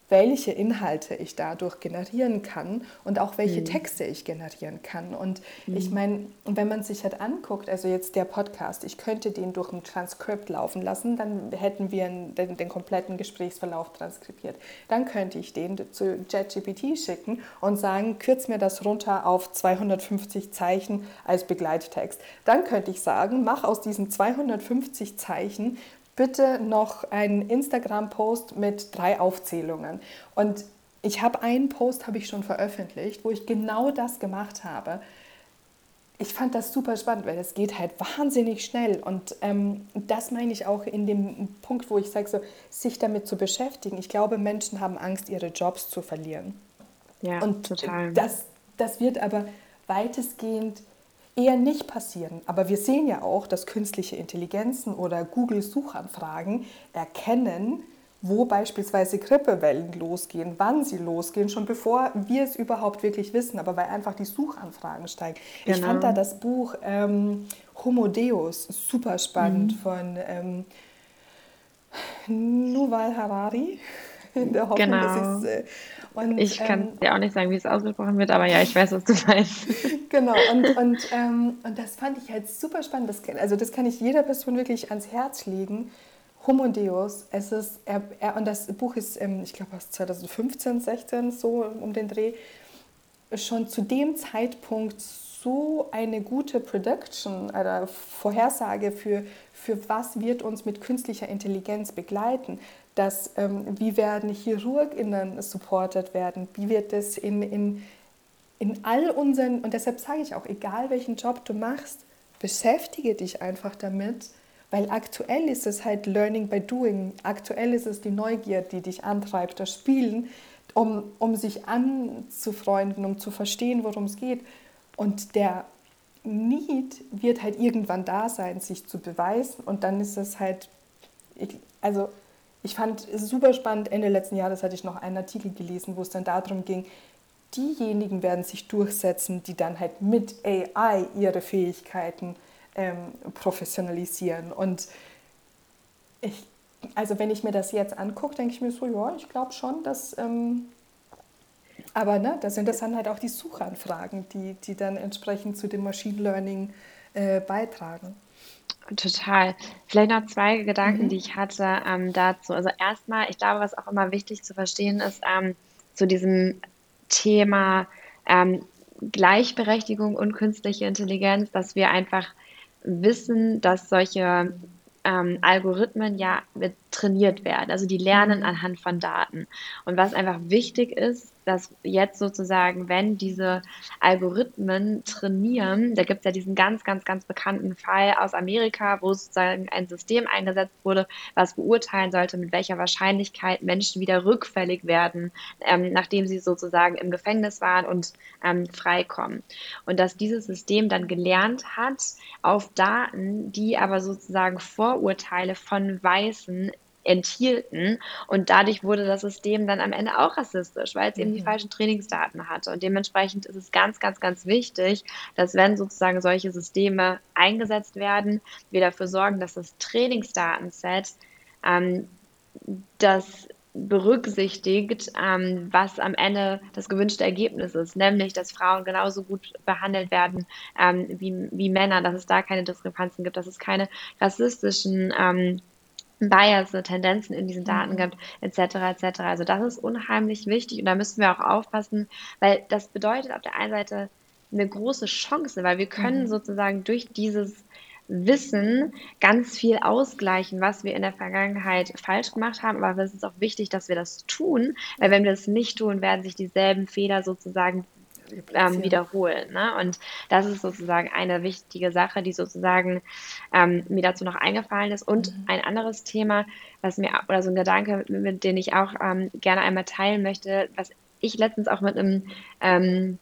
welche 0.10 0.52
Inhalte 0.52 1.15
ich 1.15 1.36
dadurch 1.36 1.80
generieren 1.80 2.41
kann 2.41 2.84
und 3.04 3.19
auch 3.19 3.38
welche 3.38 3.62
mhm. 3.62 3.65
Texte 3.65 4.04
ich 4.04 4.26
generieren 4.26 4.82
kann. 4.82 5.13
Und 5.13 5.41
mhm. 5.67 5.78
ich 5.78 5.91
meine, 5.91 6.26
wenn 6.45 6.67
man 6.67 6.84
sich 6.84 7.04
halt 7.04 7.22
anguckt, 7.22 7.69
also 7.69 7.88
jetzt 7.88 8.15
der 8.15 8.26
Podcast, 8.26 8.84
ich 8.84 8.98
könnte 8.98 9.32
den 9.32 9.54
durch 9.54 9.72
ein 9.72 9.84
Transkript 9.84 10.50
laufen 10.50 10.82
lassen, 10.82 11.15
dann 11.15 11.52
hätten 11.52 11.91
wir 11.91 12.10
den, 12.10 12.58
den 12.58 12.69
kompletten 12.69 13.17
Gesprächsverlauf 13.17 13.93
transkribiert. 13.93 14.56
Dann 14.88 15.06
könnte 15.06 15.38
ich 15.39 15.54
den 15.54 15.78
zu 15.91 16.26
JetGPT 16.30 16.98
schicken 16.98 17.41
und 17.62 17.78
sagen, 17.78 18.17
kürz 18.19 18.48
mir 18.48 18.58
das 18.58 18.84
runter 18.86 19.26
auf 19.26 19.52
250 19.52 20.52
Zeichen 20.52 21.06
als 21.26 21.45
Begleittext. 21.45 22.19
Dann 22.45 22.63
könnte 22.63 22.91
ich 22.91 23.02
sagen, 23.02 23.43
mach 23.43 23.63
aus 23.63 23.82
diesen 23.82 24.10
250 24.10 25.17
Zeichen 25.17 25.78
bitte 26.20 26.60
noch 26.60 27.10
einen 27.12 27.50
Instagram-Post 27.50 28.58
mit 28.58 28.90
drei 28.94 29.22
Aufzählungen. 29.22 30.02
Und 30.36 30.66
ich 31.02 31.22
habe 31.22 31.42
einen 31.42 31.70
Post, 31.70 32.08
habe 32.08 32.18
ich 32.18 32.28
schon 32.28 32.44
veröffentlicht, 32.44 33.24
wo 33.24 33.32
ich 33.32 33.46
genau 33.46 33.90
das 33.92 34.20
gemacht 34.20 34.66
habe. 34.66 35.00
Ich 36.18 36.34
fand 36.34 36.56
das 36.56 36.74
super 36.74 36.98
spannend, 36.98 37.26
weil 37.26 37.38
es 37.38 37.54
geht 37.54 37.80
halt 37.80 37.92
wahnsinnig 38.18 38.66
schnell. 38.66 39.02
Und 39.02 39.38
ähm, 39.40 39.88
das 39.94 40.32
meine 40.32 40.52
ich 40.52 40.66
auch 40.66 40.86
in 40.86 41.08
dem 41.08 41.48
Punkt, 41.62 41.90
wo 41.90 41.98
ich 41.98 42.12
sage, 42.12 42.28
so, 42.28 42.42
sich 42.70 43.00
damit 43.00 43.26
zu 43.26 43.38
beschäftigen. 43.38 43.98
Ich 43.98 44.10
glaube, 44.10 44.38
Menschen 44.38 44.82
haben 44.82 44.98
Angst, 44.98 45.30
ihre 45.30 45.48
Jobs 45.48 45.90
zu 45.90 46.02
verlieren. 46.02 46.54
Ja, 47.22 47.42
und 47.42 47.66
total. 47.66 48.12
Das, 48.12 48.44
das 48.76 49.00
wird 49.00 49.20
aber 49.20 49.46
weitestgehend 49.88 50.82
eher 51.39 51.56
nicht 51.56 51.88
passieren. 51.88 52.41
Aber 52.45 52.69
wir 52.69 52.78
sehen 52.78 53.08
ja 53.08 53.21
auch, 53.21 53.47
dass 53.47 53.65
künstliche 53.65 54.15
Intelligenzen 54.15 54.93
oder 54.93 55.23
Google-Suchanfragen 55.23 56.65
erkennen, 56.93 57.84
wo 58.21 58.43
beispielsweise 58.43 59.17
Grippewellen 59.17 59.93
losgehen, 59.93 60.56
wann 60.58 60.84
sie 60.84 60.97
losgehen, 60.97 61.47
schon 61.47 61.65
bevor 61.65 62.12
wir 62.13 62.43
es 62.43 62.58
überhaupt 62.58 63.02
wirklich 63.02 63.34
wissen, 63.34 63.60
aber 63.60 63.78
weil 63.78 63.86
einfach 63.86 64.13
die 64.13 64.25
Suchanfragen 64.25 65.08
steigen. 65.08 65.39
Genau. 65.63 65.78
Ich 65.78 65.84
fand 65.84 66.04
da 66.04 66.12
das 66.12 66.38
Buch 66.39 66.75
ähm, 66.84 67.47
Homo 67.86 68.10
Deus 68.10 68.67
super 68.69 69.17
spannend 69.17 69.73
mhm. 69.73 69.78
von 69.78 70.17
ähm, 70.28 70.65
Nuval 72.28 73.15
Harari, 73.15 73.80
in 74.36 74.52
der 74.52 74.69
Hoffnung, 74.69 74.89
genau. 74.89 75.02
dass 75.02 75.15
ich 75.15 75.21
es 75.21 75.43
äh, 75.45 75.63
und, 76.20 76.38
ich 76.38 76.58
kann 76.58 76.82
ähm, 76.82 77.00
dir 77.00 77.14
auch 77.14 77.18
nicht 77.18 77.34
sagen, 77.34 77.50
wie 77.52 77.56
es 77.56 77.66
ausgesprochen 77.66 78.18
wird, 78.18 78.32
aber 78.32 78.46
ja, 78.46 78.62
ich 78.62 78.76
weiß, 78.76 78.92
was 78.92 79.04
du 79.04 79.14
meinst. 79.28 79.68
genau, 80.10 80.36
und, 80.52 80.78
und, 80.78 81.08
ähm, 81.12 81.58
und 81.64 81.78
das 81.78 81.96
fand 81.96 82.18
ich 82.18 82.32
halt 82.32 82.50
super 82.50 82.84
spannend. 82.84 83.10
Das, 83.10 83.22
also 83.38 83.56
das 83.56 83.72
kann 83.72 83.86
ich 83.86 84.00
jeder 84.00 84.24
Person 84.24 84.58
wirklich 84.58 84.90
ans 84.90 85.12
Herz 85.12 85.46
legen. 85.46 85.92
Homo 86.48 86.68
Deus, 86.68 87.26
es 87.32 87.52
ist, 87.52 87.80
er, 87.86 88.02
er, 88.20 88.36
und 88.38 88.46
das 88.46 88.68
Buch 88.68 88.96
ist, 88.96 89.20
ähm, 89.22 89.42
ich 89.44 89.54
glaube, 89.54 89.76
aus 89.76 89.90
2015, 89.92 90.80
16, 90.80 91.32
so 91.32 91.66
um 91.80 91.94
den 91.94 92.08
Dreh, 92.08 92.34
schon 93.36 93.68
zu 93.68 93.82
dem 93.82 94.16
Zeitpunkt 94.16 94.96
so 95.41 95.88
eine 95.91 96.21
gute 96.21 96.60
Prediction 96.60 97.49
oder 97.49 97.88
Vorhersage 97.88 98.92
für, 98.92 99.23
für 99.54 99.90
was 99.90 100.19
wird 100.19 100.42
uns 100.42 100.65
mit 100.65 100.81
künstlicher 100.81 101.27
Intelligenz 101.27 101.92
begleiten 101.92 102.60
dass 103.00 103.31
ähm, 103.37 103.79
wie 103.79 103.96
werden 103.96 104.35
ChirurgInnen 104.35 105.42
supported 105.42 106.13
werden, 106.13 106.50
wie 106.56 106.67
wird 106.67 106.92
es 106.92 107.17
in, 107.17 107.42
in, 107.42 107.83
in 108.60 108.83
all 108.83 109.10
unseren, 109.10 109.62
und 109.62 109.73
deshalb 109.73 110.02
sage 110.02 110.21
ich 110.21 110.35
auch, 110.35 110.46
egal 110.46 110.90
welchen 110.90 111.15
Job 111.15 111.46
du 111.46 111.54
machst, 111.54 112.02
beschäftige 112.40 113.15
dich 113.15 113.42
einfach 113.42 113.77
damit, 113.77 114.29
weil 114.69 114.90
aktuell 114.90 115.48
ist 115.48 115.65
es 115.65 115.85
halt 115.85 116.08
Learning 116.08 116.50
by 116.50 116.60
Doing, 116.60 117.13
aktuell 117.23 117.73
ist 117.73 117.87
es 117.87 118.02
die 118.02 118.12
Neugier, 118.12 118.63
die 118.63 118.81
dich 118.81 119.06
antreibt, 119.06 119.62
das 119.62 119.73
Spielen, 119.73 120.29
um, 120.73 121.04
um 121.19 121.37
sich 121.37 121.69
anzufreunden, 121.69 123.06
um 123.06 123.17
zu 123.17 123.31
verstehen, 123.31 123.85
worum 123.85 124.04
es 124.04 124.17
geht. 124.17 124.42
Und 125.00 125.33
der 125.33 125.63
Need 126.25 127.06
wird 127.12 127.41
halt 127.41 127.58
irgendwann 127.58 128.04
da 128.04 128.27
sein, 128.27 128.60
sich 128.60 128.85
zu 128.85 128.97
beweisen. 128.97 129.63
Und 129.63 129.85
dann 129.85 130.02
ist 130.02 130.17
es 130.17 130.41
halt, 130.41 130.67
ich, 131.35 131.58
also 131.79 132.10
ich 132.63 132.75
fand 132.75 133.08
es 133.08 133.29
super 133.29 133.54
spannend, 133.54 133.93
Ende 133.93 134.10
letzten 134.10 134.35
Jahres 134.35 134.62
hatte 134.62 134.75
ich 134.75 134.83
noch 134.83 134.97
einen 134.97 135.15
Artikel 135.15 135.54
gelesen, 135.54 135.95
wo 135.95 136.02
es 136.02 136.10
dann 136.10 136.25
darum 136.25 136.65
ging, 136.65 136.85
diejenigen 137.56 138.23
werden 138.23 138.43
sich 138.43 138.67
durchsetzen, 138.67 139.41
die 139.41 139.56
dann 139.56 139.79
halt 139.79 140.02
mit 140.02 140.35
AI 140.43 141.06
ihre 141.17 141.39
Fähigkeiten 141.39 142.35
ähm, 142.75 143.13
professionalisieren. 143.35 144.52
Und 144.52 144.89
ich, 146.19 146.43
also 146.95 147.17
wenn 147.19 147.31
ich 147.31 147.45
mir 147.45 147.54
das 147.54 147.71
jetzt 147.71 147.97
angucke, 147.97 148.35
denke 148.35 148.54
ich 148.54 148.60
mir 148.60 148.71
so, 148.73 148.85
ja, 148.85 149.15
ich 149.15 149.29
glaube 149.29 149.54
schon, 149.54 149.81
dass... 149.81 150.17
Ähm, 150.17 150.65
aber 151.94 152.19
ne, 152.19 152.37
da 152.42 152.50
sind 152.50 152.67
das 152.67 152.79
dann 152.79 152.96
halt 152.96 153.08
auch 153.08 153.19
die 153.19 153.27
Suchanfragen, 153.27 154.27
die, 154.29 154.56
die 154.63 154.75
dann 154.75 154.98
entsprechend 154.98 155.58
zu 155.58 155.67
dem 155.67 155.83
Machine 155.83 156.21
Learning 156.21 156.73
äh, 157.13 157.40
beitragen. 157.40 158.15
Total. 158.96 159.56
Vielleicht 159.87 160.10
noch 160.10 160.25
zwei 160.25 160.58
Gedanken, 160.63 161.04
mhm. 161.04 161.10
die 161.10 161.17
ich 161.17 161.35
hatte 161.35 161.81
ähm, 161.85 162.13
dazu. 162.13 162.54
Also 162.54 162.69
erstmal, 162.79 163.29
ich 163.29 163.37
glaube, 163.37 163.60
was 163.60 163.77
auch 163.77 163.87
immer 163.87 164.12
wichtig 164.12 164.44
zu 164.44 164.54
verstehen 164.54 165.00
ist, 165.00 165.21
ähm, 165.27 165.56
zu 165.94 166.08
diesem 166.08 166.62
Thema 167.08 167.87
ähm, 168.25 168.65
Gleichberechtigung 169.02 170.15
und 170.15 170.33
künstliche 170.33 170.85
Intelligenz, 170.85 171.52
dass 171.52 171.75
wir 171.75 171.90
einfach 171.90 172.27
wissen, 172.83 173.62
dass 173.62 173.90
solche 173.90 174.54
ähm, 175.04 175.37
Algorithmen 175.42 176.17
ja 176.17 176.42
trainiert 176.92 177.46
werden. 177.46 177.71
Also 177.71 177.85
die 177.85 177.98
lernen 177.98 178.40
mhm. 178.40 178.46
anhand 178.46 178.79
von 178.79 179.00
Daten. 179.00 179.48
Und 179.85 179.98
was 179.98 180.13
einfach 180.13 180.40
wichtig 180.44 180.92
ist, 180.92 181.31
dass 181.50 181.73
jetzt 181.83 182.19
sozusagen, 182.19 182.89
wenn 182.89 183.17
diese 183.17 183.63
Algorithmen 184.00 185.04
trainieren, 185.04 185.95
da 185.95 186.04
gibt 186.04 186.19
es 186.19 186.25
ja 186.25 186.31
diesen 186.31 186.54
ganz, 186.54 186.83
ganz, 186.83 187.06
ganz 187.06 187.25
bekannten 187.25 187.75
Fall 187.75 188.13
aus 188.19 188.35
Amerika, 188.35 189.02
wo 189.02 189.13
sozusagen 189.13 189.67
ein 189.69 189.87
System 189.87 190.27
eingesetzt 190.27 190.75
wurde, 190.83 191.08
was 191.33 191.56
beurteilen 191.56 192.12
sollte, 192.12 192.37
mit 192.37 192.52
welcher 192.52 192.77
Wahrscheinlichkeit 192.77 193.63
Menschen 193.63 194.00
wieder 194.00 194.25
rückfällig 194.25 194.85
werden, 194.85 195.31
ähm, 195.62 195.91
nachdem 195.91 196.27
sie 196.27 196.37
sozusagen 196.37 196.95
im 196.95 197.10
Gefängnis 197.10 197.62
waren 197.62 197.85
und 197.85 198.13
ähm, 198.43 198.67
freikommen. 198.67 199.41
Und 199.87 200.00
dass 200.00 200.15
dieses 200.15 200.45
System 200.45 200.87
dann 200.87 201.08
gelernt 201.08 201.75
hat, 201.75 202.04
auf 202.43 202.71
Daten, 202.75 203.52
die 203.52 203.77
aber 203.77 204.02
sozusagen 204.02 204.60
Vorurteile 204.60 205.56
von 205.56 206.02
Weißen 206.04 206.71
enthielten. 207.04 208.00
Und 208.27 208.50
dadurch 208.50 208.83
wurde 208.83 209.06
das 209.06 209.21
System 209.21 209.67
dann 209.67 209.79
am 209.79 209.93
Ende 209.93 210.17
auch 210.17 210.37
rassistisch, 210.37 210.95
weil 210.95 211.12
es 211.12 211.17
mhm. 211.17 211.23
eben 211.23 211.33
die 211.33 211.41
mhm. 211.41 211.45
falschen 211.45 211.69
Trainingsdaten 211.69 212.50
hatte. 212.50 212.71
Und 212.71 212.83
dementsprechend 212.83 213.45
ist 213.45 213.56
es 213.56 213.71
ganz, 213.71 214.00
ganz, 214.00 214.19
ganz 214.19 214.45
wichtig, 214.45 215.04
dass 215.35 215.56
wenn 215.56 215.77
sozusagen 215.77 216.21
solche 216.21 216.52
Systeme 216.52 217.19
eingesetzt 217.33 217.95
werden, 217.95 218.41
wir 218.71 218.81
dafür 218.81 219.08
sorgen, 219.08 219.39
dass 219.39 219.54
das 219.56 219.77
Trainingsdatenset 219.77 221.13
ähm, 221.63 222.08
das 222.97 223.47
berücksichtigt, 223.73 225.12
ähm, 225.21 225.69
was 225.71 226.00
am 226.00 226.15
Ende 226.15 226.60
das 226.73 226.89
gewünschte 226.89 227.23
Ergebnis 227.23 227.75
ist, 227.75 227.95
nämlich, 227.95 228.33
dass 228.33 228.52
Frauen 228.52 228.83
genauso 228.83 229.23
gut 229.23 229.54
behandelt 229.65 230.12
werden 230.12 230.45
ähm, 230.77 231.08
wie, 231.10 231.47
wie 231.52 231.69
Männer, 231.69 232.02
dass 232.02 232.15
es 232.15 232.25
da 232.25 232.41
keine 232.41 232.63
Diskrepanzen 232.63 233.23
gibt, 233.23 233.37
dass 233.37 233.47
es 233.47 233.60
keine 233.60 233.87
rassistischen 234.19 235.13
ähm, 235.17 235.62
Bias, 236.20 236.72
Tendenzen 236.72 237.34
in 237.34 237.48
diesen 237.48 237.63
Daten 237.63 237.94
mhm. 237.94 237.98
gibt, 237.98 238.17
etc. 238.42 238.76
etc. 238.76 239.20
Also 239.22 239.44
das 239.44 239.76
ist 239.76 239.78
unheimlich 239.78 240.48
wichtig 240.48 240.80
und 240.80 240.86
da 240.86 240.96
müssen 240.96 241.22
wir 241.22 241.32
auch 241.32 241.40
aufpassen, 241.44 242.10
weil 242.40 242.65
das 242.70 242.88
bedeutet 242.88 243.32
auf 243.32 243.42
der 243.42 243.56
einen 243.56 243.72
Seite 243.72 244.10
eine 244.52 244.67
große 244.67 245.06
Chance, 245.06 245.63
weil 245.63 245.78
wir 245.78 245.86
können 245.86 246.24
mhm. 246.24 246.28
sozusagen 246.28 246.84
durch 246.84 247.08
dieses 247.10 247.63
Wissen 248.08 248.94
ganz 249.20 249.58
viel 249.58 249.78
ausgleichen, 249.78 250.60
was 250.60 250.84
wir 250.84 250.96
in 250.96 251.04
der 251.04 251.13
Vergangenheit 251.13 251.94
falsch 251.96 252.32
gemacht 252.32 252.63
haben. 252.63 252.84
Aber 252.84 253.04
es 253.04 253.13
ist 253.13 253.24
auch 253.24 253.34
wichtig, 253.38 253.70
dass 253.70 253.88
wir 253.88 253.96
das 253.96 254.26
tun, 254.26 254.76
weil 254.98 255.12
wenn 255.12 255.24
wir 255.24 255.32
das 255.32 255.48
nicht 255.48 255.78
tun, 255.78 256.02
werden 256.02 256.24
sich 256.24 256.36
dieselben 256.36 256.88
Fehler 256.88 257.22
sozusagen 257.22 257.86
ähm, 258.54 258.84
wiederholen. 258.84 259.54
Ne? 259.54 259.75
Und 259.80 260.00
das 260.30 260.46
ist 260.46 260.62
sozusagen 260.62 261.10
eine 261.13 261.44
wichtige 261.44 261.92
Sache, 261.92 262.21
die 262.21 262.34
sozusagen 262.34 263.02
ähm, 263.54 263.84
mir 263.90 264.02
dazu 264.02 264.25
noch 264.25 264.36
eingefallen 264.36 264.92
ist. 264.92 265.08
Und 265.08 265.36
mhm. 265.36 265.46
ein 265.48 265.63
anderes 265.63 266.04
Thema, 266.04 266.46
was 266.82 266.98
mir, 266.98 267.12
oder 267.27 267.44
so 267.44 267.50
ein 267.50 267.56
Gedanke, 267.56 268.06
mit 268.08 268.44
dem 268.44 268.58
ich 268.58 268.73
auch 268.73 268.94
ähm, 269.02 269.32
gerne 269.36 269.62
einmal 269.62 269.86
teilen 269.86 270.23
möchte, 270.23 270.69
was 270.75 270.92
ich 271.19 271.38
letztens 271.38 271.67
auch 271.67 271.82
mit 271.82 271.98
einem 271.98 272.23
ähm, 272.62 273.19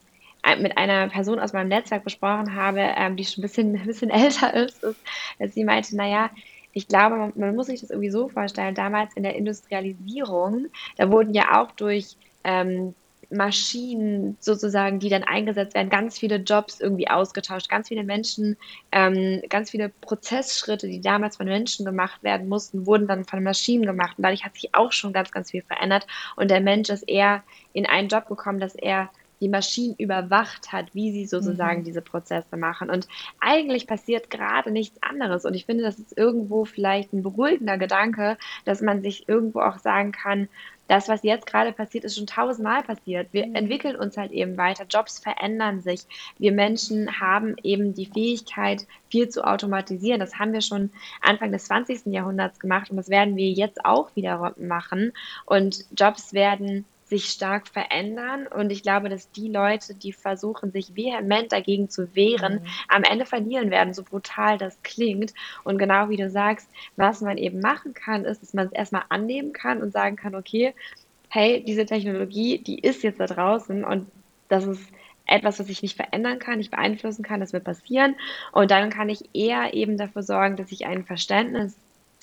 mit 0.59 0.77
einer 0.77 1.09
Person 1.09 1.39
aus 1.39 1.51
meinem 1.51 1.67
Netzwerk 1.67 2.03
besprochen 2.03 2.55
habe, 2.55 2.79
ähm, 2.79 3.17
die 3.17 3.25
schon 3.25 3.41
ein 3.41 3.47
bisschen, 3.47 3.75
ein 3.81 3.85
bisschen 3.85 4.09
älter 4.09 4.53
ist, 4.53 4.83
ist, 4.83 4.99
dass 5.39 5.53
sie 5.53 5.63
meinte, 5.63 5.95
naja, 5.95 6.29
ich 6.73 6.87
glaube, 6.87 7.17
man, 7.17 7.33
man, 7.35 7.55
muss 7.55 7.67
sich 7.67 7.81
das 7.81 7.89
irgendwie 7.89 8.11
so 8.11 8.29
vorstellen, 8.29 8.75
damals 8.75 9.15
in 9.15 9.23
der 9.23 9.35
Industrialisierung, 9.35 10.67
da 10.97 11.11
wurden 11.11 11.33
ja 11.33 11.61
auch 11.61 11.71
durch 11.71 12.15
ähm, 12.43 12.93
Maschinen 13.29 14.37
sozusagen, 14.39 14.99
die 14.99 15.09
dann 15.09 15.23
eingesetzt 15.23 15.75
werden, 15.75 15.89
ganz 15.89 16.17
viele 16.17 16.37
Jobs 16.37 16.79
irgendwie 16.79 17.09
ausgetauscht, 17.09 17.69
ganz 17.69 17.89
viele 17.89 18.03
Menschen, 18.03 18.57
ähm, 18.91 19.41
ganz 19.49 19.71
viele 19.71 19.89
Prozessschritte, 19.89 20.87
die 20.87 21.01
damals 21.01 21.37
von 21.37 21.45
Menschen 21.45 21.85
gemacht 21.85 22.23
werden 22.23 22.47
mussten, 22.47 22.85
wurden 22.85 23.07
dann 23.07 23.25
von 23.25 23.43
Maschinen 23.43 23.85
gemacht. 23.85 24.17
Und 24.17 24.23
dadurch 24.23 24.45
hat 24.45 24.55
sich 24.55 24.73
auch 24.73 24.91
schon 24.91 25.13
ganz, 25.13 25.31
ganz 25.31 25.51
viel 25.51 25.61
verändert. 25.61 26.07
Und 26.35 26.49
der 26.51 26.61
Mensch 26.61 26.89
ist 26.89 27.03
eher 27.03 27.43
in 27.73 27.85
einen 27.85 28.07
Job 28.07 28.27
gekommen, 28.27 28.59
dass 28.59 28.75
er 28.75 29.09
die 29.39 29.49
Maschinen 29.49 29.95
überwacht 29.97 30.71
hat, 30.71 30.93
wie 30.95 31.11
sie 31.11 31.25
sozusagen 31.25 31.81
mhm. 31.81 31.85
diese 31.85 32.01
Prozesse 32.01 32.57
machen. 32.57 32.89
Und 32.89 33.07
eigentlich 33.39 33.87
passiert 33.87 34.29
gerade 34.29 34.71
nichts 34.71 35.01
anderes. 35.03 35.45
Und 35.45 35.53
ich 35.53 35.65
finde, 35.65 35.83
das 35.83 35.99
ist 35.99 36.17
irgendwo 36.17 36.65
vielleicht 36.65 37.13
ein 37.13 37.23
beruhigender 37.23 37.77
Gedanke, 37.77 38.37
dass 38.65 38.81
man 38.81 39.01
sich 39.01 39.29
irgendwo 39.29 39.61
auch 39.61 39.77
sagen 39.77 40.11
kann, 40.11 40.49
das, 40.87 41.09
was 41.09 41.23
jetzt 41.23 41.45
gerade 41.45 41.71
passiert, 41.71 42.03
ist 42.03 42.15
schon 42.15 42.27
tausendmal 42.27 42.83
passiert. 42.83 43.27
Wir 43.31 43.47
mhm. 43.47 43.55
entwickeln 43.55 43.95
uns 43.95 44.17
halt 44.17 44.31
eben 44.31 44.57
weiter. 44.57 44.85
Jobs 44.89 45.19
verändern 45.19 45.81
sich. 45.81 46.01
Wir 46.37 46.51
Menschen 46.51 47.19
haben 47.19 47.55
eben 47.63 47.93
die 47.93 48.05
Fähigkeit, 48.05 48.87
viel 49.09 49.29
zu 49.29 49.45
automatisieren. 49.45 50.19
Das 50.19 50.39
haben 50.39 50.53
wir 50.53 50.61
schon 50.61 50.91
Anfang 51.21 51.51
des 51.51 51.65
20. 51.65 52.07
Jahrhunderts 52.07 52.59
gemacht 52.59 52.89
und 52.89 52.97
das 52.97 53.09
werden 53.09 53.35
wir 53.35 53.49
jetzt 53.51 53.83
auch 53.85 54.15
wieder 54.15 54.53
machen. 54.57 55.13
Und 55.45 55.85
Jobs 55.95 56.33
werden 56.33 56.85
sich 57.09 57.25
stark 57.25 57.67
verändern. 57.67 58.47
Und 58.47 58.69
ich 58.69 58.83
glaube, 58.83 59.09
dass 59.09 59.31
die 59.31 59.47
Leute, 59.49 59.93
die 59.93 60.11
versuchen, 60.11 60.71
sich 60.71 60.95
vehement 60.95 61.51
dagegen 61.51 61.89
zu 61.89 62.13
wehren, 62.15 62.55
mhm. 62.55 62.67
am 62.89 63.03
Ende 63.03 63.25
verlieren 63.25 63.71
werden, 63.71 63.93
so 63.93 64.03
brutal 64.03 64.57
das 64.57 64.81
klingt. 64.83 65.33
Und 65.63 65.77
genau 65.77 66.09
wie 66.09 66.17
du 66.17 66.29
sagst, 66.29 66.69
was 66.95 67.21
man 67.21 67.37
eben 67.37 67.59
machen 67.59 67.93
kann, 67.93 68.25
ist, 68.25 68.41
dass 68.41 68.53
man 68.53 68.67
es 68.67 68.73
erstmal 68.73 69.03
annehmen 69.09 69.53
kann 69.53 69.81
und 69.81 69.91
sagen 69.91 70.17
kann, 70.17 70.35
okay, 70.35 70.73
hey, 71.29 71.63
diese 71.63 71.85
Technologie, 71.85 72.59
die 72.59 72.79
ist 72.79 73.03
jetzt 73.03 73.19
da 73.19 73.25
draußen 73.25 73.83
und 73.83 74.09
das 74.49 74.65
ist 74.65 74.81
etwas, 75.25 75.59
was 75.59 75.69
ich 75.69 75.81
nicht 75.81 75.97
verändern 75.97 76.39
kann, 76.39 76.57
nicht 76.57 76.71
beeinflussen 76.71 77.23
kann, 77.23 77.41
das 77.41 77.53
wird 77.53 77.65
passieren. 77.65 78.15
Und 78.53 78.71
dann 78.71 78.89
kann 78.89 79.09
ich 79.09 79.29
eher 79.33 79.73
eben 79.73 79.97
dafür 79.97 80.23
sorgen, 80.23 80.55
dass 80.55 80.71
ich 80.71 80.85
ein 80.85 81.03
Verständnis 81.03 81.77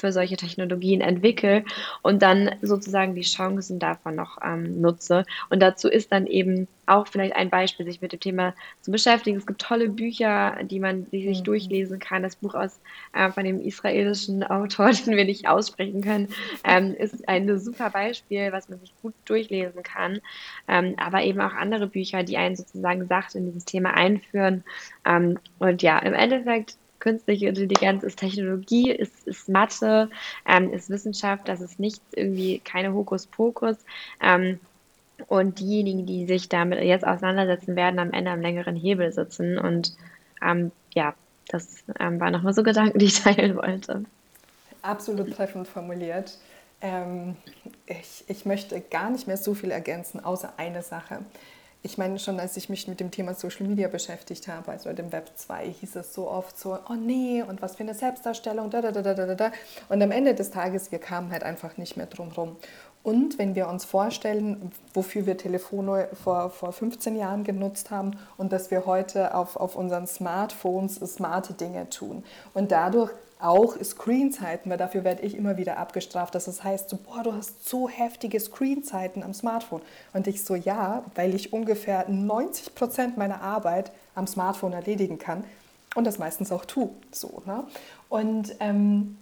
für 0.05 0.12
solche 0.12 0.36
Technologien 0.36 1.00
entwickle 1.00 1.64
und 2.02 2.20
dann 2.20 2.57
sozusagen 2.61 3.14
die 3.14 3.22
Chancen 3.22 3.78
davon 3.78 4.14
noch 4.14 4.36
ähm, 4.44 4.82
nutze. 4.82 5.24
Und 5.48 5.61
dazu 5.61 5.88
ist 5.88 6.12
dann 6.12 6.26
eben 6.26 6.68
auch 6.84 7.09
vielleicht 7.09 7.34
ein 7.34 7.48
Beispiel, 7.48 7.86
sich 7.86 8.02
mit 8.02 8.12
dem 8.12 8.20
Thema 8.20 8.55
zu 8.82 8.90
beschäftigen. 8.90 9.38
Es 9.38 9.46
gibt 9.46 9.62
tolle 9.62 9.88
Bücher, 9.88 10.59
die 10.62 10.78
man 10.78 11.11
die 11.11 11.26
sich 11.26 11.40
mhm. 11.40 11.44
durchlesen 11.44 11.98
kann. 12.00 12.22
Das 12.22 12.36
Buch 12.36 12.55
aus 12.55 12.80
äh, 13.14 13.30
von 13.30 13.44
dem 13.44 13.62
israelischen 13.62 14.44
Autor, 14.44 14.90
den 15.07 15.16
wir 15.16 15.24
nicht 15.24 15.48
aussprechen 15.48 16.02
können, 16.02 16.28
ähm, 16.64 16.94
ist 16.94 17.26
ein 17.26 17.59
super 17.59 17.88
Beispiel, 17.88 18.52
was 18.52 18.68
man 18.68 18.80
sich 18.80 18.92
gut 19.00 19.14
durchlesen 19.24 19.82
kann. 19.82 20.20
Ähm, 20.68 20.96
aber 20.98 21.22
eben 21.22 21.40
auch 21.40 21.55
andere 21.55 21.86
Bücher, 21.86 22.24
die 22.24 22.36
einen 22.36 22.57
sozusagen 22.57 23.07
sacht 23.07 23.34
in 23.34 23.46
dieses 23.46 23.64
Thema 23.64 23.94
einführen. 23.94 24.64
Ähm, 25.07 25.38
und 25.59 25.82
ja, 25.82 25.98
im 26.00 26.12
Endeffekt 26.12 26.76
künstliche 27.05 27.48
Intelligenz 27.48 28.02
ist 28.02 28.18
Technologie, 28.18 28.90
ist, 28.90 29.26
ist 29.26 29.46
Mathe, 29.48 30.09
ähm, 30.48 30.72
ist 30.72 30.88
Wissenschaft, 30.88 31.46
das 31.48 31.61
ist 31.61 31.78
nichts 31.78 32.02
irgendwie, 32.12 32.61
keine 32.61 32.94
Hokuspokus. 32.94 33.76
Ähm, 34.22 34.59
und 35.28 35.61
diejenigen, 35.61 36.07
die 36.07 36.26
sich 36.26 36.48
damit 36.48 36.82
jetzt 36.82 37.07
auseinandersetzen, 37.07 37.76
werden 37.76 37.98
am 37.98 38.12
Ende 38.12 38.30
am 38.30 38.40
längeren 38.40 38.74
Hebel 38.74 39.12
sitzen. 39.12 39.59
Und 39.59 39.94
ähm, 40.42 40.72
ja, 40.94 41.14
das 41.48 41.84
ähm, 42.00 42.18
waren 42.20 42.32
nochmal 42.32 42.55
so 42.55 42.62
Gedanken, 42.62 42.98
die 42.98 43.07
ich 43.07 43.20
teilen 43.22 43.55
wollte. 43.57 44.05
Absolut 44.80 45.34
treffend 45.34 45.68
formuliert. 45.68 46.38
Ähm, 46.80 47.36
ich, 47.86 48.24
ich 48.28 48.46
möchte 48.46 48.80
gar 48.80 49.11
nicht 49.11 49.26
mehr 49.26 49.36
so 49.36 49.52
viel 49.52 49.70
ergänzen, 49.70 50.24
außer 50.24 50.55
eine 50.57 50.82
Sache 50.82 51.18
ich 51.85 51.99
meine, 51.99 52.18
schon 52.18 52.41
als 52.41 52.57
ich 52.57 52.70
mich 52.70 52.89
mit 52.89 52.99
dem 52.99 53.11
Thema 53.11 53.35
Social 53.35 53.66
Media 53.66 53.89
beschäftigt 53.89 54.49
habe, 54.49 54.72
also 54.72 54.91
dem 54.95 55.12
Web 55.12 55.30
2, 55.35 55.66
hieß 55.68 55.97
es 55.97 56.14
so 56.14 56.30
oft 56.30 56.59
so, 56.59 56.78
oh 56.89 56.95
nee, 56.95 57.43
und 57.43 57.61
was 57.61 57.76
für 57.76 57.82
eine 57.82 57.93
Selbstdarstellung, 57.93 58.70
da, 58.70 58.80
da, 58.80 58.91
da, 58.91 59.03
da, 59.03 59.14
da, 59.14 59.35
da. 59.35 59.53
Und 59.91 60.03
am 60.03 60.11
Ende 60.11 60.35
des 60.35 60.51
Tages, 60.51 60.91
wir 60.91 60.99
kamen 60.99 61.30
halt 61.30 61.43
einfach 61.43 61.76
nicht 61.76 61.99
mehr 61.99 62.07
drum 62.07 62.32
rum. 62.32 62.57
Und 63.03 63.39
wenn 63.39 63.55
wir 63.55 63.68
uns 63.68 63.85
vorstellen, 63.85 64.72
wofür 64.95 65.26
wir 65.26 65.37
Telefone 65.37 66.09
vor, 66.14 66.49
vor 66.49 66.72
15 66.72 67.16
Jahren 67.16 67.45
genutzt 67.45 67.91
haben 67.91 68.12
und 68.39 68.51
dass 68.51 68.70
wir 68.70 68.87
heute 68.87 69.35
auf, 69.35 69.57
auf 69.57 69.76
unseren 69.76 70.07
Smartphones 70.07 70.95
smarte 70.95 71.53
Dinge 71.53 71.91
tun 71.91 72.24
und 72.55 72.72
dadurch 72.72 73.11
auch 73.45 73.76
Screenzeiten, 73.82 74.70
weil 74.70 74.78
dafür 74.78 75.05
werde 75.05 75.22
ich 75.22 75.36
immer 75.36 75.59
wieder 75.59 75.76
abgestraft, 75.76 76.34
dass 76.34 76.47
es 76.47 76.64
heißt, 76.64 76.88
so, 76.88 76.97
boah, 76.97 77.22
du 77.22 77.34
hast 77.34 77.68
so 77.68 77.88
heftige 77.88 78.40
Screenzeiten 78.40 79.22
am 79.22 79.34
Smartphone. 79.34 79.82
Und 80.14 80.26
ich 80.26 80.42
so, 80.45 80.55
ja, 80.55 81.05
weil 81.14 81.34
ich 81.34 81.53
ungefähr 81.53 82.09
90 82.09 82.74
Prozent 82.74 83.16
meiner 83.18 83.42
Arbeit 83.42 83.92
am 84.14 84.26
Smartphone 84.26 84.72
erledigen 84.72 85.18
kann 85.18 85.45
und 85.95 86.05
das 86.05 86.18
meistens 86.18 86.51
auch 86.53 86.64
tue. 86.64 86.88
So, 87.12 87.42
ne? 87.45 87.64
Und 88.09 88.57
ähm, 88.61 89.18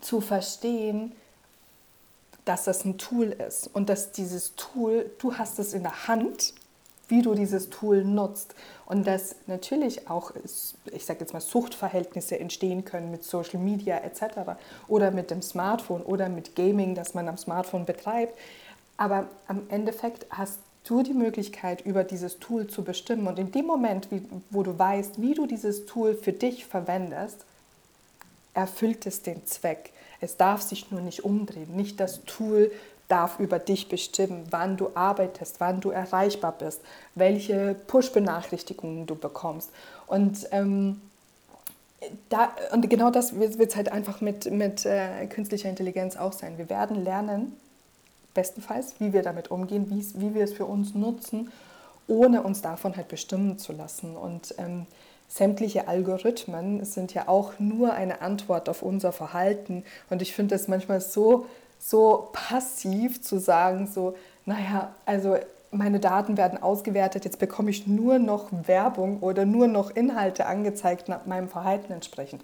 zu 0.00 0.20
verstehen, 0.20 1.12
dass 2.44 2.64
das 2.64 2.84
ein 2.84 2.98
Tool 2.98 3.26
ist 3.26 3.68
und 3.74 3.88
dass 3.88 4.12
dieses 4.12 4.54
Tool, 4.54 5.10
du 5.18 5.34
hast 5.34 5.58
es 5.58 5.74
in 5.74 5.82
der 5.82 6.06
Hand, 6.06 6.54
wie 7.08 7.22
du 7.22 7.34
dieses 7.34 7.70
Tool 7.70 8.04
nutzt 8.04 8.54
und 8.84 9.06
dass 9.06 9.36
natürlich 9.46 10.08
auch, 10.08 10.32
ich 10.92 11.04
sage 11.04 11.20
jetzt 11.20 11.32
mal, 11.32 11.40
Suchtverhältnisse 11.40 12.38
entstehen 12.38 12.84
können 12.84 13.10
mit 13.10 13.24
Social 13.24 13.60
Media 13.60 13.98
etc. 13.98 14.58
oder 14.88 15.10
mit 15.10 15.30
dem 15.30 15.42
Smartphone 15.42 16.02
oder 16.02 16.28
mit 16.28 16.56
Gaming, 16.56 16.94
das 16.94 17.14
man 17.14 17.28
am 17.28 17.36
Smartphone 17.36 17.84
betreibt. 17.84 18.36
Aber 18.96 19.26
am 19.46 19.62
Endeffekt 19.68 20.26
hast 20.30 20.58
du 20.84 21.02
die 21.02 21.14
Möglichkeit, 21.14 21.84
über 21.84 22.04
dieses 22.04 22.38
Tool 22.38 22.66
zu 22.66 22.82
bestimmen 22.82 23.26
und 23.26 23.38
in 23.38 23.50
dem 23.50 23.66
Moment, 23.66 24.08
wo 24.50 24.62
du 24.62 24.78
weißt, 24.78 25.20
wie 25.20 25.34
du 25.34 25.46
dieses 25.46 25.86
Tool 25.86 26.14
für 26.14 26.32
dich 26.32 26.64
verwendest, 26.64 27.44
erfüllt 28.54 29.06
es 29.06 29.22
den 29.22 29.44
Zweck. 29.46 29.92
Es 30.20 30.36
darf 30.36 30.62
sich 30.62 30.90
nur 30.90 31.00
nicht 31.00 31.24
umdrehen. 31.24 31.76
Nicht 31.76 32.00
das 32.00 32.24
Tool 32.24 32.70
darf 33.08 33.38
über 33.38 33.58
dich 33.58 33.88
bestimmen, 33.88 34.44
wann 34.50 34.76
du 34.76 34.90
arbeitest, 34.94 35.60
wann 35.60 35.80
du 35.80 35.90
erreichbar 35.90 36.52
bist, 36.52 36.80
welche 37.14 37.76
Push-Benachrichtigungen 37.86 39.06
du 39.06 39.14
bekommst. 39.14 39.70
Und, 40.06 40.46
ähm, 40.50 41.00
da, 42.28 42.50
und 42.72 42.88
genau 42.90 43.10
das 43.10 43.38
wird 43.38 43.58
es 43.58 43.76
halt 43.76 43.90
einfach 43.90 44.20
mit, 44.20 44.50
mit 44.50 44.84
äh, 44.84 45.26
künstlicher 45.26 45.68
Intelligenz 45.68 46.16
auch 46.16 46.32
sein. 46.32 46.58
Wir 46.58 46.68
werden 46.68 47.02
lernen, 47.02 47.56
bestenfalls, 48.34 48.94
wie 48.98 49.12
wir 49.12 49.22
damit 49.22 49.50
umgehen, 49.50 49.86
wie 49.90 50.34
wir 50.34 50.44
es 50.44 50.52
für 50.52 50.66
uns 50.66 50.94
nutzen, 50.94 51.50
ohne 52.06 52.42
uns 52.42 52.60
davon 52.60 52.96
halt 52.96 53.08
bestimmen 53.08 53.58
zu 53.58 53.72
lassen. 53.72 54.16
Und 54.16 54.54
ähm, 54.58 54.86
sämtliche 55.28 55.88
Algorithmen 55.88 56.84
sind 56.84 57.14
ja 57.14 57.28
auch 57.28 57.58
nur 57.58 57.94
eine 57.94 58.20
Antwort 58.20 58.68
auf 58.68 58.82
unser 58.82 59.12
Verhalten. 59.12 59.84
Und 60.10 60.22
ich 60.22 60.34
finde 60.34 60.54
es 60.54 60.68
manchmal 60.68 61.00
so, 61.00 61.46
so 61.78 62.28
passiv 62.32 63.22
zu 63.22 63.38
sagen, 63.38 63.86
so, 63.86 64.16
naja, 64.44 64.94
also 65.04 65.36
meine 65.70 66.00
Daten 66.00 66.36
werden 66.36 66.62
ausgewertet, 66.62 67.24
jetzt 67.24 67.38
bekomme 67.38 67.70
ich 67.70 67.86
nur 67.86 68.18
noch 68.18 68.48
Werbung 68.66 69.20
oder 69.20 69.44
nur 69.44 69.66
noch 69.66 69.90
Inhalte 69.90 70.46
angezeigt 70.46 71.08
nach 71.08 71.26
meinem 71.26 71.48
Verhalten 71.48 71.92
entsprechend. 71.92 72.42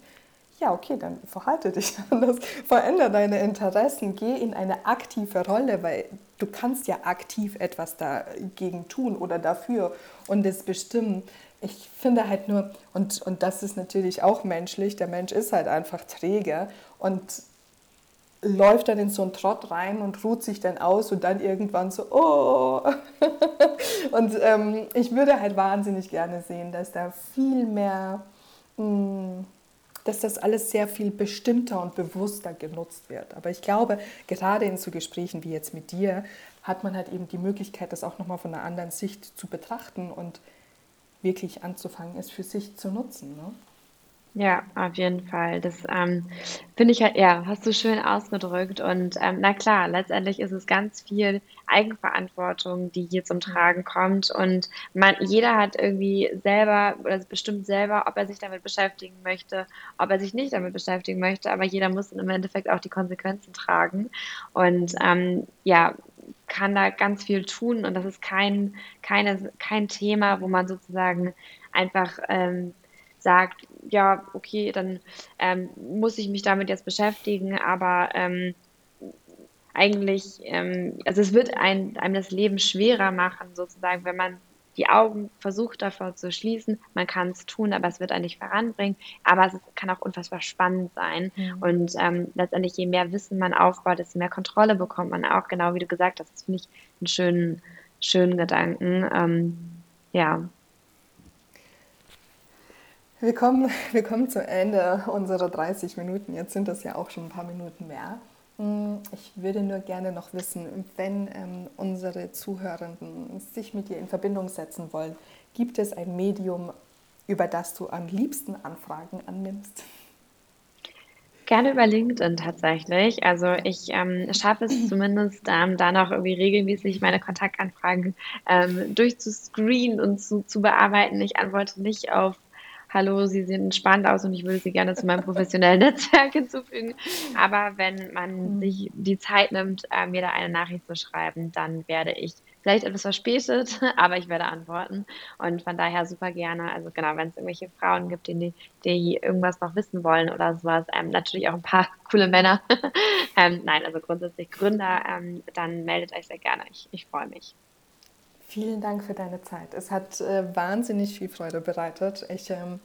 Ja, 0.61 0.73
okay, 0.73 0.97
dann 0.99 1.19
verhalte 1.27 1.73
dich 1.73 1.97
anders, 2.11 2.37
verändere 2.67 3.11
deine 3.11 3.41
Interessen, 3.41 4.15
geh 4.17 4.37
in 4.37 4.55
eine 4.55 4.87
aktive 4.87 5.45
Rolle, 5.47 5.83
weil 5.83 6.05
du 6.39 6.47
kannst 6.47 6.87
ja 6.87 6.99
aktiv 7.05 7.57
etwas 7.59 7.97
dagegen 7.97 8.89
tun 8.89 9.17
oder 9.17 9.39
dafür 9.39 9.95
und 10.29 10.45
es 10.47 10.63
bestimmen 10.63 11.23
ich 11.63 11.89
finde 11.97 12.29
halt 12.29 12.49
nur, 12.49 12.73
und, 12.93 13.23
und 13.23 13.43
das 13.43 13.63
ist 13.63 13.77
natürlich 13.77 14.23
auch 14.23 14.43
menschlich, 14.43 14.97
der 14.97 15.07
Mensch 15.07 15.31
ist 15.31 15.53
halt 15.53 15.69
einfach 15.69 16.03
träge 16.05 16.69
und 16.99 17.23
läuft 18.43 18.89
dann 18.89 18.99
in 18.99 19.09
so 19.09 19.23
einen 19.23 19.33
Trott 19.33 19.71
rein 19.71 19.99
und 20.03 20.23
ruht 20.25 20.43
sich 20.43 20.59
dann 20.61 20.79
aus 20.79 21.13
und 21.13 21.25
dann 21.25 21.41
irgendwann 21.41 21.91
so, 21.91 22.07
oh. 22.11 22.83
und 24.11 24.37
ähm, 24.41 24.89
ich 24.95 25.15
würde 25.15 25.41
halt 25.41 25.57
wahnsinnig 25.57 26.11
gerne 26.11 26.43
sehen, 26.43 26.73
dass 26.73 26.91
da 26.91 27.13
viel 27.35 27.65
mehr, 27.65 28.23
mh, 28.77 28.85
hm, 28.85 29.45
dass 30.05 30.19
das 30.19 30.39
alles 30.39 30.73
sehr 30.73 30.89
viel 30.89 31.13
bestimmter 31.13 31.81
und 31.81 31.95
bewusster 31.95 32.53
genutzt 32.53 33.09
wird. 33.09 33.35
Aber 33.37 33.51
ich 33.51 33.63
glaube, 33.63 33.99
gerade 34.27 34.65
in 34.65 34.77
so 34.77 34.91
Gesprächen 34.91 35.45
wie 35.45 35.53
jetzt 35.53 35.75
mit 35.75 35.93
dir, 35.93 36.25
hat 36.65 36.83
man 36.83 36.97
halt 36.97 37.13
eben 37.13 37.29
die 37.29 37.39
Möglichkeit, 37.39 37.93
das 37.93 38.03
auch 38.03 38.19
nochmal 38.19 38.39
von 38.39 38.53
einer 38.53 38.65
anderen 38.65 38.91
Sicht 38.91 39.39
zu 39.39 39.47
betrachten 39.47 40.11
und 40.11 40.41
wirklich 41.23 41.63
anzufangen, 41.63 42.19
es 42.19 42.31
für 42.31 42.43
sich 42.43 42.77
zu 42.77 42.91
nutzen. 42.91 43.37
Ne? 43.37 43.53
Ja, 44.35 44.63
auf 44.75 44.95
jeden 44.95 45.27
Fall. 45.27 45.61
Das 45.61 45.83
ähm, 45.91 46.27
finde 46.75 46.93
ich 46.93 47.03
halt, 47.03 47.17
ja, 47.17 47.45
hast 47.45 47.67
du 47.67 47.73
schön 47.75 47.99
ausgedrückt. 47.99 48.81
Und 48.81 49.17
ähm, 49.21 49.39
na 49.41 49.53
klar, 49.53 49.89
letztendlich 49.89 50.41
ist 50.41 50.53
es 50.53 50.67
ganz 50.67 51.03
viel 51.03 51.43
Eigenverantwortung, 51.67 52.91
die 52.93 53.07
hier 53.11 53.25
zum 53.25 53.41
Tragen 53.41 53.85
kommt. 53.85 54.31
Und 54.31 54.71
man, 54.95 55.17
jeder 55.21 55.59
hat 55.59 55.77
irgendwie 55.79 56.31
selber 56.43 56.97
oder 57.05 57.19
bestimmt 57.19 57.67
selber, 57.67 58.05
ob 58.07 58.17
er 58.17 58.27
sich 58.27 58.39
damit 58.39 58.63
beschäftigen 58.63 59.17
möchte, 59.23 59.67
ob 59.99 60.11
er 60.11 60.19
sich 60.19 60.33
nicht 60.33 60.55
damit 60.55 60.73
beschäftigen 60.73 61.21
möchte. 61.21 61.53
Aber 61.53 61.65
jeder 61.65 61.91
muss 61.91 62.11
im 62.13 62.31
Endeffekt 62.31 62.71
auch 62.71 62.81
die 62.81 62.89
Konsequenzen 62.89 63.53
tragen. 63.53 64.09
Und 64.55 64.95
ähm, 65.03 65.47
ja, 65.63 65.95
kann 66.47 66.75
da 66.75 66.89
ganz 66.89 67.25
viel 67.25 67.45
tun 67.45 67.85
und 67.85 67.93
das 67.95 68.07
ist 68.07 68.23
kein, 68.23 68.77
keine, 69.03 69.53
kein 69.59 69.89
Thema, 69.89 70.41
wo 70.41 70.49
man 70.49 70.69
sozusagen 70.69 71.35
einfach 71.73 72.19
ähm, 72.29 72.75
sagt, 73.19 73.67
ja, 73.89 74.25
okay, 74.33 74.73
dann 74.73 75.01
ähm, 75.39 75.71
muss 75.77 76.19
ich 76.19 76.29
mich 76.29 76.43
damit 76.43 76.69
jetzt 76.69 76.85
beschäftigen, 76.85 77.59
aber 77.59 78.11
ähm, 78.15 78.55
eigentlich, 79.75 80.41
ähm, 80.45 80.99
also 81.07 81.21
es 81.21 81.33
wird 81.33 81.57
ein, 81.57 81.97
einem 81.97 82.15
das 82.15 82.31
Leben 82.31 82.59
schwerer 82.59 83.11
machen, 83.11 83.55
sozusagen, 83.55 84.05
wenn 84.05 84.17
man 84.17 84.39
die 84.77 84.89
Augen 84.89 85.31
versucht 85.39 85.83
davor 85.83 86.15
zu 86.17 86.33
schließen. 86.33 86.79
Man 86.95 87.07
kann 87.07 87.31
es 87.31 87.45
tun, 87.45 87.73
aber 87.73 87.89
es 87.89 88.01
wird 88.01 88.11
einen 88.11 88.23
nicht 88.23 88.39
voranbringen. 88.39 88.97
Aber 89.23 89.47
es 89.47 89.53
kann 89.75 89.91
auch 89.91 90.01
unfassbar 90.01 90.41
spannend 90.41 90.93
sein. 90.95 91.31
Mhm. 91.37 91.63
Und 91.63 91.93
ähm, 91.99 92.29
letztendlich, 92.35 92.77
je 92.77 92.87
mehr 92.87 93.13
Wissen 93.13 93.39
man 93.39 93.53
aufbaut, 93.53 93.99
desto 93.99 94.19
mehr 94.19 94.31
Kontrolle 94.31 94.75
bekommt 94.75 95.11
man 95.11 95.25
auch, 95.25 95.49
genau 95.49 95.75
wie 95.75 95.81
du 95.81 95.87
gesagt 95.87 96.21
hast. 96.21 96.33
Das 96.33 96.45
finde 96.45 96.61
ich 96.61 96.69
einen 97.01 97.07
schönen, 97.07 97.63
schönen 98.01 98.37
Gedanken. 98.37 99.09
Ähm, 99.13 99.59
ja. 100.13 100.49
Wir 103.23 103.37
kommen, 103.37 103.71
wir 103.93 104.03
kommen 104.03 104.29
zum 104.29 104.43
Ende 104.43 105.05
unserer 105.07 105.49
30 105.49 105.97
Minuten. 105.97 106.35
Jetzt 106.35 106.53
sind 106.53 106.67
das 106.67 106.83
ja 106.83 106.97
auch 106.97 107.09
schon 107.09 107.27
ein 107.27 107.29
paar 107.31 107.45
Minuten 107.45 107.87
mehr. 107.87 108.19
Hm, 108.59 108.99
ich 109.13 109.31
würde 109.37 109.63
nur 109.63 109.79
gerne 109.79 110.11
noch 110.11 110.35
wissen, 110.35 110.85
wenn 110.97 111.29
ähm, 111.33 111.69
unsere 111.77 112.33
Zuhörenden 112.33 113.41
sich 113.55 113.75
mit 113.75 113.89
dir 113.89 113.99
in 113.99 114.09
Verbindung 114.09 114.49
setzen 114.49 114.93
wollen, 114.93 115.15
gibt 115.55 115.79
es 115.79 115.93
ein 115.93 116.17
Medium, 116.17 116.73
über 117.29 117.47
das 117.47 117.75
du 117.75 117.89
am 117.89 118.09
liebsten 118.09 118.57
Anfragen 118.65 119.21
annimmst? 119.27 119.85
Gerne 121.47 121.73
über 121.73 121.87
LinkedIn 121.87 122.37
tatsächlich. 122.37 123.23
Also 123.23 123.53
ich 123.63 123.91
ähm, 123.91 124.33
schaffe 124.33 124.65
es 124.65 124.89
zumindest 124.89 125.45
ähm, 125.47 125.77
da 125.77 125.93
noch 125.93 126.11
irgendwie 126.11 126.35
regelmäßig 126.35 127.01
meine 127.01 127.21
Kontaktanfragen 127.21 128.17
ähm, 128.49 128.95
durchzuscreenen 128.95 130.01
und 130.01 130.21
zu, 130.21 130.43
zu 130.43 130.61
bearbeiten. 130.61 131.21
Ich 131.21 131.37
antworte 131.37 131.81
nicht 131.83 132.11
auf 132.11 132.37
hallo, 132.93 133.27
Sie 133.27 133.45
sehen 133.45 133.73
spannend 133.73 134.07
aus 134.07 134.25
und 134.25 134.35
ich 134.35 134.45
würde 134.45 134.59
Sie 134.59 134.73
gerne 134.73 134.95
zu 134.95 135.07
meinem 135.07 135.23
professionellen 135.23 135.79
Netzwerk 135.81 136.33
hinzufügen. 136.33 136.95
Aber 137.37 137.73
wenn 137.77 138.13
man 138.13 138.57
mhm. 138.57 138.61
sich 138.61 138.91
die 138.93 139.19
Zeit 139.19 139.53
nimmt, 139.53 139.85
äh, 139.91 140.07
mir 140.07 140.21
da 140.21 140.31
eine 140.31 140.49
Nachricht 140.49 140.87
zu 140.87 140.95
schreiben, 140.95 141.53
dann 141.53 141.87
werde 141.89 142.13
ich 142.13 142.35
vielleicht 142.63 142.85
etwas 142.85 143.03
verspätet, 143.03 143.81
aber 143.97 144.19
ich 144.19 144.29
werde 144.29 144.45
antworten. 144.45 145.07
Und 145.39 145.63
von 145.63 145.77
daher 145.77 146.07
super 146.07 146.33
gerne. 146.33 146.73
Also 146.73 146.91
genau, 146.93 147.17
wenn 147.17 147.29
es 147.29 147.37
irgendwelche 147.37 147.71
Frauen 147.79 148.09
gibt, 148.09 148.27
die, 148.27 148.53
die 148.85 149.19
irgendwas 149.23 149.61
noch 149.61 149.75
wissen 149.75 150.05
wollen 150.05 150.31
oder 150.31 150.57
sowas, 150.57 150.87
ähm, 150.93 151.11
natürlich 151.11 151.49
auch 151.49 151.55
ein 151.55 151.63
paar 151.63 151.89
coole 152.11 152.29
Männer. 152.29 152.63
ähm, 153.37 153.63
nein, 153.65 153.85
also 153.85 154.01
grundsätzlich 154.01 154.51
Gründer, 154.51 155.03
ähm, 155.09 155.43
dann 155.55 155.85
meldet 155.85 156.15
euch 156.15 156.27
sehr 156.27 156.39
gerne. 156.39 156.65
Ich, 156.71 156.89
ich 156.93 157.07
freue 157.07 157.27
mich. 157.27 157.55
Vielen 158.53 158.83
Dank 158.83 159.03
für 159.03 159.15
deine 159.15 159.41
Zeit. 159.41 159.73
Es 159.73 159.91
hat 159.91 160.21
äh, 160.21 160.55
wahnsinnig 160.55 161.19
viel 161.19 161.31
Freude 161.31 161.63
bereitet. 161.63 162.27
Ich, 162.29 162.51
ähm, 162.51 162.81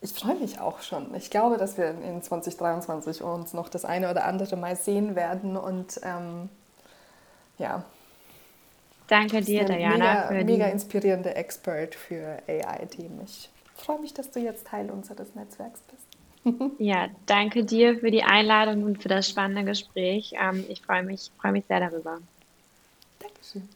ich 0.00 0.10
freue 0.10 0.34
mich 0.34 0.58
auch 0.58 0.80
schon. 0.80 1.14
Ich 1.14 1.30
glaube, 1.30 1.56
dass 1.56 1.78
wir 1.78 1.90
in 1.90 2.20
2023 2.20 3.22
uns 3.22 3.52
noch 3.52 3.68
das 3.68 3.84
eine 3.84 4.10
oder 4.10 4.24
andere 4.24 4.56
Mal 4.56 4.74
sehen 4.74 5.14
werden. 5.14 5.56
Und 5.56 6.00
ähm, 6.02 6.48
ja. 7.58 7.84
Danke 9.06 9.40
dir, 9.42 9.66
Diana. 9.66 10.32
Mega, 10.32 10.42
mega 10.42 10.66
inspirierende 10.66 11.36
Expert 11.36 11.94
für 11.94 12.42
AI-Themen. 12.48 13.20
Ich 13.24 13.50
freue 13.76 14.00
mich, 14.00 14.14
dass 14.14 14.32
du 14.32 14.40
jetzt 14.40 14.66
Teil 14.66 14.90
unseres 14.90 15.32
Netzwerks 15.36 15.80
bist. 15.82 16.72
ja, 16.80 17.06
danke 17.26 17.64
dir 17.64 18.00
für 18.00 18.10
die 18.10 18.24
Einladung 18.24 18.82
und 18.82 19.00
für 19.00 19.08
das 19.08 19.28
spannende 19.28 19.62
Gespräch. 19.62 20.34
Ähm, 20.42 20.64
ich 20.68 20.82
freue 20.82 21.04
mich, 21.04 21.30
freue 21.40 21.52
mich 21.52 21.66
sehr 21.66 21.78
darüber. 21.78 22.18
Dankeschön. 23.20 23.68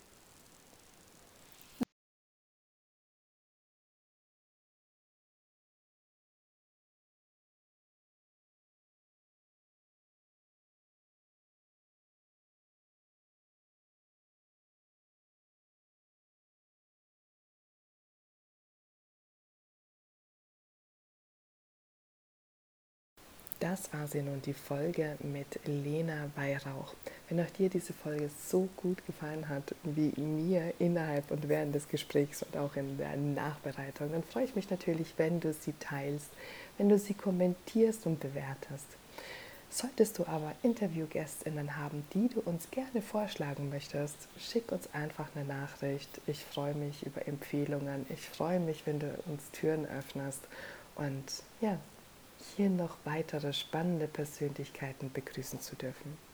Das 23.69 23.93
war 23.93 24.07
sie 24.07 24.23
nun, 24.23 24.41
die 24.43 24.53
Folge 24.53 25.17
mit 25.21 25.59
Lena 25.65 26.31
Weihrauch. 26.37 26.95
Wenn 27.29 27.41
auch 27.41 27.51
dir 27.51 27.69
diese 27.69 27.93
Folge 27.93 28.31
so 28.47 28.69
gut 28.77 29.05
gefallen 29.07 29.49
hat 29.49 29.75
wie 29.83 30.13
mir 30.21 30.73
innerhalb 30.79 31.33
und 31.33 31.49
während 31.49 31.75
des 31.75 31.89
Gesprächs 31.89 32.45
und 32.45 32.57
auch 32.57 32.77
in 32.77 32.97
der 32.97 33.17
Nachbereitung, 33.17 34.13
dann 34.13 34.23
freue 34.23 34.45
ich 34.45 34.55
mich 34.55 34.71
natürlich, 34.71 35.15
wenn 35.17 35.41
du 35.41 35.53
sie 35.53 35.75
teilst, 35.81 36.31
wenn 36.79 36.89
du 36.89 36.97
sie 36.97 37.15
kommentierst 37.15 38.07
und 38.07 38.21
bewertest. 38.21 38.87
Solltest 39.69 40.21
du 40.21 40.27
aber 40.27 40.53
Interviewgästinnen 40.63 41.77
haben, 41.77 42.05
die 42.15 42.29
du 42.29 42.43
uns 42.43 42.71
gerne 42.71 43.03
vorschlagen 43.03 43.69
möchtest, 43.69 44.29
schick 44.39 44.71
uns 44.71 44.89
einfach 44.95 45.27
eine 45.35 45.45
Nachricht. 45.45 46.21
Ich 46.29 46.45
freue 46.45 46.75
mich 46.75 47.05
über 47.05 47.27
Empfehlungen. 47.27 48.07
Ich 48.11 48.21
freue 48.21 48.61
mich, 48.61 48.87
wenn 48.87 49.01
du 49.01 49.13
uns 49.27 49.51
Türen 49.51 49.87
öffnest 49.87 50.43
und 50.95 51.25
ja, 51.61 51.81
hier 52.57 52.71
noch 52.71 52.97
weitere 53.05 53.53
spannende 53.53 54.09
Persönlichkeiten 54.09 55.13
begrüßen 55.13 55.61
zu 55.61 55.77
dürfen. 55.77 56.26